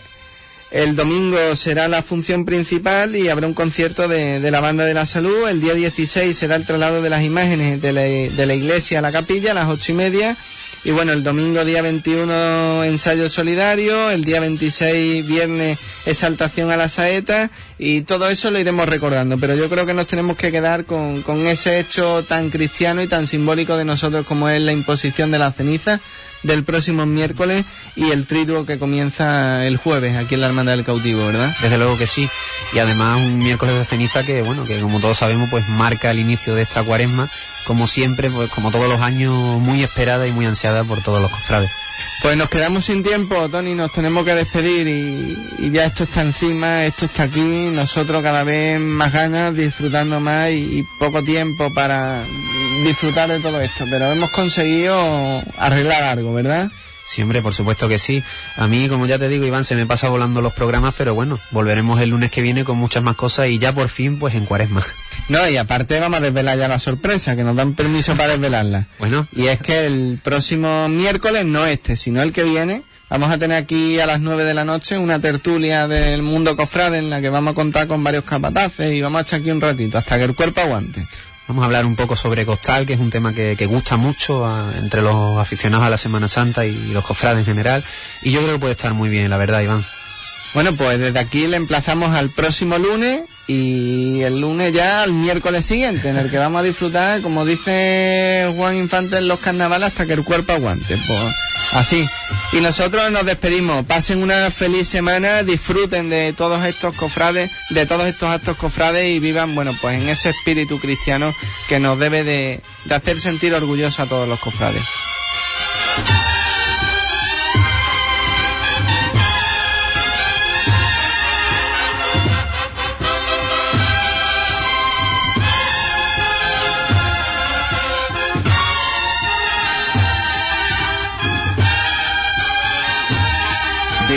el 0.75 0.97
domingo 0.97 1.55
será 1.55 1.87
la 1.87 2.03
función 2.03 2.43
principal 2.43 3.15
y 3.15 3.29
habrá 3.29 3.47
un 3.47 3.53
concierto 3.53 4.09
de, 4.09 4.51
la 4.51 4.59
Banda 4.59 4.83
de 4.83 4.93
la 4.93 5.05
Salud. 5.05 5.47
El 5.47 5.61
día 5.61 5.73
16 5.73 6.37
será 6.37 6.57
el 6.57 6.65
traslado 6.65 7.01
de 7.01 7.09
las 7.09 7.23
imágenes 7.23 7.81
de 7.81 7.93
la, 7.93 8.01
de 8.01 8.45
la 8.45 8.53
iglesia 8.53 8.99
a 8.99 9.01
la 9.01 9.13
capilla 9.13 9.51
a 9.51 9.53
las 9.53 9.69
ocho 9.69 9.93
y 9.93 9.95
media. 9.95 10.35
Y 10.83 10.91
bueno, 10.91 11.13
el 11.13 11.23
domingo 11.23 11.63
día 11.63 11.81
21 11.81 12.83
ensayo 12.83 13.29
solidario, 13.29 14.11
el 14.11 14.25
día 14.25 14.41
26 14.41 15.25
viernes 15.25 15.79
exaltación 16.05 16.69
a 16.71 16.75
la 16.75 16.89
saeta 16.89 17.51
y 17.79 18.01
todo 18.01 18.27
eso 18.27 18.51
lo 18.51 18.59
iremos 18.59 18.89
recordando. 18.89 19.37
Pero 19.37 19.55
yo 19.55 19.69
creo 19.69 19.85
que 19.85 19.93
nos 19.93 20.07
tenemos 20.07 20.35
que 20.35 20.51
quedar 20.51 20.83
con, 20.83 21.21
con 21.21 21.47
ese 21.47 21.79
hecho 21.79 22.25
tan 22.25 22.49
cristiano 22.49 23.01
y 23.01 23.07
tan 23.07 23.27
simbólico 23.27 23.77
de 23.77 23.85
nosotros 23.85 24.27
como 24.27 24.49
es 24.49 24.61
la 24.61 24.73
imposición 24.73 25.31
de 25.31 25.39
la 25.39 25.53
ceniza 25.53 26.01
del 26.43 26.63
próximo 26.63 27.05
miércoles 27.05 27.65
y 27.95 28.11
el 28.11 28.25
triduo 28.25 28.65
que 28.65 28.79
comienza 28.79 29.65
el 29.65 29.77
jueves 29.77 30.15
aquí 30.15 30.35
en 30.35 30.41
la 30.41 30.47
Hermandad 30.47 30.73
del 30.73 30.85
Cautivo, 30.85 31.25
¿verdad? 31.25 31.55
Desde 31.61 31.77
luego 31.77 31.97
que 31.97 32.07
sí. 32.07 32.29
Y 32.73 32.79
además 32.79 33.21
un 33.21 33.37
miércoles 33.39 33.75
de 33.75 33.85
ceniza 33.85 34.25
que, 34.25 34.41
bueno, 34.41 34.63
que 34.65 34.79
como 34.79 34.99
todos 34.99 35.17
sabemos, 35.17 35.49
pues 35.49 35.67
marca 35.69 36.11
el 36.11 36.19
inicio 36.19 36.55
de 36.55 36.63
esta 36.63 36.83
cuaresma, 36.83 37.29
como 37.65 37.87
siempre, 37.87 38.29
pues 38.29 38.49
como 38.51 38.71
todos 38.71 38.89
los 38.89 39.01
años, 39.01 39.33
muy 39.59 39.83
esperada 39.83 40.27
y 40.27 40.31
muy 40.31 40.45
ansiada 40.45 40.83
por 40.83 41.01
todos 41.01 41.21
los 41.21 41.31
cofrades. 41.31 41.84
Pues 42.21 42.37
nos 42.37 42.49
quedamos 42.49 42.85
sin 42.85 43.03
tiempo, 43.03 43.49
Tony, 43.49 43.75
nos 43.75 43.91
tenemos 43.91 44.25
que 44.25 44.33
despedir 44.33 44.87
y, 44.87 45.71
ya 45.71 45.85
esto 45.85 46.05
está 46.05 46.21
encima, 46.21 46.85
esto 46.85 47.05
está 47.05 47.23
aquí, 47.23 47.41
nosotros 47.41 48.23
cada 48.23 48.43
vez 48.43 48.79
más 48.79 49.13
ganas, 49.13 49.53
disfrutando 49.53 50.19
más 50.19 50.49
y, 50.49 50.79
y 50.79 50.83
poco 50.99 51.21
tiempo 51.23 51.71
para 51.73 52.23
disfrutar 52.83 53.29
de 53.29 53.39
todo 53.39 53.61
esto, 53.61 53.85
pero 53.89 54.11
hemos 54.11 54.31
conseguido 54.31 55.43
arreglar 55.57 56.03
algo, 56.03 56.33
¿verdad? 56.33 56.71
Sí, 57.07 57.21
hombre, 57.21 57.41
por 57.41 57.53
supuesto 57.53 57.87
que 57.87 57.99
sí. 57.99 58.23
A 58.57 58.67
mí, 58.67 58.89
como 58.89 59.05
ya 59.05 59.19
te 59.19 59.29
digo, 59.29 59.45
Iván, 59.45 59.63
se 59.63 59.75
me 59.75 59.85
pasa 59.85 60.09
volando 60.09 60.41
los 60.41 60.53
programas, 60.53 60.95
pero 60.97 61.13
bueno, 61.13 61.39
volveremos 61.51 62.01
el 62.01 62.09
lunes 62.09 62.31
que 62.31 62.41
viene 62.41 62.63
con 62.63 62.77
muchas 62.77 63.03
más 63.03 63.15
cosas 63.15 63.47
y 63.47 63.59
ya 63.59 63.73
por 63.73 63.89
fin, 63.89 64.17
pues 64.17 64.33
en 64.33 64.45
cuaresma. 64.45 64.83
No, 65.29 65.47
y 65.49 65.57
aparte 65.57 65.99
vamos 65.99 66.19
a 66.19 66.21
desvelar 66.21 66.57
ya 66.57 66.67
la 66.67 66.79
sorpresa, 66.79 67.35
que 67.35 67.43
nos 67.43 67.55
dan 67.55 67.73
permiso 67.73 68.15
para 68.15 68.33
desvelarla. 68.33 68.87
Bueno, 68.99 69.27
Y 69.35 69.47
es 69.47 69.59
que 69.59 69.85
el 69.87 70.19
próximo 70.23 70.87
miércoles, 70.89 71.45
no 71.45 71.65
este, 71.65 71.95
sino 71.95 72.21
el 72.21 72.31
que 72.31 72.43
viene, 72.43 72.83
vamos 73.09 73.29
a 73.31 73.37
tener 73.37 73.57
aquí 73.57 73.99
a 73.99 74.05
las 74.05 74.19
9 74.19 74.43
de 74.43 74.53
la 74.53 74.65
noche 74.65 74.97
una 74.97 75.19
tertulia 75.19 75.87
del 75.87 76.21
mundo 76.21 76.55
cofrade 76.55 76.97
en 76.99 77.09
la 77.09 77.21
que 77.21 77.29
vamos 77.29 77.51
a 77.51 77.55
contar 77.55 77.87
con 77.87 78.03
varios 78.03 78.23
capataces 78.23 78.91
y 78.93 79.01
vamos 79.01 79.19
a 79.19 79.21
echar 79.23 79.39
aquí 79.41 79.51
un 79.51 79.61
ratito, 79.61 79.97
hasta 79.97 80.17
que 80.17 80.23
el 80.25 80.35
cuerpo 80.35 80.61
aguante. 80.61 81.07
vamos 81.47 81.61
a 81.61 81.65
hablar 81.67 81.85
un 81.85 81.95
poco 81.95 82.15
sobre 82.15 82.43
costal, 82.45 82.85
que 82.87 82.93
es 82.93 82.99
un 82.99 83.11
tema 83.11 83.31
que, 83.33 83.55
que 83.57 83.65
gusta 83.67 83.97
mucho 83.97 84.45
a- 84.45 84.71
entre 84.79 85.01
los 85.03 85.37
aficionados 85.37 85.85
a 85.85 85.89
la 85.91 85.97
Semana 85.97 86.27
Santa 86.27 86.65
y 86.65 86.91
los 86.91 87.03
cofrades 87.05 87.39
en 87.39 87.45
general. 87.45 87.83
Y 88.23 88.31
yo 88.31 88.41
creo 88.41 88.53
que 88.53 88.59
puede 88.59 88.73
estar 88.73 88.93
muy 88.95 89.09
bien, 89.09 89.29
la 89.29 89.37
verdad, 89.37 89.61
Iván. 89.61 89.85
Bueno, 90.55 90.73
pues 90.73 90.97
desde 90.97 91.19
aquí 91.19 91.47
le 91.47 91.57
emplazamos 91.57 92.15
al 92.15 92.29
próximo 92.29 92.77
lunes 92.77 93.23
y 93.45 94.21
el 94.21 94.39
lunes 94.39 94.73
ya 94.73 95.03
al 95.03 95.11
miércoles 95.11 95.65
siguiente, 95.65 96.07
en 96.07 96.15
el 96.15 96.31
que 96.31 96.37
vamos 96.37 96.61
a 96.61 96.63
disfrutar, 96.63 97.21
como 97.21 97.45
dice 97.45 98.49
Juan 98.55 98.77
Infante 98.77 99.17
en 99.17 99.27
los 99.27 99.41
carnavales, 99.41 99.89
hasta 99.89 100.05
que 100.05 100.13
el 100.13 100.23
cuerpo 100.23 100.53
aguante. 100.53 100.97
Pues 101.05 101.21
así. 101.73 102.07
Y 102.53 102.61
nosotros 102.61 103.11
nos 103.11 103.25
despedimos. 103.25 103.85
Pasen 103.85 104.23
una 104.23 104.49
feliz 104.49 104.87
semana, 104.87 105.43
disfruten 105.43 106.09
de 106.09 106.31
todos 106.31 106.65
estos 106.65 106.95
cofrades, 106.95 107.51
de 107.71 107.85
todos 107.85 108.07
estos 108.07 108.29
actos 108.29 108.55
cofrades 108.55 109.09
y 109.09 109.19
vivan, 109.19 109.55
bueno, 109.55 109.75
pues 109.81 110.01
en 110.01 110.07
ese 110.07 110.29
espíritu 110.29 110.79
cristiano 110.79 111.35
que 111.67 111.79
nos 111.79 111.99
debe 111.99 112.23
de, 112.23 112.61
de 112.85 112.95
hacer 112.95 113.19
sentir 113.19 113.53
orgullosos 113.53 113.99
a 113.99 114.05
todos 114.05 114.25
los 114.25 114.39
cofrades. 114.39 114.83